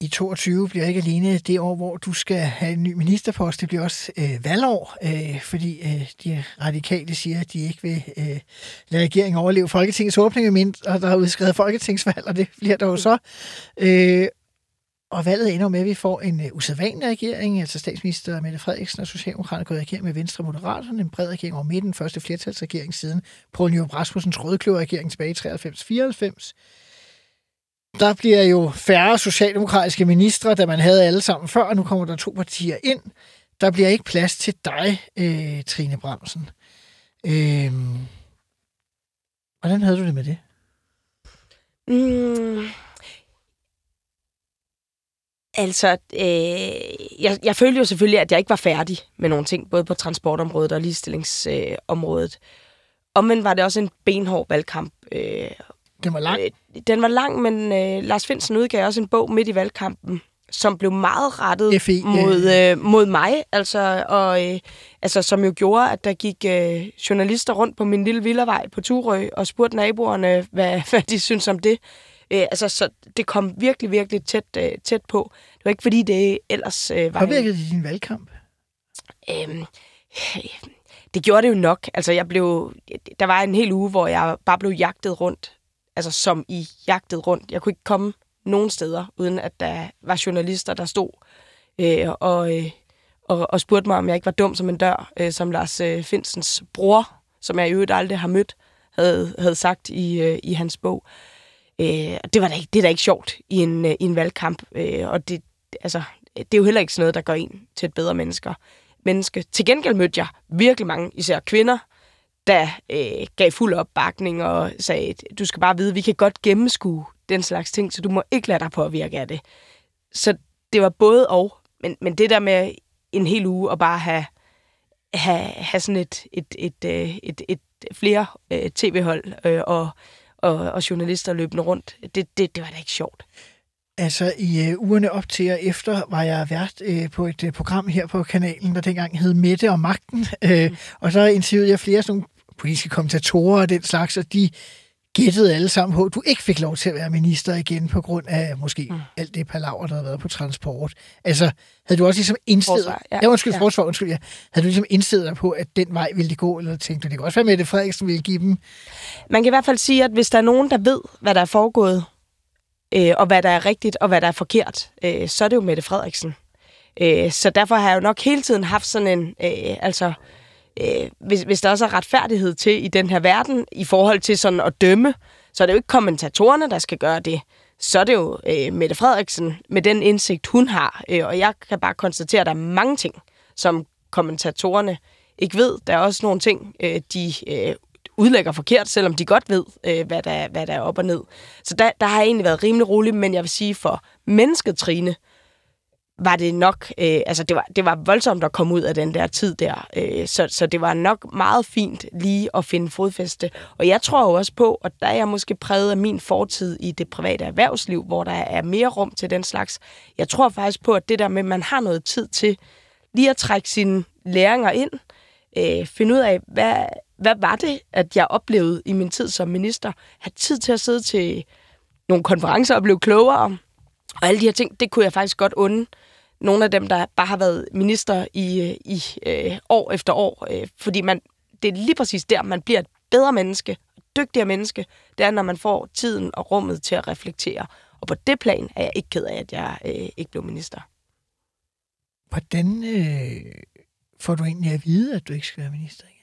I 0.00 0.08
22 0.08 0.68
bliver 0.68 0.86
ikke 0.86 1.00
alene 1.00 1.38
det 1.38 1.60
år, 1.60 1.76
hvor 1.76 1.96
du 1.96 2.12
skal 2.12 2.36
have 2.36 2.72
en 2.72 2.82
ny 2.82 2.92
ministerpost. 2.92 3.60
Det 3.60 3.68
bliver 3.68 3.82
også 3.84 4.12
øh, 4.18 4.44
valgår, 4.44 4.96
øh, 5.02 5.40
fordi 5.42 5.80
øh, 5.80 6.10
de 6.24 6.44
radikale 6.60 7.14
siger, 7.14 7.40
at 7.40 7.52
de 7.52 7.60
ikke 7.60 7.78
vil 7.82 8.04
øh, 8.16 8.40
lade 8.88 9.04
regeringen 9.04 9.38
overleve 9.38 9.68
Folketingets 9.68 10.18
åbning, 10.18 10.52
mindre 10.52 10.92
og 10.92 11.00
der 11.00 11.08
er 11.08 11.16
udskrevet 11.16 11.56
folketingsvalg, 11.56 12.26
og 12.26 12.36
det 12.36 12.48
bliver 12.58 12.76
der 12.76 12.86
jo 12.86 12.96
så. 12.96 13.18
Øh, 13.80 14.28
og 15.10 15.26
valget 15.26 15.54
ender 15.54 15.68
med, 15.68 15.80
at 15.80 15.86
vi 15.86 15.94
får 15.94 16.20
en 16.20 16.40
øh, 16.40 16.46
usædvanlig 16.52 17.08
regering, 17.08 17.60
altså 17.60 17.78
statsminister 17.78 18.40
Mette 18.40 18.58
Frederiksen 18.58 19.00
og 19.00 19.06
Socialdemokraterne 19.06 19.64
går 19.64 19.74
i 19.74 19.78
regering 19.78 20.04
med 20.04 20.14
Venstre 20.14 20.42
og 20.42 20.46
Moderaterne, 20.46 21.00
en 21.00 21.10
bred 21.10 21.28
regering 21.28 21.54
over 21.54 21.64
midten, 21.64 21.94
første 21.94 22.20
flertalsregering 22.20 22.94
siden 22.94 23.22
Poul 23.52 23.70
Nyrup 23.70 23.94
Rasmussens 23.94 24.44
rødkløverregering 24.44 25.10
tilbage 25.10 25.30
i 25.30 25.34
93-94. 25.34 26.52
Der 28.00 28.14
bliver 28.14 28.42
jo 28.42 28.70
færre 28.74 29.18
socialdemokratiske 29.18 30.04
ministre, 30.04 30.54
da 30.54 30.66
man 30.66 30.78
havde 30.78 31.04
alle 31.04 31.20
sammen 31.20 31.48
før, 31.48 31.62
og 31.62 31.76
nu 31.76 31.82
kommer 31.82 32.04
der 32.04 32.16
to 32.16 32.30
partier 32.30 32.76
ind. 32.84 33.00
Der 33.60 33.70
bliver 33.70 33.88
ikke 33.88 34.04
plads 34.04 34.36
til 34.38 34.54
dig, 34.64 35.00
øh, 35.16 35.64
Trine 35.64 35.98
Bramsen. 35.98 36.50
Øh, 37.26 37.72
hvordan 39.60 39.82
havde 39.82 39.98
du 39.98 40.04
det 40.04 40.14
med 40.14 40.24
det? 40.24 40.38
Mm. 41.88 42.68
Altså, 45.54 45.96
øh, 46.14 47.22
jeg, 47.22 47.38
jeg 47.42 47.56
følte 47.56 47.78
jo 47.78 47.84
selvfølgelig, 47.84 48.20
at 48.20 48.30
jeg 48.30 48.38
ikke 48.38 48.50
var 48.50 48.56
færdig 48.56 48.98
med 49.16 49.28
nogle 49.28 49.44
ting, 49.44 49.70
både 49.70 49.84
på 49.84 49.94
transportområdet 49.94 50.72
og 50.72 50.80
ligestillingsområdet. 50.80 51.72
Øh, 51.72 51.78
området. 51.88 52.38
Omvendt 53.14 53.44
var 53.44 53.54
det 53.54 53.64
også 53.64 53.80
en 53.80 53.90
benhård 54.04 54.46
valgkamp. 54.48 54.92
Øh, 55.12 55.50
den 56.04 56.12
var 56.12 56.20
lang. 56.20 56.40
øh, 56.40 56.82
den 56.86 57.02
var 57.02 57.08
lang, 57.08 57.42
men 57.42 57.72
øh, 57.72 58.04
Lars 58.04 58.26
Finsen 58.26 58.56
udgav 58.56 58.86
også 58.86 59.00
en 59.00 59.08
bog 59.08 59.32
midt 59.32 59.48
i 59.48 59.54
valgkampen, 59.54 60.20
som 60.50 60.78
blev 60.78 60.92
meget 60.92 61.40
rettet 61.40 61.82
FE, 61.82 62.02
mod, 62.04 62.52
øh, 62.54 62.84
mod 62.84 63.06
mig, 63.06 63.44
altså, 63.52 64.04
og, 64.08 64.46
øh, 64.46 64.60
altså, 65.02 65.22
som 65.22 65.44
jo 65.44 65.52
gjorde, 65.56 65.90
at 65.90 66.04
der 66.04 66.12
gik 66.12 66.44
øh, 66.46 66.88
journalister 67.10 67.52
rundt 67.52 67.76
på 67.76 67.84
min 67.84 68.04
lille 68.04 68.22
villavej 68.22 68.68
på 68.68 68.80
Turø 68.80 69.28
og 69.36 69.46
spurgte 69.46 69.76
naboerne, 69.76 70.46
hvad, 70.50 70.80
hvad 70.90 71.02
de 71.02 71.20
synes 71.20 71.48
om 71.48 71.58
det. 71.58 71.78
Øh, 72.30 72.40
altså, 72.40 72.68
så 72.68 72.88
det 73.16 73.26
kom 73.26 73.54
virkelig, 73.58 73.90
virkelig 73.90 74.24
tæt, 74.24 74.44
øh, 74.56 74.70
tæt 74.84 75.02
på. 75.08 75.32
Det 75.58 75.64
var 75.64 75.70
ikke, 75.70 75.82
fordi 75.82 76.02
det 76.02 76.38
ellers 76.50 76.90
øh, 76.90 77.14
var... 77.14 77.20
Påvirkede 77.20 77.56
det 77.56 77.70
din 77.70 77.84
valgkamp? 77.84 78.30
Øhm, 79.30 79.64
det 81.14 81.22
gjorde 81.22 81.42
det 81.42 81.48
jo 81.48 81.54
nok. 81.54 81.88
Altså, 81.94 82.12
jeg 82.12 82.28
blev, 82.28 82.72
der 83.20 83.26
var 83.26 83.42
en 83.42 83.54
hel 83.54 83.72
uge, 83.72 83.90
hvor 83.90 84.06
jeg 84.06 84.36
bare 84.44 84.58
blev 84.58 84.70
jagtet 84.70 85.20
rundt. 85.20 85.57
Altså, 85.98 86.10
som 86.10 86.44
i 86.48 86.68
jagtet 86.86 87.26
rundt. 87.26 87.50
Jeg 87.50 87.62
kunne 87.62 87.70
ikke 87.70 87.84
komme 87.84 88.12
nogen 88.44 88.70
steder, 88.70 89.06
uden 89.16 89.38
at 89.38 89.60
der 89.60 89.90
var 90.02 90.22
journalister, 90.26 90.74
der 90.74 90.84
stod 90.84 91.10
øh, 91.78 92.08
og, 92.20 92.56
øh, 92.56 92.70
og, 93.28 93.46
og 93.50 93.60
spurgte 93.60 93.88
mig, 93.88 93.96
om 93.96 94.08
jeg 94.08 94.14
ikke 94.14 94.26
var 94.26 94.32
dum 94.32 94.54
som 94.54 94.68
en 94.68 94.76
dør, 94.76 95.12
øh, 95.20 95.32
som 95.32 95.50
Lars 95.50 95.80
øh, 95.80 96.02
Finsens 96.02 96.62
bror, 96.72 97.12
som 97.40 97.58
jeg 97.58 97.68
i 97.68 97.72
øvrigt 97.72 97.90
aldrig 97.90 98.18
har 98.18 98.28
mødt, 98.28 98.56
havde, 98.92 99.34
havde 99.38 99.54
sagt 99.54 99.88
i, 99.88 100.20
øh, 100.20 100.38
i 100.42 100.52
hans 100.52 100.76
bog. 100.76 101.04
Øh, 101.80 102.16
det, 102.32 102.42
var 102.42 102.48
da 102.48 102.54
ikke, 102.54 102.68
det 102.72 102.78
er 102.78 102.82
da 102.82 102.88
ikke 102.88 103.02
sjovt 103.02 103.36
i 103.48 103.56
en, 103.56 103.84
øh, 103.84 103.94
i 104.00 104.04
en 104.04 104.16
valgkamp, 104.16 104.62
øh, 104.72 105.08
og 105.08 105.28
det, 105.28 105.42
altså, 105.80 106.02
det 106.36 106.54
er 106.54 106.58
jo 106.58 106.64
heller 106.64 106.80
ikke 106.80 106.92
sådan 106.92 107.02
noget, 107.02 107.14
der 107.14 107.20
gør 107.20 107.34
en 107.34 107.66
til 107.76 107.86
et 107.86 107.94
bedre 107.94 108.14
mennesker. 108.14 108.54
menneske. 109.04 109.44
Til 109.52 109.64
gengæld 109.64 109.94
mødte 109.94 110.20
jeg 110.20 110.26
virkelig 110.48 110.86
mange, 110.86 111.10
især 111.14 111.40
kvinder, 111.40 111.78
der 112.48 112.68
øh, 112.90 113.26
gav 113.36 113.50
fuld 113.50 113.74
opbakning 113.74 114.44
og 114.44 114.72
sagde, 114.80 115.14
du 115.38 115.44
skal 115.44 115.60
bare 115.60 115.76
vide, 115.76 115.94
vi 115.94 116.00
kan 116.00 116.14
godt 116.14 116.42
gennemskue 116.42 117.04
den 117.28 117.42
slags 117.42 117.72
ting, 117.72 117.92
så 117.92 118.02
du 118.02 118.08
må 118.08 118.22
ikke 118.30 118.48
lade 118.48 118.58
dig 118.58 118.70
påvirke 118.70 119.20
af 119.20 119.28
det. 119.28 119.40
Så 120.12 120.36
det 120.72 120.82
var 120.82 120.88
både 120.88 121.28
og, 121.28 121.56
men, 121.82 121.96
men 122.00 122.14
det 122.14 122.30
der 122.30 122.38
med 122.38 122.72
en 123.12 123.26
hel 123.26 123.46
uge 123.46 123.70
og 123.70 123.78
bare 123.78 123.98
have, 123.98 124.24
have, 125.14 125.44
have 125.44 125.80
sådan 125.80 126.00
et, 126.00 126.26
et, 126.32 126.54
et, 126.58 126.74
et, 126.82 126.90
øh, 126.90 127.16
et, 127.22 127.42
et 127.48 127.60
flere 127.92 128.26
øh, 128.52 128.70
tv-hold 128.70 129.24
øh, 129.44 129.62
og, 129.66 129.88
og, 130.38 130.54
og 130.54 130.90
journalister 130.90 131.32
løbende 131.32 131.62
rundt, 131.62 131.96
det, 132.14 132.38
det, 132.38 132.56
det 132.56 132.62
var 132.62 132.70
da 132.70 132.78
ikke 132.78 132.90
sjovt. 132.90 133.24
Altså, 133.98 134.32
i 134.38 134.68
øh, 134.68 134.78
ugerne 134.78 135.12
op 135.12 135.28
til 135.28 135.50
og 135.50 135.58
efter 135.62 136.02
var 136.10 136.22
jeg 136.22 136.46
vært 136.50 136.82
øh, 136.84 137.10
på 137.10 137.26
et 137.26 137.44
øh, 137.44 137.52
program 137.52 137.88
her 137.88 138.06
på 138.06 138.22
kanalen, 138.22 138.74
der 138.74 138.80
dengang 138.80 139.18
hed 139.18 139.34
Mette 139.34 139.70
og 139.70 139.80
Magten. 139.80 140.26
Øh, 140.44 140.70
mm. 140.70 140.76
Og 141.00 141.12
så 141.12 141.24
interviewede 141.24 141.70
jeg 141.70 141.80
flere 141.80 142.02
sådan 142.02 142.24
politiske 142.58 142.88
kommentatorer 142.88 143.60
og 143.60 143.68
den 143.68 143.82
slags, 143.82 144.16
og 144.16 144.32
de 144.32 144.50
gættede 145.14 145.54
alle 145.54 145.68
sammen 145.68 145.96
på, 145.96 146.04
at 146.04 146.14
du 146.14 146.22
ikke 146.26 146.42
fik 146.42 146.60
lov 146.60 146.76
til 146.76 146.88
at 146.88 146.94
være 146.94 147.10
minister 147.10 147.54
igen 147.54 147.88
på 147.88 148.00
grund 148.00 148.24
af 148.28 148.56
måske 148.56 148.88
mm. 148.90 149.00
alt 149.16 149.34
det 149.34 149.46
palaver, 149.46 149.86
der 149.86 149.94
havde 149.94 150.04
været 150.04 150.20
på 150.20 150.28
transport. 150.28 150.92
Altså, 151.24 151.50
havde 151.86 151.98
du 151.98 152.06
også 152.06 152.18
ligesom 152.18 152.36
indstillet... 152.46 152.84
Forsvar, 152.84 153.02
ja. 153.12 153.18
ja, 153.22 153.28
undskyld, 153.28 153.52
Ja. 153.52 153.58
forsvar, 153.58 153.84
undskyld, 153.84 154.08
ja. 154.08 154.16
Havde 154.52 154.64
du 154.64 154.66
ligesom 154.68 154.84
indstillet 154.90 155.26
dig 155.26 155.36
på, 155.36 155.50
at 155.50 155.66
den 155.76 155.86
vej 155.90 156.08
ville 156.14 156.28
det 156.28 156.38
gå, 156.38 156.58
eller 156.58 156.76
tænkte 156.76 157.08
du, 157.08 157.10
det 157.10 157.18
kan 157.18 157.24
også 157.24 157.40
være, 157.40 157.44
Mette 157.44 157.64
Frederiksen 157.64 158.06
ville 158.06 158.22
give 158.22 158.38
dem... 158.38 158.58
Man 159.30 159.42
kan 159.42 159.48
i 159.48 159.50
hvert 159.50 159.64
fald 159.64 159.78
sige, 159.78 160.04
at 160.04 160.10
hvis 160.10 160.30
der 160.30 160.38
er 160.38 160.42
nogen, 160.42 160.70
der 160.70 160.78
ved, 160.78 161.00
hvad 161.20 161.34
der 161.34 161.40
er 161.40 161.44
foregået, 161.44 162.04
øh, 162.94 163.14
og 163.16 163.26
hvad 163.26 163.42
der 163.42 163.50
er 163.50 163.66
rigtigt, 163.66 163.96
og 164.00 164.08
hvad 164.08 164.20
der 164.20 164.26
er 164.28 164.32
forkert, 164.32 164.90
øh, 165.04 165.28
så 165.28 165.44
er 165.44 165.48
det 165.48 165.56
jo 165.56 165.60
Mette 165.60 165.82
Frederiksen. 165.82 166.34
Øh, 167.00 167.32
så 167.32 167.50
derfor 167.50 167.76
har 167.76 167.88
jeg 167.88 167.96
jo 167.96 168.00
nok 168.00 168.20
hele 168.20 168.42
tiden 168.42 168.64
haft 168.64 168.86
sådan 168.86 169.18
en... 169.18 169.28
Øh, 169.28 169.76
altså, 169.80 170.12
øh, 170.80 171.10
hvis, 171.18 171.42
hvis 171.42 171.60
der 171.60 171.70
også 171.70 171.84
er 171.84 171.92
retfærdighed 171.92 172.54
til 172.54 172.84
i 172.84 172.88
den 172.88 173.10
her 173.10 173.20
verden, 173.20 173.66
i 173.72 173.84
forhold 173.84 174.20
til 174.20 174.38
sådan 174.38 174.60
at 174.60 174.80
dømme, 174.80 175.14
så 175.52 175.64
er 175.64 175.66
det 175.66 175.72
jo 175.72 175.76
ikke 175.76 175.86
kommentatorerne, 175.86 176.70
der 176.70 176.78
skal 176.78 176.98
gøre 176.98 177.20
det. 177.20 177.40
Så 177.78 178.00
er 178.00 178.04
det 178.04 178.12
jo 178.12 178.38
øh, 178.46 178.72
Mette 178.72 178.94
Frederiksen 178.94 179.56
med 179.68 179.82
den 179.82 180.02
indsigt, 180.02 180.46
hun 180.46 180.68
har. 180.68 181.02
Øh, 181.08 181.26
og 181.26 181.38
jeg 181.38 181.54
kan 181.68 181.80
bare 181.80 181.94
konstatere, 181.94 182.40
at 182.40 182.46
der 182.46 182.52
er 182.52 182.56
mange 182.56 182.96
ting, 182.96 183.14
som 183.56 183.86
kommentatorerne 184.10 184.98
ikke 185.38 185.56
ved. 185.56 185.78
Der 185.86 185.92
er 185.92 185.98
også 185.98 186.20
nogle 186.22 186.40
ting, 186.40 186.74
øh, 186.80 187.00
de 187.12 187.32
øh, 187.46 187.74
udlægger 188.16 188.52
forkert, 188.52 188.88
selvom 188.88 189.14
de 189.14 189.24
godt 189.24 189.44
ved, 189.48 189.64
øh, 189.84 190.06
hvad, 190.06 190.22
der, 190.22 190.48
hvad 190.48 190.66
der 190.66 190.72
er 190.72 190.80
op 190.80 190.98
og 190.98 191.04
ned. 191.04 191.20
Så 191.64 191.74
der, 191.74 191.90
der 192.00 192.06
har 192.06 192.18
jeg 192.18 192.26
egentlig 192.26 192.44
været 192.44 192.62
rimelig 192.62 192.88
rolig, 192.88 193.14
men 193.14 193.34
jeg 193.34 193.42
vil 193.42 193.50
sige, 193.50 193.74
for 193.74 194.02
mennesket 194.26 194.78
Trine, 194.78 195.14
var 196.18 196.36
det 196.36 196.54
nok, 196.54 196.92
øh, 196.98 197.20
altså 197.26 197.42
det 197.42 197.56
var, 197.56 197.66
det 197.76 197.84
var 197.84 197.98
voldsomt 198.04 198.44
at 198.44 198.52
komme 198.52 198.74
ud 198.74 198.80
af 198.80 198.94
den 198.94 199.14
der 199.14 199.26
tid 199.26 199.54
der, 199.54 199.86
øh, 199.96 200.26
så, 200.26 200.46
så 200.48 200.66
det 200.66 200.80
var 200.80 200.94
nok 200.94 201.32
meget 201.32 201.66
fint 201.66 202.04
lige 202.20 202.50
at 202.54 202.64
finde 202.64 202.90
fodfæste. 202.90 203.50
Og 203.78 203.88
jeg 203.88 204.02
tror 204.02 204.22
jo 204.22 204.32
også 204.32 204.52
på, 204.56 204.78
og 204.80 204.90
der 205.00 205.06
er 205.06 205.14
jeg 205.14 205.28
måske 205.28 205.54
præget 205.54 205.90
af 205.90 205.96
min 205.96 206.20
fortid 206.20 206.76
i 206.80 206.92
det 206.92 207.08
private 207.10 207.44
erhvervsliv, 207.44 208.04
hvor 208.04 208.24
der 208.24 208.32
er 208.32 208.62
mere 208.62 208.88
rum 208.88 209.10
til 209.10 209.30
den 209.30 209.44
slags. 209.44 209.78
Jeg 210.18 210.28
tror 210.28 210.48
faktisk 210.48 210.82
på, 210.82 210.92
at 210.92 211.08
det 211.08 211.18
der 211.18 211.28
med, 211.28 211.38
at 211.38 211.46
man 211.46 211.62
har 211.62 211.80
noget 211.80 212.04
tid 212.04 212.28
til 212.28 212.58
lige 213.14 213.30
at 213.30 213.36
trække 213.36 213.70
sine 213.70 214.04
læringer 214.26 214.70
ind, 214.70 214.90
øh, 215.56 215.86
finde 215.86 216.14
ud 216.14 216.18
af, 216.18 216.40
hvad, 216.46 216.74
hvad 217.18 217.34
var 217.40 217.56
det, 217.56 217.80
at 217.92 218.16
jeg 218.16 218.26
oplevede 218.30 218.82
i 218.84 218.92
min 218.92 219.10
tid 219.10 219.28
som 219.28 219.48
minister, 219.48 219.92
have 220.18 220.32
tid 220.36 220.58
til 220.58 220.72
at 220.72 220.80
sidde 220.80 221.02
til 221.02 221.44
nogle 222.08 222.24
konferencer 222.24 222.74
og 222.74 222.82
blive 222.82 222.98
klogere, 222.98 223.58
og 224.22 224.28
alle 224.28 224.40
de 224.40 224.44
her 224.44 224.52
ting, 224.52 224.80
det 224.80 224.90
kunne 224.90 225.04
jeg 225.04 225.12
faktisk 225.12 225.36
godt 225.36 225.52
unde 225.52 225.86
nogle 226.40 226.64
af 226.64 226.70
dem, 226.70 226.86
der 226.86 227.06
bare 227.16 227.26
har 227.26 227.36
været 227.36 227.68
minister 227.72 228.26
i, 228.34 228.60
øh, 228.60 228.76
i 228.84 229.02
øh, 229.26 229.58
år 229.68 229.92
efter 229.92 230.12
år. 230.12 230.46
Øh, 230.50 230.68
fordi 230.76 231.00
man, 231.00 231.20
det 231.62 231.68
er 231.68 231.72
lige 231.72 231.94
præcis 231.94 232.24
der, 232.24 232.42
man 232.42 232.62
bliver 232.62 232.80
et 232.80 232.86
bedre 233.10 233.32
menneske, 233.32 233.76
dygtigere 234.16 234.46
menneske. 234.46 234.86
Det 235.18 235.26
er, 235.26 235.30
når 235.30 235.42
man 235.42 235.56
får 235.56 235.88
tiden 235.94 236.30
og 236.34 236.50
rummet 236.50 236.82
til 236.82 236.94
at 236.94 237.08
reflektere. 237.08 237.66
Og 238.00 238.06
på 238.06 238.14
det 238.14 238.38
plan 238.38 238.68
er 238.76 238.82
jeg 238.82 238.92
ikke 238.96 239.08
ked 239.10 239.24
af, 239.24 239.34
at 239.34 239.52
jeg 239.52 239.78
øh, 239.84 240.08
ikke 240.16 240.30
blev 240.30 240.42
minister. 240.42 240.80
Hvordan 242.28 242.84
øh, 242.84 243.52
får 244.20 244.34
du 244.34 244.44
egentlig 244.44 244.72
at 244.72 244.84
vide, 244.84 245.16
at 245.16 245.28
du 245.28 245.32
ikke 245.32 245.46
skal 245.46 245.62
være 245.62 245.72
minister 245.72 246.04
igen? 246.04 246.14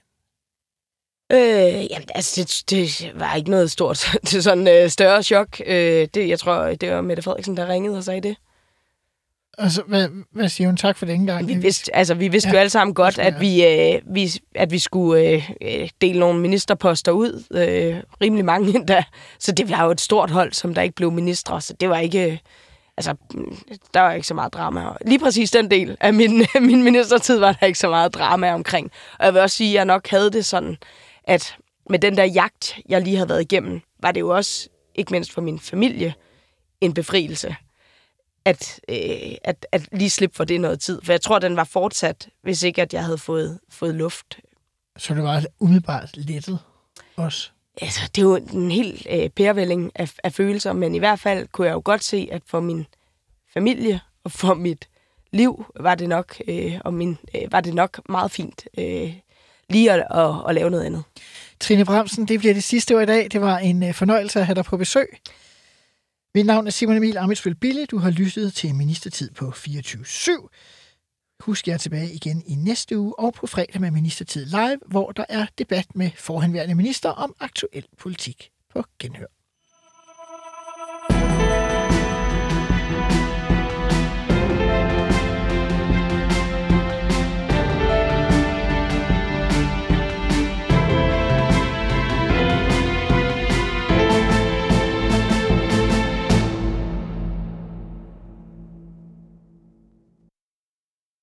Øh, 1.32 1.92
jamen, 1.92 2.08
altså, 2.16 2.42
det, 2.42 2.70
det 2.70 3.12
var 3.20 3.36
ikke 3.36 3.50
noget 3.50 3.72
stort 3.72 4.06
til 4.28 4.44
sådan 4.44 4.68
øh, 4.68 4.90
større 4.90 5.24
chok. 5.24 5.62
Øh, 5.66 6.08
det, 6.14 6.30
jeg 6.30 6.40
tror, 6.40 6.74
det 6.74 6.92
var 6.92 7.02
Mette 7.02 7.24
Frederiksen, 7.24 7.58
der 7.58 7.68
ringede 7.68 7.98
og 7.98 8.04
sagde 8.04 8.22
det. 8.22 8.36
Altså, 9.58 9.82
hvad, 9.88 10.08
hvad 10.32 10.50
siger 10.50 10.68
hun? 10.68 10.78
Tak 10.78 10.98
for 10.98 11.06
den 11.06 11.26
gang. 11.26 11.48
Vi 11.48 11.54
vidste, 11.54 11.96
altså, 11.96 12.14
vi 12.14 12.28
vidste 12.28 12.50
Ja, 12.50 12.54
jo 12.54 12.60
alle 12.60 12.70
sammen 12.70 12.94
godt, 12.94 13.20
at 13.20 13.42
vi, 13.42 13.66
øh, 13.66 14.02
vi, 14.16 14.32
at 14.56 14.72
vi 14.72 14.80
skulle 14.80 15.22
øh, 15.22 15.50
øh, 15.62 15.90
dele 16.02 16.20
nogle 16.20 16.40
ministerposter 16.40 17.12
ud. 17.12 17.44
Øh, 17.52 18.04
rimelig 18.22 18.46
mange 18.46 18.76
endda. 18.76 19.04
Så 19.40 19.52
det 19.52 19.70
var 19.70 19.84
jo 19.84 19.92
et 19.92 20.02
stort 20.02 20.30
hold, 20.30 20.54
som 20.54 20.74
der 20.74 20.82
ikke 20.82 20.96
blev 20.96 21.12
ministre. 21.12 21.62
Så 21.62 21.74
det 21.80 21.90
var 21.90 22.00
ikke... 22.00 22.32
Øh, 22.32 22.38
altså, 22.98 23.16
mm, 23.34 23.58
der 23.94 24.02
var 24.02 24.12
ikke 24.12 24.28
så 24.28 24.34
meget 24.34 24.54
drama. 24.54 24.84
Lige 25.06 25.20
præcis 25.20 25.52
den 25.52 25.72
del 25.72 25.98
af 26.00 26.14
min, 26.14 26.46
min 26.70 26.84
ministertid 26.84 27.38
var 27.38 27.52
der 27.52 27.68
ikke 27.68 27.80
så 27.80 27.90
meget 27.90 28.14
drama 28.14 28.54
omkring. 28.54 28.92
Og 29.20 29.26
jeg 29.26 29.34
vil 29.34 29.42
også 29.42 29.56
sige, 29.56 29.70
at 29.70 29.76
jeg 29.76 29.86
nok 29.86 30.08
havde 30.08 30.32
det 30.32 30.46
sådan, 30.46 30.78
at 31.24 31.56
med 31.90 32.00
den 32.00 32.18
der 32.18 32.24
jagt, 32.24 32.80
jeg 32.90 33.02
lige 33.02 33.16
havde 33.16 33.30
været 33.30 33.42
igennem, 33.42 33.82
var 34.02 34.12
det 34.12 34.20
jo 34.20 34.30
også, 34.36 34.70
ikke 34.96 35.12
mindst 35.12 35.32
for 35.32 35.42
min 35.42 35.60
familie, 35.60 36.14
en 36.82 36.94
befrielse 36.94 37.56
at, 38.46 38.80
øh, 38.90 39.36
at, 39.44 39.66
at 39.72 39.88
lige 39.92 40.10
slippe 40.10 40.36
for 40.36 40.44
det 40.44 40.62
noget 40.62 40.80
tid. 40.80 41.02
For 41.04 41.14
jeg 41.14 41.22
tror, 41.22 41.40
den 41.40 41.56
var 41.56 41.64
fortsat, 41.64 42.30
hvis 42.44 42.64
ikke 42.64 42.82
at 42.82 42.94
jeg 42.94 43.04
havde 43.04 43.18
fået, 43.18 43.60
fået 43.70 43.96
luft. 43.96 44.40
Så 44.98 45.14
det 45.14 45.24
var 45.24 45.46
umiddelbart 45.60 46.18
lettet 46.18 46.60
også. 47.16 47.50
Altså, 47.82 48.10
det 48.16 48.22
er 48.22 48.26
jo 48.26 48.36
en 48.36 48.72
helt 48.72 49.08
øh, 49.10 49.30
pærevælling 49.30 49.92
af, 49.96 50.14
af 50.24 50.34
følelser, 50.34 50.74
men 50.74 50.96
i 50.96 51.00
hvert 51.00 51.20
fald 51.20 51.48
kunne 51.48 51.68
jeg 51.68 51.74
jo 51.74 51.82
godt 51.86 52.04
se, 52.04 52.30
at 52.32 52.42
for 52.46 52.60
min 52.60 52.86
familie 53.54 54.00
og 54.24 54.32
for 54.32 54.54
mit 54.54 54.88
liv 55.32 55.66
var 55.80 55.96
det 55.96 56.10
nok, 56.10 56.36
øh, 56.48 56.80
og 56.86 56.94
min, 56.94 57.18
øh, 57.36 57.52
var 57.52 57.62
det 57.62 57.74
nok 57.74 58.02
meget 58.10 58.32
fint 58.32 58.68
øh, 58.78 59.14
lige 59.70 59.92
at, 59.92 60.06
at, 60.12 60.50
at 60.50 60.56
lave 60.56 60.70
noget 60.70 60.84
andet. 60.84 61.04
Trine 61.60 61.86
Bramsen, 61.86 62.28
det 62.28 62.40
bliver 62.40 62.54
det 62.54 62.64
sidste 62.64 62.98
år 62.98 63.02
i 63.02 63.06
dag. 63.06 63.32
Det 63.32 63.42
var 63.42 63.58
en 63.58 63.84
øh, 63.84 63.94
fornøjelse 63.94 64.40
at 64.40 64.46
have 64.46 64.56
dig 64.56 64.66
på 64.66 64.78
besøg. 64.78 65.18
Mit 66.36 66.46
navn 66.46 66.68
er 66.68 66.72
Simon 66.72 66.98
Emil 66.98 67.18
Amitsbøl 67.18 67.56
Bille. 67.56 67.86
Du 67.86 67.98
har 67.98 68.10
lyttet 68.10 68.54
til 68.54 68.76
Ministertid 68.76 69.32
på 69.32 69.50
24-7. 69.50 70.48
Husk, 71.40 71.68
jer 71.68 71.78
tilbage 71.78 72.14
igen 72.14 72.44
i 72.46 72.56
næste 72.56 73.00
uge 73.00 73.20
og 73.20 73.34
på 73.34 73.48
fredag 73.48 73.82
med 73.82 73.92
Ministertid 73.92 74.46
Live, 74.46 74.80
hvor 74.88 75.12
der 75.12 75.26
er 75.30 75.46
debat 75.58 75.96
med 75.96 76.12
forhenværende 76.16 76.76
minister 76.76 77.10
om 77.10 77.36
aktuel 77.40 77.86
politik 77.98 78.50
på 78.74 78.84
genhør. 79.00 79.35